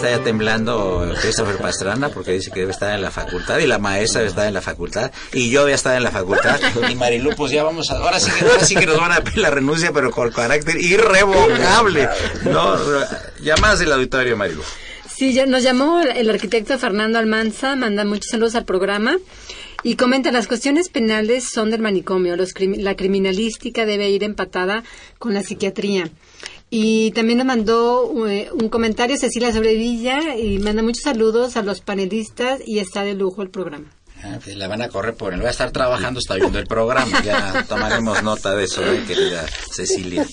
Está 0.00 0.16
ya 0.16 0.24
temblando 0.24 1.12
Christopher 1.20 1.58
Pastrana 1.58 2.08
porque 2.08 2.32
dice 2.32 2.50
que 2.50 2.60
debe 2.60 2.72
estar 2.72 2.94
en 2.94 3.02
la 3.02 3.10
facultad 3.10 3.58
y 3.58 3.66
la 3.66 3.78
maestra 3.78 4.20
debe 4.20 4.30
estar 4.30 4.46
en 4.46 4.54
la 4.54 4.62
facultad 4.62 5.12
y 5.34 5.50
yo 5.50 5.62
voy 5.64 5.72
a 5.72 5.74
estar 5.74 5.94
en 5.94 6.02
la 6.02 6.10
facultad. 6.10 6.58
Y 6.88 6.94
Marilu 6.94 7.36
pues 7.36 7.52
ya 7.52 7.64
vamos 7.64 7.90
a, 7.90 7.98
ahora 7.98 8.18
sí 8.18 8.30
que, 8.30 8.46
ahora 8.46 8.64
sí 8.64 8.74
que 8.76 8.86
nos 8.86 8.98
van 8.98 9.12
a 9.12 9.20
pedir 9.20 9.40
la 9.40 9.50
renuncia 9.50 9.92
pero 9.92 10.10
con 10.10 10.30
carácter 10.30 10.80
irrevocable. 10.80 12.08
No 12.44 12.76
llamadas 13.42 13.80
del 13.80 13.92
auditorio 13.92 14.38
Marilu. 14.38 14.62
Sí, 15.14 15.34
ya 15.34 15.44
nos 15.44 15.62
llamó 15.62 16.00
el 16.00 16.30
arquitecto 16.30 16.78
Fernando 16.78 17.18
Almanza, 17.18 17.76
manda 17.76 18.06
muchos 18.06 18.30
saludos 18.30 18.54
al 18.54 18.64
programa. 18.64 19.18
Y 19.82 19.96
comenta, 19.96 20.32
las 20.32 20.46
cuestiones 20.46 20.88
penales 20.88 21.44
son 21.50 21.70
del 21.70 21.82
manicomio, 21.82 22.36
los, 22.36 22.54
la 22.58 22.96
criminalística 22.96 23.84
debe 23.84 24.08
ir 24.08 24.24
empatada 24.24 24.82
con 25.18 25.34
la 25.34 25.42
psiquiatría 25.42 26.10
Y 26.72 27.10
también 27.10 27.38
nos 27.38 27.46
mandó 27.48 28.28
eh, 28.28 28.48
un 28.52 28.68
comentario 28.68 29.16
Cecilia 29.16 29.52
Sobrevilla 29.52 30.36
y 30.36 30.58
manda 30.60 30.82
muchos 30.82 31.02
saludos 31.02 31.56
a 31.56 31.62
los 31.62 31.80
panelistas 31.80 32.60
y 32.64 32.78
está 32.78 33.02
de 33.02 33.14
lujo 33.14 33.42
el 33.42 33.50
programa. 33.50 33.86
Ah, 34.22 34.38
la 34.54 34.68
van 34.68 34.82
a 34.82 34.88
correr 34.88 35.14
por 35.14 35.32
él. 35.32 35.42
Va 35.42 35.48
a 35.48 35.50
estar 35.50 35.70
trabajando, 35.72 36.20
está 36.20 36.34
viendo 36.34 36.58
el 36.58 36.66
programa. 36.66 37.22
Ya 37.24 37.64
tomaremos 37.68 38.22
nota 38.22 38.54
de 38.54 38.64
eso, 38.64 38.84
¿eh, 38.84 39.02
querida 39.06 39.44
Cecilia. 39.72 40.26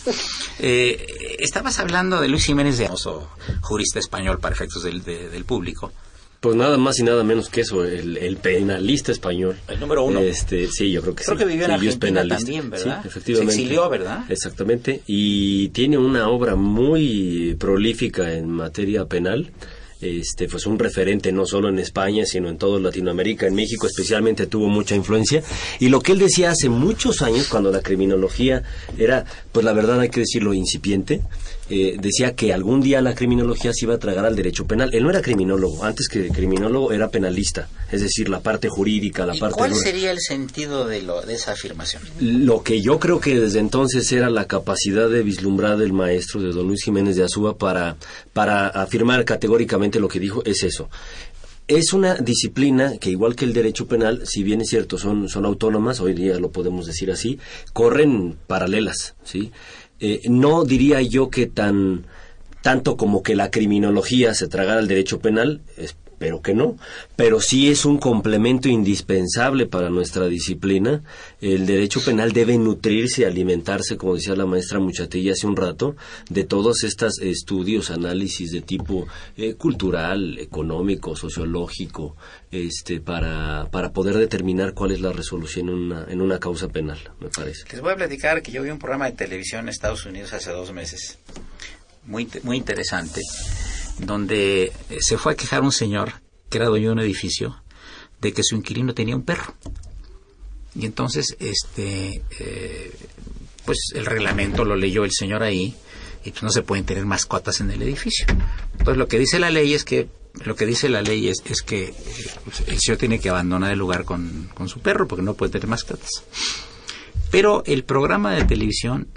Eh, 0.60 1.38
estabas 1.40 1.80
hablando 1.80 2.20
de 2.22 2.28
Luis 2.28 2.44
Jiménez 2.46 2.78
de 2.78 2.88
Amoso, 2.88 3.30
jurista 3.62 3.98
español 4.00 4.40
para 4.40 4.54
efectos 4.54 4.84
del, 4.84 5.04
de- 5.04 5.30
del 5.30 5.46
público. 5.46 5.92
Pues 6.40 6.56
nada 6.56 6.78
más 6.78 7.00
y 7.00 7.04
nada 7.04 7.24
menos 7.24 7.50
que 7.50 7.62
eso, 7.62 7.84
el, 7.84 8.16
el 8.18 8.38
penalista 8.38 9.12
español. 9.12 9.58
El 9.68 9.80
número 9.80 10.04
uno. 10.04 10.20
Este, 10.20 10.68
sí, 10.68 10.92
yo 10.92 11.02
creo 11.02 11.16
que 11.16 11.24
Creo 11.24 11.36
sí. 11.38 11.44
que 11.44 11.50
vivió 11.50 11.66
en 11.66 11.72
Argentina 11.72 12.28
también, 12.28 12.70
¿verdad? 12.70 13.00
Sí, 13.02 13.08
efectivamente. 13.08 13.54
Se 13.54 13.60
exilió, 13.62 13.90
¿verdad? 13.90 14.24
Exactamente. 14.30 15.02
Y 15.08 15.70
tiene 15.70 15.98
una 15.98 16.30
obra 16.30 16.56
muy 16.56 17.56
prolífica 17.60 18.34
en 18.34 18.50
materia 18.50 19.06
penal. 19.06 19.52
Este, 20.00 20.48
pues 20.48 20.68
un 20.68 20.78
referente 20.78 21.32
no 21.32 21.48
solo 21.48 21.70
en 21.70 21.80
España, 21.80 22.24
sino 22.28 22.50
en 22.50 22.60
toda 22.60 22.80
Latinoamérica, 22.80 23.48
en 23.48 23.56
México 23.56 23.88
especialmente 23.88 24.46
tuvo 24.46 24.68
mucha 24.68 24.96
influencia. 24.96 25.42
Y 25.80 25.90
lo 25.90 26.02
que 26.02 26.12
él 26.12 26.20
decía 26.20 26.52
hace 26.52 26.70
muchos 26.70 27.24
años, 27.24 27.48
cuando 27.48 27.72
la 27.72 27.82
criminología 27.82 28.62
era, 29.00 29.26
pues 29.52 29.66
la 29.66 29.74
verdad 29.74 30.00
hay 30.00 30.10
que 30.10 30.20
decirlo, 30.20 30.54
incipiente, 30.54 31.22
eh, 31.70 31.98
decía 32.00 32.36
que 32.36 32.54
algún 32.54 32.82
día 32.82 33.02
la 33.02 33.14
criminología 33.14 33.74
se 33.74 33.86
iba 33.86 33.96
a 33.96 34.00
tragar 34.00 34.26
al 34.26 34.36
derecho 34.36 34.66
penal. 34.66 34.94
Él 34.94 35.04
no 35.04 35.10
era 35.10 35.22
criminólogo, 35.22 35.84
antes 35.84 36.08
que 36.08 36.30
criminólogo 36.30 36.92
era 36.94 37.10
penalista, 37.10 37.68
es 37.92 38.02
decir, 38.02 38.30
la 38.30 38.40
parte 38.40 38.70
jurídica, 38.70 39.26
la 39.26 39.36
¿Y 39.36 39.40
parte... 39.40 39.56
cuál 39.56 39.76
sería 39.76 40.12
el 40.12 40.20
sentido 40.20 40.86
de, 40.86 41.02
lo, 41.02 41.22
de 41.22 41.34
esa 41.34 41.52
afirmación? 41.52 42.02
Lo 42.20 42.64
que 42.64 42.82
yo 42.82 43.00
creo 43.00 43.20
que 43.20 43.40
desde 43.40 43.60
entonces 43.60 44.12
era 44.12 44.30
la 44.30 44.46
capacidad 44.46 45.10
de 45.10 45.24
vislumbrar 45.24 45.78
del 45.78 45.94
maestro, 45.94 46.42
de 46.42 46.52
don 46.54 46.68
Luis 46.68 46.84
Jiménez 46.84 47.16
de 47.16 47.24
Azúa, 47.24 47.58
para, 47.58 47.98
para 48.34 48.68
afirmar 48.68 49.26
categóricamente 49.26 50.00
lo 50.00 50.08
que 50.08 50.20
dijo, 50.20 50.44
es 50.46 50.64
eso. 50.64 50.90
Es 51.68 51.92
una 51.92 52.16
disciplina 52.16 52.98
que, 52.98 53.10
igual 53.10 53.36
que 53.36 53.44
el 53.44 53.52
derecho 53.52 53.88
penal, 53.88 54.22
si 54.26 54.42
bien 54.42 54.62
es 54.62 54.70
cierto, 54.70 54.98
son, 54.98 55.28
son 55.28 55.44
autónomas, 55.44 56.00
hoy 56.00 56.14
día 56.14 56.40
lo 56.40 56.50
podemos 56.50 56.86
decir 56.86 57.12
así, 57.12 57.40
corren 57.74 58.38
paralelas, 58.48 59.16
¿sí? 59.26 59.52
Eh, 60.00 60.22
no 60.30 60.64
diría 60.64 61.02
yo 61.02 61.30
que 61.30 61.48
tan 61.48 62.06
tanto 62.62 62.98
como 62.98 63.24
que 63.24 63.36
la 63.36 63.50
criminología 63.50 64.34
se 64.34 64.48
tragara 64.48 64.80
al 64.80 64.88
derecho 64.88 65.20
penal, 65.20 65.62
espero 66.18 66.42
que 66.42 66.56
no, 66.56 66.78
pero 67.16 67.40
sí 67.40 67.70
es 67.70 67.86
un 67.86 68.00
complemento 68.00 68.68
indispensable 68.68 69.68
para 69.68 69.92
nuestra 69.92 70.26
disciplina. 70.26 71.04
El 71.42 71.68
derecho 71.68 72.04
penal 72.04 72.32
debe 72.32 72.58
nutrirse, 72.58 73.28
alimentarse, 73.28 73.98
como 73.98 74.16
decía 74.16 74.36
la 74.36 74.48
maestra 74.48 74.80
Muchatilla 74.80 75.34
hace 75.34 75.46
un 75.46 75.56
rato, 75.56 75.96
de 76.32 76.44
todos 76.44 76.84
estos 76.84 77.20
estudios, 77.22 77.92
análisis 77.92 78.52
de 78.52 78.62
tipo 78.62 79.08
eh, 79.38 79.54
cultural, 79.54 80.40
económico, 80.40 81.16
sociológico, 81.16 82.16
este, 82.50 83.00
para, 83.00 83.68
para 83.70 83.94
poder 83.94 84.18
determinar 84.18 84.74
cuál 84.74 84.94
es 84.94 85.02
la 85.02 85.12
resolución 85.12 85.70
en 85.70 85.76
una, 85.76 86.06
en 86.10 86.22
una 86.22 86.40
causa 86.40 86.68
penal, 86.68 86.98
me 87.20 87.30
parece. 87.30 87.66
Les 87.72 87.82
voy 87.82 87.94
a 87.94 87.96
platicar 87.96 88.42
que 88.42 88.52
yo 88.52 88.64
vi 88.64 88.72
un 88.72 88.80
programa 88.80 89.06
de 89.06 89.12
televisión 89.12 89.66
en 89.66 89.70
Estados 89.70 90.04
Unidos 90.08 90.34
hace 90.34 90.50
dos 90.50 90.74
meses, 90.74 91.20
muy, 92.06 92.28
muy 92.42 92.58
interesante, 92.58 93.22
donde 94.00 94.72
eh, 94.90 94.98
se 95.00 95.18
fue 95.18 95.34
a 95.34 95.36
quejar 95.36 95.62
un 95.62 95.72
señor 95.72 96.14
que 96.50 96.58
era 96.58 96.68
dueño 96.68 96.88
de 96.88 96.94
un 96.94 97.00
edificio 97.00 97.62
de 98.22 98.34
que 98.34 98.44
su 98.44 98.56
inquilino 98.56 98.94
tenía 98.94 99.16
un 99.16 99.24
perro. 99.24 99.54
Y 100.76 100.86
entonces, 100.86 101.36
este, 101.40 102.22
eh, 102.40 102.96
pues 103.66 103.92
el 103.96 104.06
reglamento 104.06 104.64
lo 104.64 104.76
leyó 104.76 105.04
el 105.04 105.12
señor 105.12 105.44
ahí 105.44 105.76
y 106.24 106.32
pues 106.32 106.44
no 106.44 106.50
se 106.50 106.62
pueden 106.62 106.86
tener 106.86 107.06
mascotas 107.06 107.62
en 107.62 107.72
el 107.72 107.82
edificio. 107.82 108.26
Entonces 108.74 108.98
lo 108.98 109.08
que 109.08 109.20
dice 109.20 109.40
la 109.40 109.50
ley 109.50 109.74
es 109.74 109.84
que 109.84 110.08
lo 110.46 110.56
que 110.56 110.68
dice 110.68 110.88
la 110.88 111.02
ley 111.02 111.30
es, 111.30 111.42
es 111.46 111.62
que 111.62 111.86
eh, 111.86 111.96
pues, 112.44 112.62
el 112.68 112.80
señor 112.80 112.98
tiene 112.98 113.20
que 113.20 113.30
abandonar 113.30 113.72
el 113.72 113.80
lugar 113.80 114.06
con, 114.06 114.50
con 114.54 114.70
su 114.70 114.80
perro 114.80 115.08
porque 115.08 115.24
no 115.24 115.34
puede 115.34 115.52
tener 115.52 115.68
mascotas. 115.68 116.10
Pero 117.32 117.64
el 117.66 117.84
programa 117.84 118.34
de 118.34 118.46
televisión 118.46 119.08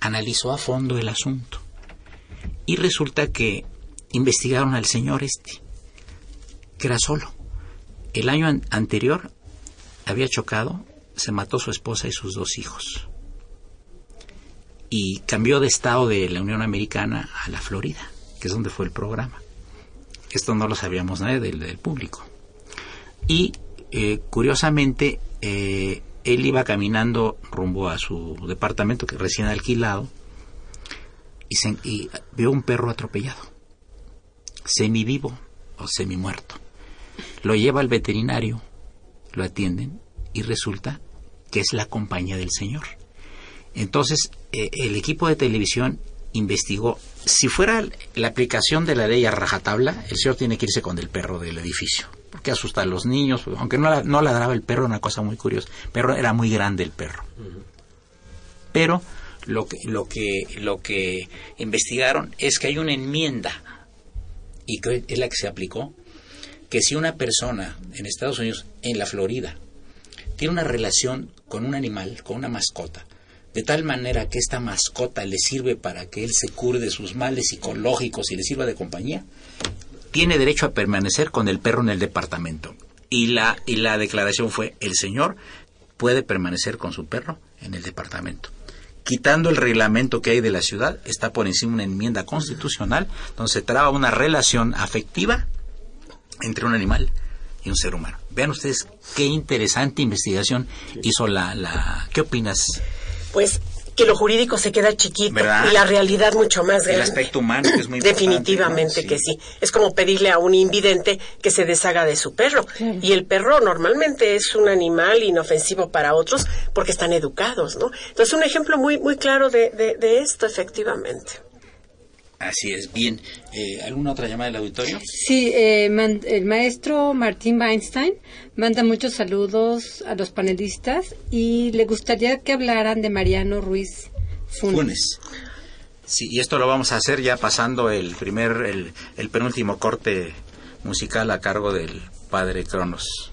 analizó 0.00 0.52
a 0.52 0.58
fondo 0.58 0.96
el 0.96 1.08
asunto 1.08 1.60
y 2.66 2.76
resulta 2.76 3.32
que 3.32 3.64
investigaron 4.12 4.74
al 4.74 4.84
señor 4.86 5.22
este, 5.22 5.62
que 6.78 6.86
era 6.86 6.98
solo. 6.98 7.32
El 8.12 8.28
año 8.28 8.46
an- 8.46 8.62
anterior 8.70 9.30
había 10.06 10.28
chocado, 10.28 10.84
se 11.16 11.32
mató 11.32 11.58
su 11.58 11.70
esposa 11.70 12.08
y 12.08 12.12
sus 12.12 12.34
dos 12.34 12.58
hijos. 12.58 13.08
Y 14.88 15.20
cambió 15.20 15.60
de 15.60 15.68
estado 15.68 16.08
de 16.08 16.28
la 16.28 16.42
Unión 16.42 16.62
Americana 16.62 17.30
a 17.44 17.50
la 17.50 17.60
Florida, 17.60 18.00
que 18.40 18.48
es 18.48 18.52
donde 18.54 18.70
fue 18.70 18.86
el 18.86 18.92
programa. 18.92 19.40
Esto 20.32 20.54
no 20.54 20.66
lo 20.66 20.74
sabíamos 20.74 21.20
nadie 21.20 21.38
del, 21.40 21.60
del 21.60 21.78
público. 21.78 22.24
Y 23.28 23.52
eh, 23.92 24.18
curiosamente, 24.30 25.20
eh, 25.42 26.02
él 26.24 26.44
iba 26.46 26.64
caminando 26.64 27.38
rumbo 27.52 27.88
a 27.88 27.98
su 27.98 28.36
departamento 28.48 29.06
que 29.06 29.16
recién 29.16 29.46
alquilado 29.46 30.08
y, 31.48 31.56
se- 31.56 31.76
y 31.84 32.10
vio 32.32 32.50
un 32.50 32.62
perro 32.62 32.90
atropellado, 32.90 33.40
semivivo 34.70 35.38
o 35.78 35.86
semimuerto. 35.88 36.56
Lo 37.42 37.54
lleva 37.54 37.80
al 37.80 37.88
veterinario, 37.88 38.60
lo 39.32 39.44
atienden 39.44 40.00
y 40.32 40.42
resulta 40.42 41.00
que 41.50 41.60
es 41.60 41.72
la 41.72 41.86
compañía 41.86 42.36
del 42.36 42.50
señor. 42.50 42.84
Entonces, 43.74 44.30
eh, 44.52 44.70
el 44.72 44.96
equipo 44.96 45.28
de 45.28 45.36
televisión 45.36 46.00
investigó. 46.32 46.98
Si 47.24 47.48
fuera 47.48 47.84
la 48.14 48.28
aplicación 48.28 48.84
de 48.86 48.94
la 48.94 49.08
ley 49.08 49.24
a 49.24 49.30
rajatabla, 49.30 50.04
el 50.08 50.16
señor 50.16 50.36
tiene 50.36 50.58
que 50.58 50.66
irse 50.66 50.82
con 50.82 50.98
el 50.98 51.08
perro 51.08 51.38
del 51.38 51.58
edificio. 51.58 52.06
Porque 52.30 52.50
asusta 52.50 52.82
a 52.82 52.86
los 52.86 53.06
niños, 53.06 53.42
aunque 53.58 53.78
no, 53.78 54.02
no 54.04 54.22
ladraba 54.22 54.54
el 54.54 54.62
perro, 54.62 54.86
una 54.86 55.00
cosa 55.00 55.22
muy 55.22 55.36
curiosa. 55.36 55.68
Pero 55.92 56.14
era 56.14 56.32
muy 56.32 56.50
grande 56.50 56.84
el 56.84 56.90
perro. 56.90 57.24
Pero 58.72 59.02
lo 59.46 59.66
que, 59.66 59.78
lo 59.84 60.04
que, 60.04 60.44
lo 60.58 60.80
que 60.80 61.28
investigaron 61.58 62.34
es 62.38 62.58
que 62.58 62.68
hay 62.68 62.78
una 62.78 62.92
enmienda, 62.92 63.79
y 64.70 64.80
que 64.80 65.04
es 65.06 65.18
la 65.18 65.28
que 65.28 65.36
se 65.36 65.48
aplicó, 65.48 65.94
que 66.68 66.80
si 66.80 66.94
una 66.94 67.16
persona 67.16 67.78
en 67.94 68.06
Estados 68.06 68.38
Unidos, 68.38 68.66
en 68.82 68.98
la 68.98 69.06
Florida, 69.06 69.56
tiene 70.36 70.52
una 70.52 70.64
relación 70.64 71.30
con 71.48 71.66
un 71.66 71.74
animal, 71.74 72.22
con 72.22 72.36
una 72.36 72.48
mascota, 72.48 73.04
de 73.52 73.62
tal 73.64 73.82
manera 73.82 74.28
que 74.28 74.38
esta 74.38 74.60
mascota 74.60 75.24
le 75.24 75.36
sirve 75.38 75.74
para 75.74 76.06
que 76.06 76.22
él 76.22 76.30
se 76.32 76.48
cure 76.48 76.78
de 76.78 76.90
sus 76.90 77.16
males 77.16 77.48
psicológicos 77.48 78.30
y 78.30 78.36
le 78.36 78.44
sirva 78.44 78.66
de 78.66 78.76
compañía, 78.76 79.24
tiene 80.12 80.38
derecho 80.38 80.66
a 80.66 80.72
permanecer 80.72 81.30
con 81.30 81.48
el 81.48 81.58
perro 81.58 81.82
en 81.82 81.88
el 81.88 81.98
departamento. 81.98 82.74
Y 83.08 83.28
la, 83.28 83.56
y 83.66 83.76
la 83.76 83.98
declaración 83.98 84.50
fue, 84.50 84.76
el 84.80 84.94
señor 84.94 85.36
puede 85.96 86.22
permanecer 86.22 86.78
con 86.78 86.92
su 86.92 87.06
perro 87.06 87.38
en 87.60 87.74
el 87.74 87.82
departamento. 87.82 88.50
Quitando 89.04 89.50
el 89.50 89.56
reglamento 89.56 90.22
que 90.22 90.30
hay 90.30 90.40
de 90.40 90.50
la 90.50 90.62
ciudad, 90.62 90.98
está 91.04 91.32
por 91.32 91.46
encima 91.46 91.74
una 91.74 91.84
enmienda 91.84 92.24
constitucional 92.24 93.08
donde 93.36 93.52
se 93.52 93.62
traba 93.62 93.90
una 93.90 94.10
relación 94.10 94.74
afectiva 94.74 95.46
entre 96.42 96.66
un 96.66 96.74
animal 96.74 97.10
y 97.64 97.70
un 97.70 97.76
ser 97.76 97.94
humano. 97.94 98.18
Vean 98.30 98.50
ustedes 98.50 98.86
qué 99.14 99.24
interesante 99.24 100.02
investigación 100.02 100.68
hizo 101.02 101.26
la... 101.26 101.54
la 101.54 102.08
¿Qué 102.12 102.20
opinas? 102.22 102.82
Pues 103.32 103.60
que 104.00 104.06
lo 104.06 104.16
jurídico 104.16 104.58
se 104.58 104.72
queda 104.72 104.96
chiquito 104.96 105.34
¿Verdad? 105.34 105.66
y 105.70 105.72
la 105.74 105.84
realidad 105.84 106.32
mucho 106.34 106.64
más 106.64 106.82
El 106.86 106.94
grande. 106.96 107.02
aspecto 107.02 107.38
humano, 107.40 107.68
que 107.74 107.80
es 107.80 107.88
muy 107.88 107.98
importante, 107.98 108.08
Definitivamente 108.08 109.02
¿no? 109.02 109.08
que 109.08 109.18
sí. 109.18 109.38
Es 109.60 109.70
como 109.72 109.94
pedirle 109.94 110.30
a 110.30 110.38
un 110.38 110.54
invidente 110.54 111.18
que 111.42 111.50
se 111.50 111.64
deshaga 111.64 112.04
de 112.04 112.16
su 112.16 112.34
perro. 112.34 112.66
Y 113.02 113.12
el 113.12 113.26
perro 113.26 113.60
normalmente 113.60 114.34
es 114.36 114.54
un 114.54 114.68
animal 114.68 115.22
inofensivo 115.22 115.90
para 115.90 116.14
otros 116.14 116.46
porque 116.74 116.90
están 116.92 117.12
educados, 117.12 117.76
¿no? 117.76 117.90
Entonces, 118.08 118.32
un 118.34 118.42
ejemplo 118.42 118.78
muy, 118.78 118.98
muy 118.98 119.16
claro 119.16 119.50
de, 119.50 119.70
de, 119.70 119.96
de 119.96 120.18
esto, 120.20 120.46
efectivamente. 120.46 121.40
Así 122.40 122.72
es, 122.72 122.90
bien. 122.92 123.20
Eh, 123.52 123.82
¿Alguna 123.82 124.12
otra 124.12 124.26
llamada 124.26 124.48
del 124.50 124.56
auditorio? 124.56 124.98
Sí, 125.04 125.52
eh, 125.54 125.88
man- 125.90 126.22
el 126.26 126.46
maestro 126.46 127.12
Martín 127.12 127.60
Weinstein 127.60 128.14
manda 128.56 128.82
muchos 128.82 129.12
saludos 129.12 130.02
a 130.06 130.14
los 130.14 130.30
panelistas 130.30 131.14
y 131.30 131.70
le 131.72 131.84
gustaría 131.84 132.38
que 132.38 132.52
hablaran 132.54 133.02
de 133.02 133.10
Mariano 133.10 133.60
Ruiz 133.60 134.10
Funes. 134.48 134.74
Funes. 134.74 135.18
Sí, 136.06 136.28
y 136.30 136.40
esto 136.40 136.58
lo 136.58 136.66
vamos 136.66 136.92
a 136.92 136.96
hacer 136.96 137.20
ya 137.20 137.36
pasando 137.36 137.90
el 137.90 138.16
primer, 138.16 138.52
el, 138.66 138.92
el 139.18 139.28
penúltimo 139.28 139.78
corte 139.78 140.32
musical 140.82 141.30
a 141.30 141.40
cargo 141.40 141.72
del 141.74 142.00
padre 142.30 142.64
Cronos. 142.64 143.32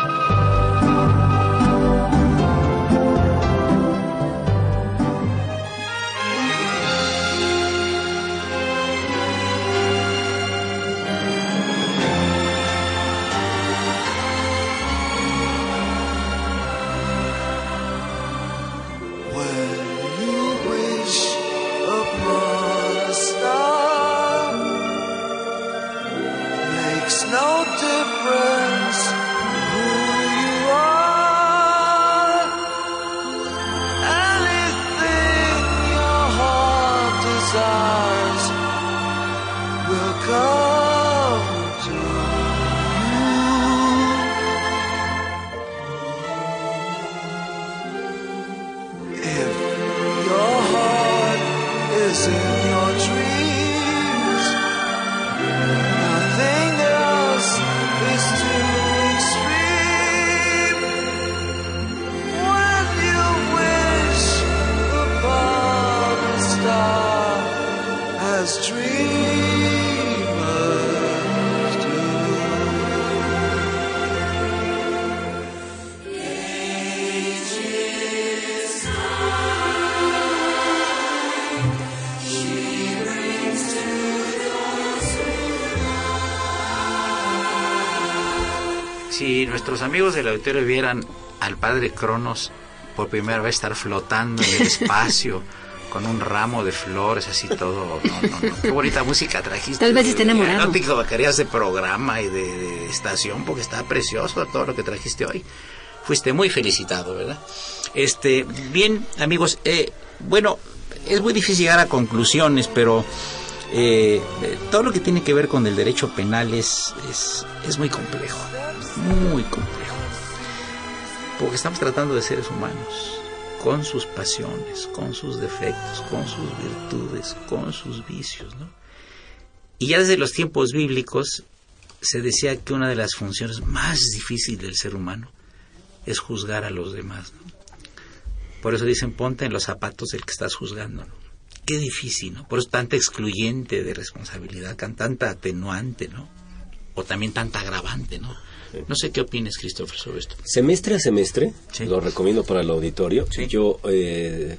Nuestros 89.61 89.83
amigos 89.83 90.15
del 90.15 90.27
auditorio 90.27 90.65
vieran 90.65 91.05
al 91.39 91.55
padre 91.55 91.91
Cronos 91.91 92.51
por 92.95 93.09
primera 93.09 93.43
vez 93.43 93.53
estar 93.53 93.75
flotando 93.75 94.41
en 94.41 94.55
el 94.55 94.61
espacio 94.63 95.43
con 95.91 96.07
un 96.07 96.19
ramo 96.19 96.63
de 96.63 96.71
flores, 96.71 97.27
así 97.27 97.47
todo. 97.47 98.01
No, 98.03 98.21
no, 98.27 98.39
no. 98.39 98.59
Qué 98.59 98.71
bonita 98.71 99.03
música 99.03 99.43
trajiste. 99.43 99.85
Tal 99.85 99.93
vez 99.93 100.07
esté 100.07 100.23
enamorado. 100.23 100.65
No 100.65 100.71
te 100.71 100.79
equivocarías 100.79 101.37
de 101.37 101.45
programa 101.45 102.21
y 102.21 102.27
de, 102.27 102.57
de, 102.57 102.85
estación 102.87 103.45
porque 103.45 103.61
está 103.61 103.83
precioso 103.83 104.47
todo 104.47 104.65
lo 104.65 104.75
que 104.75 104.81
trajiste 104.81 105.27
hoy. 105.27 105.45
Fuiste 106.05 106.33
muy 106.33 106.49
felicitado, 106.49 107.13
¿verdad? 107.13 107.37
Este, 107.93 108.47
bien, 108.71 109.05
amigos, 109.19 109.59
eh, 109.63 109.91
bueno, 110.21 110.57
es 111.07 111.21
muy 111.21 111.33
difícil 111.33 111.65
llegar 111.65 111.77
a 111.77 111.85
conclusiones, 111.85 112.67
pero 112.67 113.05
eh, 113.73 114.21
todo 114.71 114.81
lo 114.81 114.91
que 114.91 115.01
tiene 115.01 115.21
que 115.21 115.35
ver 115.35 115.47
con 115.47 115.67
el 115.67 115.75
derecho 115.75 116.09
penal 116.09 116.51
es, 116.55 116.95
es, 117.11 117.45
es 117.67 117.77
muy 117.77 117.89
complejo, 117.89 118.39
muy 118.97 119.43
complejo. 119.43 119.95
Porque 121.39 121.55
estamos 121.55 121.79
tratando 121.79 122.13
de 122.15 122.21
seres 122.21 122.49
humanos, 122.49 123.19
con 123.63 123.83
sus 123.85 124.05
pasiones, 124.05 124.87
con 124.87 125.13
sus 125.13 125.39
defectos, 125.39 126.01
con 126.09 126.27
sus 126.27 126.49
virtudes, 126.57 127.35
con 127.47 127.73
sus 127.73 128.05
vicios, 128.07 128.55
¿no? 128.55 128.69
Y 129.77 129.87
ya 129.87 129.99
desde 129.99 130.17
los 130.17 130.33
tiempos 130.33 130.71
bíblicos 130.71 131.43
se 132.01 132.21
decía 132.21 132.55
que 132.55 132.73
una 132.73 132.89
de 132.89 132.95
las 132.95 133.15
funciones 133.15 133.61
más 133.61 133.99
difíciles 134.13 134.61
del 134.61 134.75
ser 134.75 134.95
humano 134.95 135.31
es 136.05 136.19
juzgar 136.19 136.65
a 136.65 136.69
los 136.69 136.93
demás, 136.93 137.33
¿no? 137.33 137.51
Por 138.61 138.75
eso 138.75 138.85
dicen, 138.85 139.13
ponte 139.13 139.45
en 139.45 139.53
los 139.53 139.63
zapatos 139.63 140.09
del 140.09 140.23
que 140.23 140.31
estás 140.31 140.53
juzgando, 140.53 141.05
¿no? 141.05 141.13
Qué 141.65 141.77
difícil, 141.77 142.33
¿no? 142.33 142.47
Por 142.47 142.59
eso 142.59 142.69
tanta 142.69 142.95
excluyente 142.95 143.83
de 143.83 143.93
responsabilidad, 143.93 144.75
tanta 144.75 145.29
atenuante, 145.29 146.07
¿no? 146.07 146.29
O 146.93 147.03
también 147.03 147.33
tanta 147.33 147.61
agravante, 147.61 148.19
¿no? 148.19 148.35
No 148.87 148.95
sé 148.95 149.11
qué 149.11 149.21
opinas, 149.21 149.57
Christopher, 149.57 149.97
sobre 149.97 150.19
esto. 150.19 150.35
Semestre 150.43 150.95
a 150.95 150.99
semestre, 150.99 151.53
sí. 151.71 151.85
lo 151.85 151.99
recomiendo 151.99 152.43
para 152.43 152.61
el 152.61 152.69
auditorio. 152.69 153.27
Sí. 153.29 153.47
Yo 153.47 153.79
eh, 153.83 154.57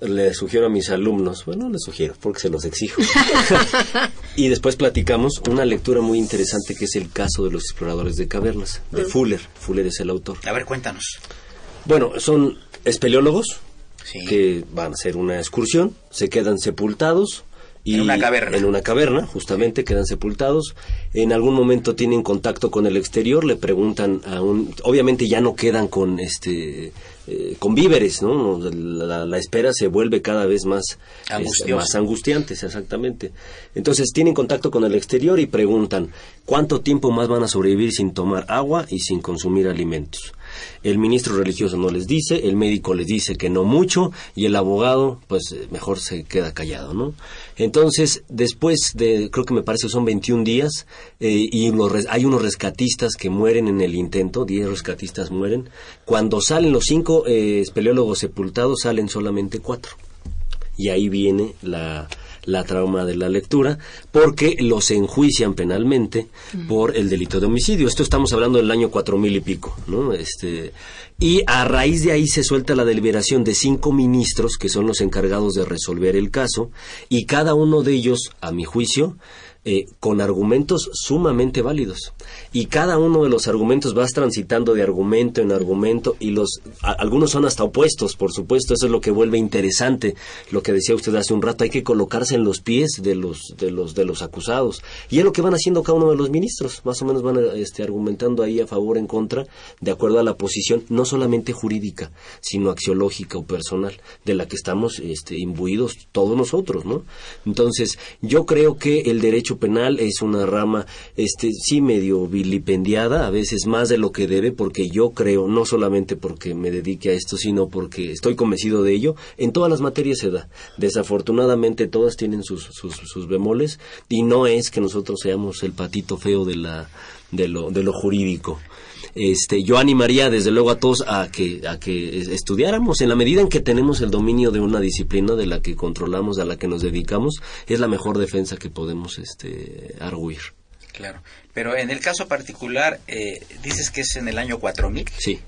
le 0.00 0.34
sugiero 0.34 0.66
a 0.66 0.68
mis 0.68 0.90
alumnos, 0.90 1.44
bueno, 1.44 1.68
les 1.68 1.82
sugiero 1.82 2.14
porque 2.20 2.40
se 2.40 2.50
los 2.50 2.64
exijo. 2.64 3.02
y 4.36 4.48
después 4.48 4.76
platicamos 4.76 5.40
una 5.48 5.64
lectura 5.64 6.00
muy 6.00 6.18
interesante 6.18 6.74
que 6.74 6.84
es 6.84 6.96
el 6.96 7.10
caso 7.10 7.44
de 7.44 7.50
los 7.50 7.64
exploradores 7.64 8.16
de 8.16 8.28
cavernas, 8.28 8.82
de 8.90 9.04
Fuller. 9.04 9.40
Fuller 9.58 9.86
es 9.86 10.00
el 10.00 10.10
autor. 10.10 10.38
A 10.46 10.52
ver, 10.52 10.64
cuéntanos. 10.64 11.18
Bueno, 11.84 12.18
son 12.18 12.58
espeleólogos 12.84 13.60
sí. 14.04 14.24
que 14.26 14.64
van 14.72 14.92
a 14.92 14.94
hacer 14.94 15.16
una 15.16 15.38
excursión, 15.38 15.94
se 16.10 16.28
quedan 16.28 16.58
sepultados 16.58 17.44
y 17.86 17.94
en 17.94 18.00
una 18.00 18.18
caverna. 18.18 18.56
En 18.56 18.64
una 18.64 18.82
caverna, 18.82 19.24
justamente, 19.24 19.84
quedan 19.84 20.06
sepultados. 20.06 20.74
En 21.14 21.32
algún 21.32 21.54
momento 21.54 21.94
tienen 21.94 22.24
contacto 22.24 22.68
con 22.72 22.84
el 22.84 22.96
exterior, 22.96 23.44
le 23.44 23.54
preguntan 23.54 24.22
a 24.26 24.42
un... 24.42 24.74
Obviamente 24.82 25.28
ya 25.28 25.40
no 25.40 25.54
quedan 25.54 25.86
con 25.86 26.18
este... 26.18 26.92
Eh, 27.28 27.56
con 27.58 27.74
víveres, 27.76 28.22
¿no? 28.22 28.58
La, 28.58 29.24
la, 29.24 29.38
espera 29.38 29.72
se 29.72 29.86
vuelve 29.86 30.22
cada 30.22 30.46
vez 30.46 30.64
más, 30.64 30.98
es, 31.40 31.64
más 31.68 31.94
angustiante, 31.96 32.54
exactamente. 32.54 33.32
Entonces 33.74 34.12
tienen 34.12 34.34
contacto 34.34 34.70
con 34.70 34.84
el 34.84 34.94
exterior 34.94 35.38
y 35.40 35.46
preguntan 35.46 36.12
cuánto 36.44 36.82
tiempo 36.82 37.10
más 37.10 37.26
van 37.26 37.42
a 37.42 37.48
sobrevivir 37.48 37.90
sin 37.92 38.14
tomar 38.14 38.46
agua 38.48 38.86
y 38.88 39.00
sin 39.00 39.20
consumir 39.20 39.66
alimentos. 39.66 40.32
El 40.82 40.98
ministro 40.98 41.36
religioso 41.36 41.76
no 41.76 41.90
les 41.90 42.06
dice, 42.06 42.48
el 42.48 42.56
médico 42.56 42.94
les 42.94 43.06
dice 43.06 43.36
que 43.36 43.50
no 43.50 43.64
mucho 43.64 44.12
y 44.34 44.46
el 44.46 44.56
abogado 44.56 45.20
pues 45.26 45.54
mejor 45.70 46.00
se 46.00 46.24
queda 46.24 46.52
callado, 46.54 46.94
¿no? 46.94 47.14
Entonces, 47.56 48.22
después 48.28 48.92
de, 48.94 49.30
creo 49.30 49.44
que 49.44 49.54
me 49.54 49.62
parece 49.62 49.86
que 49.86 49.92
son 49.92 50.04
21 50.04 50.44
días, 50.44 50.86
eh, 51.20 51.48
y 51.50 51.70
los, 51.70 51.92
hay 52.08 52.24
unos 52.24 52.42
rescatistas 52.42 53.14
que 53.14 53.30
mueren 53.30 53.68
en 53.68 53.80
el 53.80 53.94
intento, 53.94 54.44
10 54.44 54.68
rescatistas 54.68 55.30
mueren. 55.30 55.68
Cuando 56.04 56.40
salen 56.40 56.72
los 56.72 56.84
cinco 56.84 57.26
eh, 57.26 57.60
espeleólogos 57.60 58.18
sepultados, 58.18 58.80
salen 58.82 59.08
solamente 59.08 59.60
cuatro. 59.60 59.92
Y 60.76 60.90
ahí 60.90 61.08
viene 61.08 61.54
la, 61.62 62.08
la 62.46 62.64
trauma 62.64 63.04
de 63.04 63.16
la 63.16 63.28
lectura, 63.28 63.78
porque 64.10 64.56
los 64.58 64.90
enjuician 64.90 65.54
penalmente 65.54 66.28
por 66.68 66.96
el 66.96 67.10
delito 67.10 67.38
de 67.38 67.46
homicidio. 67.46 67.86
Esto 67.86 68.02
estamos 68.02 68.32
hablando 68.32 68.58
del 68.58 68.70
año 68.70 68.90
cuatro 68.90 69.18
mil 69.18 69.36
y 69.36 69.40
pico, 69.40 69.76
¿no? 69.86 70.12
Este, 70.12 70.72
y 71.18 71.42
a 71.46 71.64
raíz 71.64 72.02
de 72.04 72.12
ahí 72.12 72.26
se 72.26 72.42
suelta 72.42 72.74
la 72.74 72.84
deliberación 72.84 73.44
de 73.44 73.54
cinco 73.54 73.92
ministros, 73.92 74.56
que 74.58 74.68
son 74.68 74.86
los 74.86 75.00
encargados 75.00 75.54
de 75.54 75.64
resolver 75.64 76.16
el 76.16 76.30
caso, 76.30 76.70
y 77.08 77.26
cada 77.26 77.54
uno 77.54 77.82
de 77.82 77.92
ellos, 77.92 78.30
a 78.40 78.52
mi 78.52 78.64
juicio, 78.64 79.16
eh, 79.68 79.86
con 79.98 80.20
argumentos 80.20 80.90
sumamente 80.92 81.60
válidos. 81.60 82.12
Y 82.52 82.66
cada 82.66 82.98
uno 82.98 83.24
de 83.24 83.28
los 83.28 83.48
argumentos 83.48 83.94
vas 83.94 84.12
transitando 84.12 84.74
de 84.74 84.82
argumento 84.84 85.40
en 85.40 85.50
argumento 85.50 86.14
y 86.20 86.30
los 86.30 86.60
algunos 86.82 87.32
son 87.32 87.46
hasta 87.46 87.64
opuestos, 87.64 88.14
por 88.14 88.32
supuesto, 88.32 88.74
eso 88.74 88.86
es 88.86 88.92
lo 88.92 89.00
que 89.00 89.10
vuelve 89.10 89.38
interesante 89.38 90.14
lo 90.52 90.62
que 90.62 90.72
decía 90.72 90.94
usted 90.94 91.16
hace 91.16 91.34
un 91.34 91.42
rato, 91.42 91.64
hay 91.64 91.70
que 91.70 91.82
colocarse 91.82 92.36
en 92.36 92.44
los 92.44 92.60
pies 92.60 93.00
de 93.02 93.16
los 93.16 93.56
de 93.58 93.72
los 93.72 93.96
de 93.96 94.04
los 94.04 94.22
acusados. 94.22 94.84
Y 95.10 95.18
es 95.18 95.24
lo 95.24 95.32
que 95.32 95.42
van 95.42 95.54
haciendo 95.54 95.82
cada 95.82 95.98
uno 95.98 96.10
de 96.10 96.16
los 96.16 96.30
ministros, 96.30 96.82
más 96.84 97.02
o 97.02 97.04
menos 97.04 97.22
van 97.22 97.36
este 97.56 97.82
argumentando 97.82 98.44
ahí 98.44 98.60
a 98.60 98.68
favor 98.68 98.98
en 98.98 99.08
contra 99.08 99.48
de 99.80 99.90
acuerdo 99.90 100.20
a 100.20 100.22
la 100.22 100.36
posición 100.36 100.84
no 100.88 101.04
solamente 101.04 101.52
jurídica, 101.52 102.12
sino 102.40 102.70
axiológica 102.70 103.36
o 103.36 103.44
personal 103.44 104.00
de 104.24 104.34
la 104.34 104.46
que 104.46 104.54
estamos 104.54 105.00
este 105.00 105.36
imbuidos 105.36 106.06
todos 106.12 106.36
nosotros, 106.36 106.84
¿no? 106.84 107.02
Entonces, 107.44 107.98
yo 108.22 108.46
creo 108.46 108.78
que 108.78 109.00
el 109.10 109.20
derecho 109.20 109.55
penal 109.56 109.98
es 110.00 110.22
una 110.22 110.46
rama, 110.46 110.86
este, 111.16 111.52
sí 111.52 111.80
medio 111.80 112.26
vilipendiada, 112.26 113.26
a 113.26 113.30
veces 113.30 113.66
más 113.66 113.88
de 113.88 113.98
lo 113.98 114.12
que 114.12 114.26
debe, 114.26 114.52
porque 114.52 114.88
yo 114.88 115.10
creo, 115.10 115.48
no 115.48 115.64
solamente 115.64 116.16
porque 116.16 116.54
me 116.54 116.70
dedique 116.70 117.10
a 117.10 117.12
esto, 117.12 117.36
sino 117.36 117.68
porque 117.68 118.12
estoy 118.12 118.34
convencido 118.34 118.82
de 118.82 118.92
ello, 118.92 119.16
en 119.36 119.52
todas 119.52 119.70
las 119.70 119.80
materias 119.80 120.18
se 120.18 120.30
da. 120.30 120.48
Desafortunadamente 120.76 121.86
todas 121.88 122.16
tienen 122.16 122.42
sus, 122.42 122.64
sus, 122.72 122.94
sus 122.94 123.28
bemoles 123.28 123.78
y 124.08 124.22
no 124.22 124.46
es 124.46 124.70
que 124.70 124.80
nosotros 124.80 125.20
seamos 125.22 125.62
el 125.62 125.72
patito 125.72 126.16
feo 126.16 126.44
de 126.44 126.56
la, 126.56 126.88
de 127.30 127.48
lo, 127.48 127.70
de 127.70 127.82
lo 127.82 127.92
jurídico. 127.92 128.58
Este, 129.14 129.62
yo 129.62 129.78
animaría 129.78 130.28
desde 130.28 130.50
luego 130.50 130.70
a 130.70 130.78
todos 130.78 131.02
a 131.06 131.30
que, 131.30 131.62
a 131.66 131.78
que 131.78 132.18
estudiáramos 132.18 133.00
en 133.00 133.08
la 133.08 133.16
medida 133.16 133.40
en 133.40 133.48
que 133.48 133.60
tenemos 133.60 134.00
el 134.02 134.10
dominio 134.10 134.50
de 134.50 134.60
una 134.60 134.78
disciplina 134.78 135.34
de 135.34 135.46
la 135.46 135.62
que 135.62 135.74
controlamos, 135.74 136.38
a 136.38 136.44
la 136.44 136.58
que 136.58 136.68
nos 136.68 136.82
dedicamos, 136.82 137.40
es 137.66 137.80
la 137.80 137.88
mejor 137.88 138.18
defensa 138.18 138.56
que 138.56 138.68
podemos 138.68 139.18
este, 139.18 139.45
arguir. 140.00 140.38
Claro, 140.92 141.20
pero 141.52 141.76
en 141.76 141.90
el 141.90 142.00
caso 142.00 142.26
particular, 142.26 143.00
eh, 143.06 143.40
dices 143.62 143.90
que 143.90 144.00
es 144.00 144.16
en 144.16 144.28
el 144.28 144.38
año 144.38 144.58
4000. 144.58 145.04
Sí. 145.18 145.40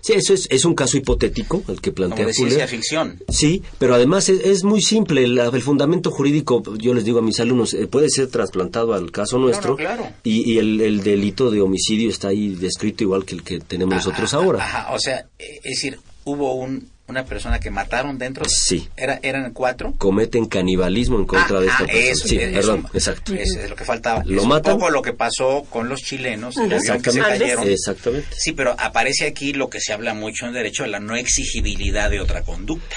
Sí, 0.00 0.12
eso 0.12 0.32
es, 0.32 0.46
es 0.50 0.64
un 0.64 0.74
caso 0.74 0.96
hipotético 0.96 1.62
el 1.68 1.80
que 1.80 1.90
plantea 1.90 2.18
Como 2.18 2.28
de 2.28 2.34
Fuller. 2.34 2.52
ciencia 2.52 2.68
ficción. 2.68 3.20
Sí, 3.28 3.62
pero 3.78 3.94
además 3.96 4.28
es, 4.28 4.40
es 4.44 4.62
muy 4.64 4.80
simple. 4.80 5.24
El, 5.24 5.36
el 5.38 5.62
fundamento 5.62 6.10
jurídico, 6.10 6.62
yo 6.78 6.94
les 6.94 7.04
digo 7.04 7.18
a 7.18 7.22
mis 7.22 7.40
alumnos, 7.40 7.74
eh, 7.74 7.86
puede 7.88 8.08
ser 8.08 8.28
trasplantado 8.28 8.94
al 8.94 9.10
caso 9.10 9.38
nuestro. 9.38 9.76
claro. 9.76 10.08
Y, 10.22 10.52
y 10.52 10.58
el, 10.58 10.80
el 10.80 11.02
delito 11.02 11.50
de 11.50 11.60
homicidio 11.60 12.08
está 12.08 12.28
ahí 12.28 12.54
descrito 12.54 13.02
igual 13.04 13.24
que 13.24 13.34
el 13.34 13.42
que 13.42 13.58
tenemos 13.58 13.96
nosotros 13.96 14.32
ahora. 14.34 14.62
Ajá, 14.64 14.94
o 14.94 15.00
sea, 15.00 15.26
eh, 15.38 15.58
es 15.64 15.70
decir, 15.82 15.98
hubo 16.24 16.54
un, 16.54 16.88
una 17.08 17.24
persona 17.24 17.58
que 17.58 17.70
mataron 17.70 18.18
dentro. 18.18 18.44
Sí. 18.48 18.88
Era, 18.96 19.18
eran 19.22 19.52
cuatro. 19.52 19.94
Cometen 19.98 20.46
canibalismo 20.46 21.18
en 21.18 21.24
contra 21.26 21.58
Ah, 21.58 21.60
de 21.60 21.66
esta 21.68 21.84
ah, 21.84 21.86
persona. 21.86 22.04
eso, 22.10 22.28
sí, 22.28 22.36
eso, 22.36 22.52
perdón, 22.54 22.86
exacto. 22.92 23.34
Es, 23.34 23.56
es 23.56 23.70
lo 23.70 23.76
que 23.76 23.84
faltaba. 23.84 24.22
Lo 24.26 24.42
es 24.42 24.46
matan. 24.46 24.74
un 24.74 24.78
poco 24.80 24.90
lo 24.90 25.00
que 25.02 25.12
pasó 25.14 25.64
con 25.70 25.88
los 25.88 26.00
chilenos, 26.00 26.54
que 26.56 26.68
se 26.68 26.76
Exactamente. 26.76 27.28
cayeron. 27.38 27.66
Exactamente. 27.68 28.28
Sí, 28.36 28.52
pero 28.52 28.74
aparece 28.78 29.26
aquí 29.26 29.54
lo 29.54 29.70
que 29.70 29.80
se 29.80 29.92
habla 29.94 30.12
mucho 30.12 30.46
en 30.46 30.52
derecho 30.52 30.82
de 30.82 30.90
la 30.90 31.00
no 31.00 31.16
exigibilidad 31.16 32.10
de 32.10 32.20
otra 32.20 32.42
conducta. 32.42 32.96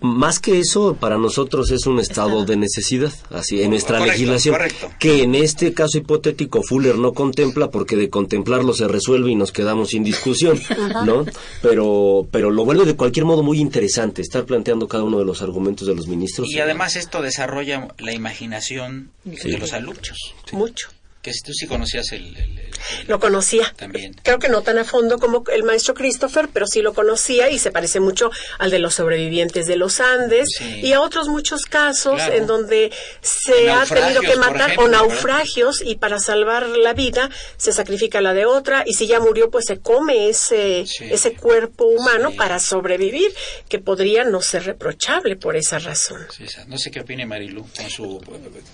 Más 0.00 0.40
que 0.40 0.58
eso, 0.58 0.96
para 0.96 1.16
nosotros 1.16 1.70
es 1.70 1.86
un 1.86 2.00
estado 2.00 2.44
de 2.44 2.56
necesidad, 2.56 3.12
así 3.30 3.62
en 3.62 3.70
nuestra 3.70 3.98
Correcto, 3.98 4.12
legislación, 4.18 4.54
correcto. 4.56 4.90
que 4.98 5.22
en 5.22 5.34
este 5.36 5.72
caso 5.72 5.96
hipotético 5.98 6.62
Fuller 6.62 6.96
no 6.98 7.12
contempla 7.12 7.70
porque 7.70 7.94
de 7.96 8.10
contemplarlo 8.10 8.74
se 8.74 8.88
resuelve 8.88 9.30
y 9.30 9.36
nos 9.36 9.52
quedamos 9.52 9.90
sin 9.90 10.02
discusión, 10.02 10.60
¿no? 11.06 11.24
Pero, 11.62 12.26
pero 12.32 12.50
lo 12.50 12.64
vuelve 12.64 12.84
de 12.84 12.96
cualquier 12.96 13.24
modo 13.26 13.43
muy 13.44 13.60
interesante 13.60 14.22
estar 14.22 14.44
planteando 14.44 14.88
cada 14.88 15.04
uno 15.04 15.18
de 15.18 15.24
los 15.24 15.42
argumentos 15.42 15.86
de 15.86 15.94
los 15.94 16.08
ministros. 16.08 16.48
Y 16.50 16.58
además 16.58 16.96
esto 16.96 17.22
desarrolla 17.22 17.88
la 17.98 18.12
imaginación 18.12 19.10
de 19.24 19.58
los 19.58 19.72
alumnos. 19.72 20.34
Mucho. 20.52 20.88
Que 21.24 21.32
si 21.32 21.40
tú 21.40 21.52
sí 21.54 21.66
conocías 21.66 22.12
el... 22.12 22.24
el- 22.36 22.58
el- 22.58 22.74
Lo 23.08 23.18
conocía. 23.18 23.72
También. 23.76 24.14
Creo 24.22 24.38
que 24.38 24.48
no 24.50 24.60
tan 24.62 24.76
a 24.78 24.84
fondo 24.84 25.18
como 25.18 25.42
el 25.52 25.62
maestro 25.64 25.94
Christopher, 25.94 26.48
pero 26.52 26.66
sí 26.66 26.82
lo 26.82 26.92
conocía 26.92 27.48
y 27.50 27.58
se 27.58 27.70
parece 27.72 27.98
mucho 27.98 28.30
al 28.58 28.70
de 28.70 28.78
los 28.78 28.94
sobrevivientes 28.94 29.64
de 29.66 29.76
los 29.76 30.00
Andes 30.00 30.48
Sí. 30.58 30.80
y 30.82 30.92
a 30.92 31.00
otros 31.00 31.28
muchos 31.28 31.62
casos 31.64 32.16
Claro. 32.16 32.34
en 32.34 32.46
donde 32.46 32.92
se 33.22 33.70
ha 33.70 33.84
tenido 33.86 34.20
que 34.20 34.36
matar 34.36 34.70
ejemplo, 34.72 34.84
o 34.84 34.88
¿verdad? 34.90 34.98
naufragios 35.00 35.80
y 35.82 35.96
para 35.96 36.18
salvar 36.20 36.68
la 36.68 36.92
vida 36.92 37.30
se 37.56 37.72
sacrifica 37.72 38.20
la 38.20 38.34
de 38.34 38.44
otra 38.44 38.82
y 38.86 38.92
si 38.94 39.06
ya 39.06 39.18
murió 39.18 39.50
pues 39.50 39.64
se 39.64 39.78
come 39.80 40.28
ese, 40.28 40.84
Sí. 40.86 41.06
ese 41.10 41.32
cuerpo 41.34 41.86
humano 41.86 42.30
Sí. 42.32 42.36
para 42.36 42.58
sobrevivir 42.58 43.32
que 43.68 43.78
podría 43.78 44.24
no 44.24 44.42
ser 44.42 44.64
reprochable 44.64 45.36
por 45.36 45.56
esa 45.56 45.78
razón. 45.78 46.26
No 46.66 46.76
sé 46.76 46.90
qué 46.90 47.00
opine 47.00 47.24
Marilu, 47.24 47.66
con 47.74 47.88
su, 47.90 48.20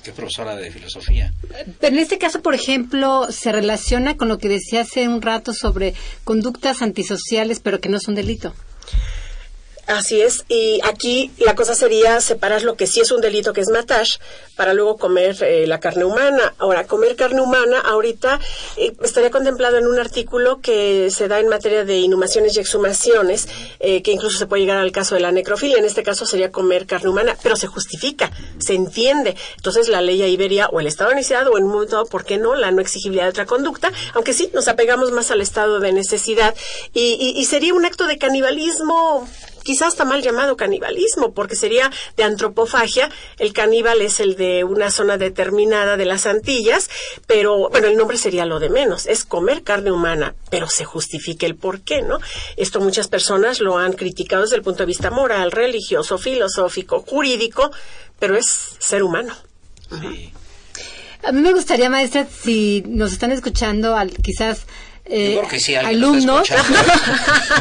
que 0.02 0.10
es 0.10 0.16
profesora 0.16 0.56
de 0.56 0.70
filosofía. 0.72 1.32
Pero 1.78 1.94
en 1.94 1.98
este 2.02 2.18
caso, 2.18 2.39
por 2.42 2.54
ejemplo, 2.54 3.26
se 3.30 3.52
relaciona 3.52 4.16
con 4.16 4.28
lo 4.28 4.38
que 4.38 4.48
decía 4.48 4.82
hace 4.82 5.08
un 5.08 5.22
rato 5.22 5.52
sobre 5.52 5.94
conductas 6.24 6.82
antisociales, 6.82 7.60
pero 7.60 7.80
que 7.80 7.88
no 7.88 7.98
son 7.98 8.14
delito. 8.14 8.54
Así 9.90 10.20
es, 10.22 10.44
y 10.48 10.78
aquí 10.84 11.32
la 11.38 11.56
cosa 11.56 11.74
sería 11.74 12.20
separar 12.20 12.62
lo 12.62 12.76
que 12.76 12.86
sí 12.86 13.00
es 13.00 13.10
un 13.10 13.20
delito, 13.20 13.52
que 13.52 13.60
es 13.60 13.70
matar, 13.70 14.06
para 14.54 14.72
luego 14.72 14.96
comer 14.98 15.36
eh, 15.42 15.66
la 15.66 15.80
carne 15.80 16.04
humana. 16.04 16.54
Ahora, 16.58 16.86
comer 16.86 17.16
carne 17.16 17.40
humana 17.40 17.80
ahorita 17.80 18.38
eh, 18.76 18.92
estaría 19.02 19.32
contemplado 19.32 19.78
en 19.78 19.88
un 19.88 19.98
artículo 19.98 20.60
que 20.60 21.10
se 21.10 21.26
da 21.26 21.40
en 21.40 21.48
materia 21.48 21.84
de 21.84 21.98
inhumaciones 21.98 22.56
y 22.56 22.60
exhumaciones, 22.60 23.48
eh, 23.80 24.00
que 24.02 24.12
incluso 24.12 24.38
se 24.38 24.46
puede 24.46 24.62
llegar 24.62 24.78
al 24.78 24.92
caso 24.92 25.16
de 25.16 25.22
la 25.22 25.32
necrofilia. 25.32 25.78
En 25.78 25.84
este 25.84 26.04
caso 26.04 26.24
sería 26.24 26.52
comer 26.52 26.86
carne 26.86 27.08
humana, 27.10 27.36
pero 27.42 27.56
se 27.56 27.66
justifica, 27.66 28.30
se 28.60 28.74
entiende. 28.74 29.34
Entonces 29.56 29.88
la 29.88 30.02
ley 30.02 30.22
ahí 30.22 30.36
vería 30.36 30.68
o 30.68 30.78
el 30.78 30.86
estado 30.86 31.10
de 31.10 31.16
necesidad 31.16 31.48
o 31.48 31.58
en 31.58 31.64
un 31.64 31.70
momento 31.72 32.04
¿por 32.06 32.24
qué 32.24 32.38
no? 32.38 32.54
La 32.54 32.70
no 32.70 32.80
exigibilidad 32.80 33.24
de 33.24 33.30
otra 33.30 33.46
conducta, 33.46 33.90
aunque 34.14 34.34
sí 34.34 34.50
nos 34.54 34.68
apegamos 34.68 35.10
más 35.10 35.32
al 35.32 35.40
estado 35.40 35.80
de 35.80 35.92
necesidad. 35.92 36.54
Y, 36.94 37.16
y- 37.20 37.40
y 37.40 37.44
sería 37.46 37.74
un 37.74 37.84
acto 37.84 38.06
de 38.06 38.18
canibalismo 38.18 39.28
quizás 39.62 39.88
está 39.88 40.04
mal 40.04 40.22
llamado 40.22 40.56
canibalismo, 40.56 41.32
porque 41.32 41.56
sería 41.56 41.90
de 42.16 42.24
antropofagia. 42.24 43.10
El 43.38 43.52
caníbal 43.52 44.00
es 44.02 44.20
el 44.20 44.36
de 44.36 44.64
una 44.64 44.90
zona 44.90 45.16
determinada 45.16 45.96
de 45.96 46.04
las 46.04 46.26
Antillas, 46.26 46.90
pero 47.26 47.68
bueno, 47.70 47.88
el 47.88 47.96
nombre 47.96 48.16
sería 48.16 48.44
lo 48.44 48.60
de 48.60 48.70
menos, 48.70 49.06
es 49.06 49.24
comer 49.24 49.62
carne 49.62 49.92
humana, 49.92 50.34
pero 50.50 50.68
se 50.68 50.84
justifica 50.84 51.46
el 51.46 51.56
por 51.56 51.80
qué, 51.82 52.02
¿no? 52.02 52.18
Esto 52.56 52.80
muchas 52.80 53.08
personas 53.08 53.60
lo 53.60 53.78
han 53.78 53.92
criticado 53.92 54.42
desde 54.42 54.56
el 54.56 54.62
punto 54.62 54.80
de 54.80 54.86
vista 54.86 55.10
moral, 55.10 55.52
religioso, 55.52 56.18
filosófico, 56.18 57.00
jurídico, 57.00 57.70
pero 58.18 58.36
es 58.36 58.76
ser 58.78 59.02
humano. 59.02 59.34
Sí. 60.00 60.32
A 61.22 61.32
mí 61.32 61.42
me 61.42 61.52
gustaría, 61.52 61.90
maestra, 61.90 62.26
si 62.26 62.82
nos 62.86 63.12
están 63.12 63.30
escuchando, 63.30 63.94
al, 63.94 64.10
quizás 64.10 64.66
eh, 65.10 65.32
Yo 65.34 65.38
creo 65.40 65.50
que 65.50 65.60
sí, 65.60 65.74
alguien 65.74 66.00
nos 66.00 66.10
alumnos. 66.12 66.50
escuchando. 66.50 66.78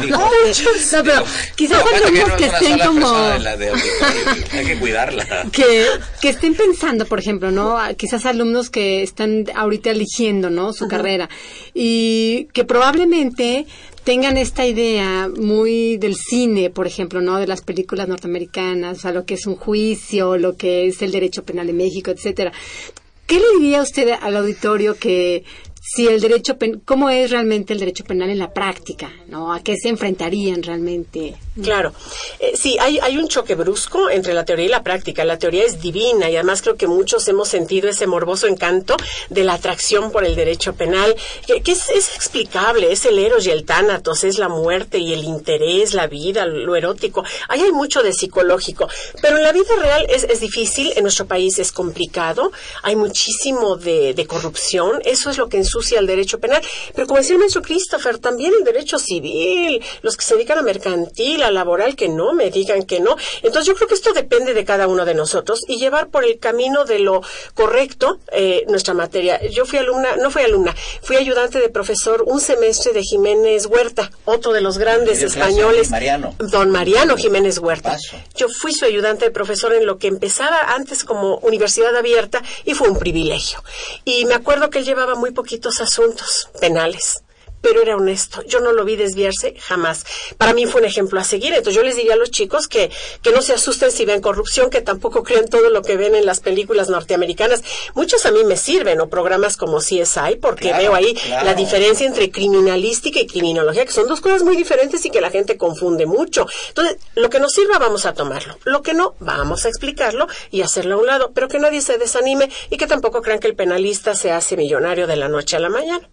Digo, 0.02 0.18
no, 0.18 1.02
pero 1.04 1.24
quizás 1.56 1.84
No, 1.84 1.96
alumnos 1.96 2.28
no 2.28 2.36
que 2.36 2.44
estén 2.46 2.78
como 2.78 3.18
de 3.28 3.38
la 3.40 3.56
de 3.56 3.70
hay 4.52 4.66
que 4.66 4.78
cuidarla. 4.78 5.46
que, 5.52 5.86
que 6.20 6.28
estén 6.28 6.54
pensando, 6.54 7.06
por 7.06 7.18
ejemplo, 7.18 7.50
¿no? 7.50 7.78
Quizás 7.96 8.24
alumnos 8.26 8.70
que 8.70 9.02
están 9.02 9.46
ahorita 9.54 9.90
eligiendo, 9.90 10.48
¿no? 10.50 10.72
Su 10.72 10.88
carrera 10.88 11.28
y 11.74 12.48
que 12.52 12.64
probablemente 12.64 13.66
tengan 14.04 14.38
esta 14.38 14.64
idea 14.66 15.28
muy 15.36 15.96
del 15.98 16.16
cine, 16.16 16.70
por 16.70 16.86
ejemplo, 16.86 17.20
¿no? 17.20 17.38
De 17.38 17.46
las 17.46 17.60
películas 17.62 18.08
norteamericanas, 18.08 18.98
o 18.98 19.00
sea, 19.00 19.12
lo 19.12 19.24
que 19.26 19.34
es 19.34 19.46
un 19.46 19.56
juicio, 19.56 20.38
lo 20.38 20.56
que 20.56 20.86
es 20.86 21.02
el 21.02 21.12
derecho 21.12 21.42
penal 21.44 21.68
en 21.68 21.76
México, 21.76 22.10
etcétera. 22.10 22.52
¿Qué 23.26 23.38
le 23.38 23.60
diría 23.60 23.82
usted 23.82 24.10
al 24.20 24.36
auditorio 24.36 24.96
que 24.96 25.44
si 25.80 26.06
el 26.06 26.20
derecho 26.20 26.58
pen- 26.58 26.80
cómo 26.84 27.08
es 27.10 27.30
realmente 27.30 27.72
el 27.72 27.78
derecho 27.80 28.04
penal 28.04 28.30
en 28.30 28.38
la 28.38 28.52
práctica, 28.52 29.10
¿no? 29.28 29.52
¿A 29.52 29.60
qué 29.62 29.76
se 29.76 29.88
enfrentarían 29.88 30.62
realmente? 30.62 31.34
Claro. 31.62 31.92
Eh, 32.38 32.52
sí, 32.56 32.76
hay, 32.80 32.98
hay 32.98 33.18
un 33.18 33.28
choque 33.28 33.54
brusco 33.54 34.10
entre 34.10 34.34
la 34.34 34.44
teoría 34.44 34.66
y 34.66 34.68
la 34.68 34.82
práctica. 34.82 35.24
La 35.24 35.38
teoría 35.38 35.64
es 35.64 35.80
divina 35.80 36.30
y 36.30 36.36
además 36.36 36.62
creo 36.62 36.76
que 36.76 36.86
muchos 36.86 37.26
hemos 37.28 37.48
sentido 37.48 37.88
ese 37.88 38.06
morboso 38.06 38.46
encanto 38.46 38.96
de 39.28 39.44
la 39.44 39.54
atracción 39.54 40.10
por 40.10 40.24
el 40.24 40.34
derecho 40.34 40.74
penal, 40.74 41.14
que, 41.46 41.62
es, 41.70 41.90
es 41.90 42.14
explicable, 42.14 42.92
es 42.92 43.04
el 43.04 43.18
eros 43.18 43.46
y 43.46 43.50
el 43.50 43.64
tánatos, 43.64 44.24
es 44.24 44.38
la 44.38 44.48
muerte 44.48 44.98
y 44.98 45.12
el 45.12 45.24
interés, 45.24 45.94
la 45.94 46.06
vida, 46.06 46.46
lo 46.46 46.76
erótico. 46.76 47.24
Ahí 47.48 47.62
hay 47.62 47.72
mucho 47.72 48.02
de 48.02 48.12
psicológico, 48.12 48.88
pero 49.22 49.36
en 49.36 49.42
la 49.42 49.52
vida 49.52 49.74
real 49.80 50.06
es, 50.08 50.40
difícil, 50.40 50.92
en 50.96 51.02
nuestro 51.02 51.26
país 51.26 51.58
es 51.58 51.72
complicado, 51.72 52.52
hay 52.82 52.96
muchísimo 52.96 53.76
de, 53.76 54.26
corrupción, 54.28 55.00
eso 55.04 55.30
es 55.30 55.38
lo 55.38 55.48
que 55.48 55.56
ensucia 55.56 55.98
el 55.98 56.06
derecho 56.06 56.38
penal. 56.38 56.62
Pero 56.94 57.06
como 57.06 57.18
decía 57.18 57.36
el 57.36 57.62
Christopher, 57.62 58.18
también 58.18 58.52
el 58.56 58.64
derecho 58.64 58.98
civil, 58.98 59.82
los 60.02 60.16
que 60.16 60.24
se 60.24 60.34
dedican 60.34 60.58
a 60.58 60.62
mercantil, 60.62 61.42
a 61.42 61.49
laboral, 61.50 61.96
que 61.96 62.08
no 62.08 62.32
me 62.32 62.50
digan 62.50 62.84
que 62.84 63.00
no. 63.00 63.16
Entonces 63.42 63.66
yo 63.66 63.74
creo 63.74 63.88
que 63.88 63.94
esto 63.94 64.12
depende 64.12 64.54
de 64.54 64.64
cada 64.64 64.88
uno 64.88 65.04
de 65.04 65.14
nosotros 65.14 65.60
y 65.66 65.78
llevar 65.78 66.08
por 66.08 66.24
el 66.24 66.38
camino 66.38 66.84
de 66.84 66.98
lo 66.98 67.22
correcto 67.54 68.18
eh, 68.32 68.64
nuestra 68.68 68.94
materia. 68.94 69.40
Yo 69.48 69.66
fui 69.66 69.78
alumna, 69.78 70.16
no 70.16 70.30
fui 70.30 70.42
alumna, 70.42 70.74
fui 71.02 71.16
ayudante 71.16 71.58
de 71.58 71.68
profesor 71.68 72.24
un 72.26 72.40
semestre 72.40 72.92
de 72.92 73.02
Jiménez 73.02 73.66
Huerta, 73.66 74.10
otro 74.24 74.52
de 74.52 74.60
los 74.60 74.78
grandes 74.78 75.22
españoles. 75.22 75.90
Mariano. 75.90 76.34
Don 76.38 76.70
Mariano 76.70 77.16
Jiménez 77.16 77.58
Huerta. 77.58 77.90
Paso. 77.90 78.16
Yo 78.34 78.48
fui 78.48 78.72
su 78.72 78.84
ayudante 78.84 79.24
de 79.26 79.30
profesor 79.30 79.72
en 79.72 79.86
lo 79.86 79.98
que 79.98 80.08
empezaba 80.08 80.74
antes 80.74 81.04
como 81.04 81.36
universidad 81.38 81.96
abierta 81.96 82.42
y 82.64 82.74
fue 82.74 82.88
un 82.88 82.98
privilegio. 82.98 83.62
Y 84.04 84.24
me 84.24 84.34
acuerdo 84.34 84.70
que 84.70 84.78
él 84.78 84.84
llevaba 84.84 85.14
muy 85.14 85.30
poquitos 85.32 85.80
asuntos 85.80 86.48
penales 86.60 87.22
pero 87.60 87.82
era 87.82 87.96
honesto. 87.96 88.42
Yo 88.46 88.60
no 88.60 88.72
lo 88.72 88.84
vi 88.84 88.96
desviarse 88.96 89.54
jamás. 89.58 90.04
Para 90.38 90.54
mí 90.54 90.66
fue 90.66 90.80
un 90.80 90.86
ejemplo 90.86 91.20
a 91.20 91.24
seguir. 91.24 91.52
Entonces 91.52 91.74
yo 91.74 91.82
les 91.82 91.96
diría 91.96 92.14
a 92.14 92.16
los 92.16 92.30
chicos 92.30 92.68
que, 92.68 92.90
que 93.22 93.32
no 93.32 93.42
se 93.42 93.52
asusten 93.52 93.90
si 93.90 94.04
ven 94.04 94.20
corrupción, 94.20 94.70
que 94.70 94.80
tampoco 94.80 95.22
crean 95.22 95.48
todo 95.48 95.70
lo 95.70 95.82
que 95.82 95.96
ven 95.96 96.14
en 96.14 96.26
las 96.26 96.40
películas 96.40 96.88
norteamericanas. 96.88 97.62
Muchos 97.94 98.26
a 98.26 98.30
mí 98.30 98.44
me 98.44 98.56
sirven, 98.56 99.00
o 99.00 99.08
programas 99.08 99.56
como 99.56 99.78
CSI, 99.78 100.36
porque 100.40 100.72
veo 100.72 100.94
ahí 100.94 101.16
la 101.44 101.54
diferencia 101.54 102.06
entre 102.06 102.30
criminalística 102.30 103.20
y 103.20 103.26
criminología, 103.26 103.84
que 103.84 103.92
son 103.92 104.06
dos 104.06 104.20
cosas 104.20 104.42
muy 104.42 104.56
diferentes 104.56 105.04
y 105.04 105.10
que 105.10 105.20
la 105.20 105.30
gente 105.30 105.56
confunde 105.56 106.06
mucho. 106.06 106.46
Entonces, 106.68 106.96
lo 107.14 107.30
que 107.30 107.40
nos 107.40 107.52
sirva 107.52 107.78
vamos 107.78 108.06
a 108.06 108.14
tomarlo. 108.14 108.58
Lo 108.64 108.82
que 108.82 108.94
no, 108.94 109.14
vamos 109.20 109.64
a 109.64 109.68
explicarlo 109.68 110.26
y 110.50 110.62
hacerlo 110.62 110.96
a 110.96 110.98
un 110.98 111.06
lado, 111.06 111.32
pero 111.34 111.48
que 111.48 111.58
nadie 111.58 111.80
se 111.80 111.98
desanime 111.98 112.50
y 112.70 112.76
que 112.76 112.86
tampoco 112.86 113.22
crean 113.22 113.40
que 113.40 113.48
el 113.48 113.56
penalista 113.56 114.14
se 114.14 114.30
hace 114.30 114.56
millonario 114.56 115.06
de 115.06 115.16
la 115.16 115.28
noche 115.28 115.56
a 115.56 115.60
la 115.60 115.68
mañana. 115.68 116.08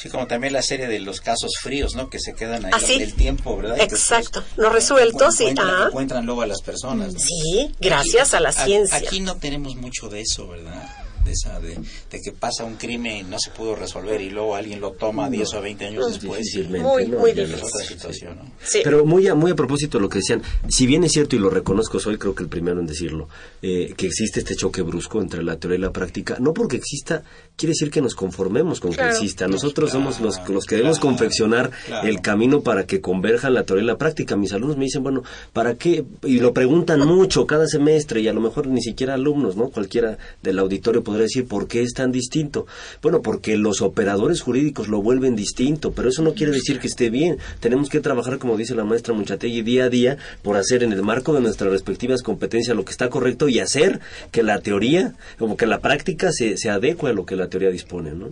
Sí, 0.00 0.08
como 0.08 0.26
también 0.26 0.52
la 0.52 0.62
serie 0.62 0.86
de 0.88 0.98
los 1.00 1.20
casos 1.20 1.52
fríos, 1.60 1.94
¿no? 1.94 2.08
Que 2.08 2.18
se 2.18 2.32
quedan 2.34 2.64
ahí 2.64 2.70
Así. 2.74 2.94
en 2.94 3.02
el 3.02 3.14
tiempo, 3.14 3.56
¿verdad? 3.56 3.78
Exacto. 3.80 4.42
No 4.56 4.70
resueltos 4.70 5.38
y- 5.40 5.44
encuentran, 5.44 5.68
ah. 5.70 5.84
encuentran 5.88 6.26
luego 6.26 6.42
a 6.42 6.46
las 6.46 6.62
personas. 6.62 7.12
¿no? 7.14 7.18
Sí, 7.20 7.70
gracias 7.80 8.32
a 8.34 8.40
la 8.40 8.52
ciencia. 8.52 8.96
Aquí 8.96 9.20
no 9.20 9.36
tenemos 9.36 9.76
mucho 9.76 10.08
de 10.08 10.22
eso, 10.22 10.48
¿verdad? 10.48 10.88
De, 11.24 11.32
esa, 11.32 11.60
de, 11.60 11.74
de 12.10 12.20
que 12.22 12.32
pasa 12.32 12.64
un 12.64 12.76
crimen 12.76 13.14
y 13.18 13.22
no 13.24 13.38
se 13.38 13.50
pudo 13.50 13.76
resolver 13.76 14.22
y 14.22 14.30
luego 14.30 14.56
alguien 14.56 14.80
lo 14.80 14.92
toma 14.92 15.28
10 15.28 15.52
o 15.52 15.60
20 15.60 15.84
años 15.84 16.06
después. 16.18 16.46
Muy, 16.70 16.80
¿no? 16.80 17.18
muy 17.18 17.34
no- 17.34 17.42
difícil. 17.42 17.62
otra 17.62 17.84
situación, 17.86 18.36
¿no? 18.38 18.50
Sí. 18.64 18.80
Pero 18.82 19.04
muy 19.04 19.28
a, 19.28 19.34
muy 19.34 19.50
a 19.50 19.54
propósito 19.54 19.98
de 19.98 20.02
lo 20.02 20.08
que 20.08 20.20
decían, 20.20 20.42
si 20.70 20.86
bien 20.86 21.04
es 21.04 21.12
cierto 21.12 21.36
y 21.36 21.38
lo 21.38 21.50
reconozco, 21.50 22.00
soy 22.00 22.16
creo 22.16 22.34
que 22.34 22.44
el 22.44 22.48
primero 22.48 22.80
en 22.80 22.86
decirlo, 22.86 23.28
eh, 23.60 23.92
que 23.98 24.06
existe 24.06 24.40
este 24.40 24.56
choque 24.56 24.80
brusco 24.80 25.20
entre 25.20 25.42
la 25.42 25.56
teoría 25.58 25.76
y 25.76 25.82
la 25.82 25.92
práctica, 25.92 26.38
no 26.40 26.54
porque 26.54 26.76
exista, 26.78 27.22
quiere 27.60 27.72
decir 27.72 27.90
que 27.90 28.00
nos 28.00 28.14
conformemos 28.14 28.80
con 28.80 28.92
Claro. 28.92 29.10
que 29.10 29.16
exista. 29.18 29.46
Nosotros 29.46 29.90
Claro, 29.90 30.10
somos 30.12 30.20
los, 30.20 30.48
los 30.48 30.64
que 30.64 30.76
debemos 30.76 30.98
claro, 30.98 31.10
confeccionar 31.10 31.70
claro. 31.86 32.08
el 32.08 32.20
camino 32.22 32.62
para 32.62 32.86
que 32.86 33.00
converjan 33.02 33.52
la 33.52 33.64
teoría 33.64 33.84
y 33.84 33.86
la 33.86 33.98
práctica. 33.98 34.34
Mis 34.36 34.52
alumnos 34.54 34.78
me 34.78 34.84
dicen, 34.84 35.02
bueno, 35.02 35.22
¿para 35.52 35.74
qué? 35.74 36.04
Y 36.24 36.40
lo 36.40 36.54
preguntan 36.54 37.00
mucho 37.06 37.46
cada 37.46 37.66
semestre 37.66 38.22
y 38.22 38.28
a 38.28 38.32
lo 38.32 38.40
mejor 38.40 38.66
ni 38.66 38.80
siquiera 38.80 39.14
alumnos, 39.14 39.56
¿no? 39.56 39.68
Cualquiera 39.68 40.16
del 40.42 40.58
auditorio 40.58 41.04
podría 41.04 41.24
decir, 41.24 41.46
¿por 41.46 41.68
qué 41.68 41.82
es 41.82 41.92
tan 41.92 42.10
distinto? 42.12 42.66
Bueno, 43.02 43.20
porque 43.20 43.56
los 43.58 43.82
operadores 43.82 44.40
jurídicos 44.40 44.88
lo 44.88 45.02
vuelven 45.02 45.36
distinto, 45.36 45.92
pero 45.92 46.08
eso 46.08 46.22
no 46.22 46.32
quiere 46.32 46.52
decir 46.52 46.78
que 46.80 46.86
esté 46.86 47.10
bien. 47.10 47.36
Tenemos 47.60 47.90
que 47.90 48.00
trabajar, 48.00 48.38
como 48.38 48.56
dice 48.56 48.74
la 48.74 48.84
maestra 48.84 49.12
Muchategui, 49.12 49.60
día 49.62 49.84
a 49.84 49.88
día 49.90 50.16
por 50.42 50.56
hacer 50.56 50.82
en 50.82 50.92
el 50.92 51.02
marco 51.02 51.34
de 51.34 51.40
nuestras 51.40 51.70
respectivas 51.70 52.22
competencias 52.22 52.74
lo 52.76 52.84
que 52.86 52.92
está 52.92 53.10
correcto 53.10 53.48
y 53.48 53.58
hacer 53.60 54.00
que 54.30 54.42
la 54.42 54.60
teoría, 54.60 55.12
como 55.38 55.56
que 55.58 55.66
la 55.66 55.80
práctica 55.80 56.30
se, 56.32 56.56
se 56.56 56.70
adecue 56.70 57.10
a 57.10 57.12
lo 57.12 57.26
que 57.26 57.36
la 57.36 57.48
teoría 57.50 57.70
dispone, 57.70 58.12
¿no? 58.12 58.28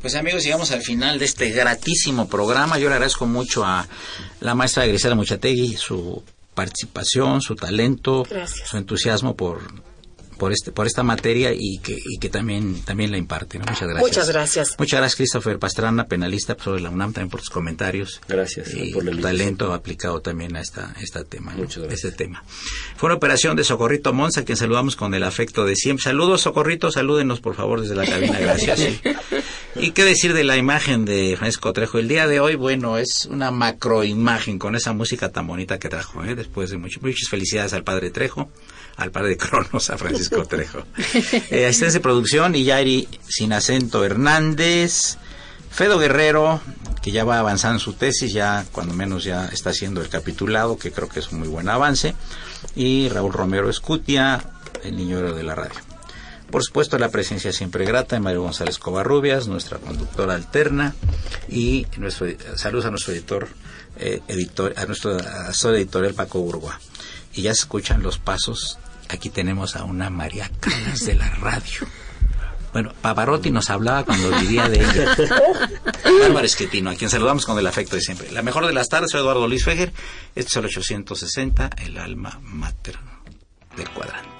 Pues 0.00 0.14
amigos, 0.14 0.44
llegamos 0.44 0.70
al 0.70 0.82
final 0.82 1.18
de 1.18 1.24
este 1.24 1.50
gratísimo 1.50 2.28
programa. 2.28 2.78
Yo 2.78 2.88
le 2.88 2.94
agradezco 2.94 3.26
mucho 3.26 3.64
a 3.64 3.88
la 4.40 4.54
maestra 4.54 4.86
Grisela 4.86 5.14
Muchategui 5.16 5.76
su 5.76 6.22
participación, 6.54 7.40
su 7.40 7.56
talento, 7.56 8.24
Gracias. 8.28 8.68
su 8.68 8.76
entusiasmo 8.76 9.34
por 9.36 9.60
por 10.40 10.52
este 10.52 10.72
por 10.72 10.86
esta 10.86 11.02
materia 11.02 11.52
y 11.54 11.78
que 11.78 11.92
y 11.92 12.18
que 12.18 12.30
también 12.30 12.80
también 12.80 13.10
la 13.10 13.18
imparte. 13.18 13.58
¿no? 13.58 13.66
Muchas 13.66 13.86
gracias. 13.86 14.02
Muchas 14.02 14.28
gracias. 14.30 14.74
Muchas 14.78 15.00
gracias 15.00 15.16
Christopher 15.16 15.58
Pastrana, 15.58 16.06
penalista 16.06 16.56
sobre 16.58 16.80
la 16.80 16.88
UNAM 16.88 17.12
también 17.12 17.28
por 17.28 17.40
tus 17.40 17.50
comentarios. 17.50 18.22
Gracias 18.26 18.70
y 18.74 18.90
por 18.90 19.04
invitación. 19.04 19.20
talento 19.20 19.74
aplicado 19.74 20.20
también 20.22 20.56
a 20.56 20.62
esta 20.62 20.94
este 20.98 21.22
tema. 21.24 21.52
¿no? 21.52 21.58
Muchas 21.58 21.84
gracias. 21.84 22.04
Este 22.04 22.24
tema. 22.24 22.42
Fue 22.96 23.08
una 23.08 23.16
operación 23.16 23.54
de 23.54 23.64
Socorrito 23.64 24.14
Monza, 24.14 24.40
a 24.40 24.44
quien 24.44 24.56
saludamos 24.56 24.96
con 24.96 25.12
el 25.12 25.24
afecto 25.24 25.66
de 25.66 25.76
siempre. 25.76 26.04
Saludos, 26.04 26.40
Socorrito, 26.40 26.90
salúdenos 26.90 27.40
por 27.40 27.54
favor 27.54 27.82
desde 27.82 27.94
la 27.94 28.06
cabina, 28.06 28.38
gracias. 28.40 28.80
Y 29.76 29.92
qué 29.92 30.04
decir 30.04 30.34
de 30.34 30.42
la 30.42 30.56
imagen 30.56 31.04
de 31.04 31.36
Francisco 31.38 31.72
Trejo. 31.72 31.98
El 31.98 32.08
día 32.08 32.26
de 32.26 32.40
hoy, 32.40 32.56
bueno, 32.56 32.98
es 32.98 33.26
una 33.30 33.52
macroimagen 33.52 34.58
con 34.58 34.74
esa 34.74 34.92
música 34.92 35.28
tan 35.30 35.46
bonita 35.46 35.78
que 35.78 35.88
trajo, 35.88 36.24
¿eh? 36.24 36.34
después 36.34 36.70
de 36.70 36.76
mucho, 36.76 36.98
muchas 37.00 37.28
felicidades 37.28 37.72
al 37.72 37.84
padre 37.84 38.10
Trejo, 38.10 38.50
al 39.00 39.10
padre 39.10 39.30
de 39.30 39.36
Cronos, 39.36 39.90
a 39.90 39.98
Francisco 39.98 40.44
Trejo. 40.44 40.84
Eh, 41.50 41.66
asistencia 41.66 41.98
de 41.98 42.00
producción, 42.00 42.54
Yairi 42.54 43.08
Sin 43.26 43.52
Acento 43.52 44.04
Hernández, 44.04 45.16
Fedo 45.70 45.98
Guerrero, 45.98 46.60
que 47.02 47.10
ya 47.10 47.24
va 47.24 47.38
avanzando 47.38 47.78
su 47.78 47.94
tesis, 47.94 48.32
ya 48.32 48.64
cuando 48.72 48.94
menos 48.94 49.24
ya 49.24 49.46
está 49.46 49.70
haciendo 49.70 50.02
el 50.02 50.08
capitulado, 50.08 50.78
que 50.78 50.92
creo 50.92 51.08
que 51.08 51.20
es 51.20 51.32
un 51.32 51.40
muy 51.40 51.48
buen 51.48 51.68
avance, 51.68 52.14
y 52.76 53.08
Raúl 53.08 53.32
Romero 53.32 53.70
Escutia, 53.70 54.44
el 54.84 54.96
niño 54.96 55.34
de 55.34 55.42
la 55.42 55.54
radio. 55.54 55.80
Por 56.50 56.64
supuesto, 56.64 56.98
la 56.98 57.10
presencia 57.10 57.52
siempre 57.52 57.84
grata 57.84 58.16
de 58.16 58.20
Mario 58.20 58.42
González 58.42 58.78
Covarrubias, 58.78 59.46
nuestra 59.46 59.78
conductora 59.78 60.34
alterna, 60.34 60.94
y 61.48 61.86
nuestro, 61.96 62.26
saludos 62.56 62.86
a 62.86 62.90
nuestro 62.90 63.12
editor, 63.12 63.48
eh, 63.96 64.20
editor 64.28 64.74
a 64.76 64.84
nuestro 64.84 65.16
asesor 65.16 65.76
editorial 65.76 66.14
Paco 66.14 66.40
Urgua. 66.40 66.78
Y 67.32 67.42
ya 67.42 67.54
se 67.54 67.60
escuchan 67.60 68.02
los 68.02 68.18
pasos. 68.18 68.78
Aquí 69.12 69.30
tenemos 69.30 69.76
a 69.76 69.84
una 69.84 70.10
María 70.10 70.50
Calas 70.60 71.04
de 71.04 71.14
la 71.14 71.28
radio. 71.30 71.86
Bueno, 72.72 72.92
Pavarotti 73.02 73.50
nos 73.50 73.68
hablaba 73.68 74.04
cuando 74.04 74.30
vivía 74.38 74.68
de 74.68 74.78
ella. 74.80 75.16
Bárbara 76.20 76.46
Esquetino, 76.46 76.90
a 76.90 76.94
quien 76.94 77.10
saludamos 77.10 77.44
con 77.44 77.58
el 77.58 77.66
afecto 77.66 77.96
de 77.96 78.02
siempre. 78.02 78.30
La 78.30 78.42
mejor 78.42 78.66
de 78.66 78.72
las 78.72 78.88
tardes, 78.88 79.10
soy 79.10 79.20
Eduardo 79.20 79.48
Luis 79.48 79.64
Fejer. 79.64 79.92
Este 80.36 80.48
es 80.48 80.56
el 80.56 80.64
860, 80.66 81.70
el 81.84 81.98
alma 81.98 82.38
mater 82.42 82.96
del 83.76 83.90
cuadrante. 83.90 84.39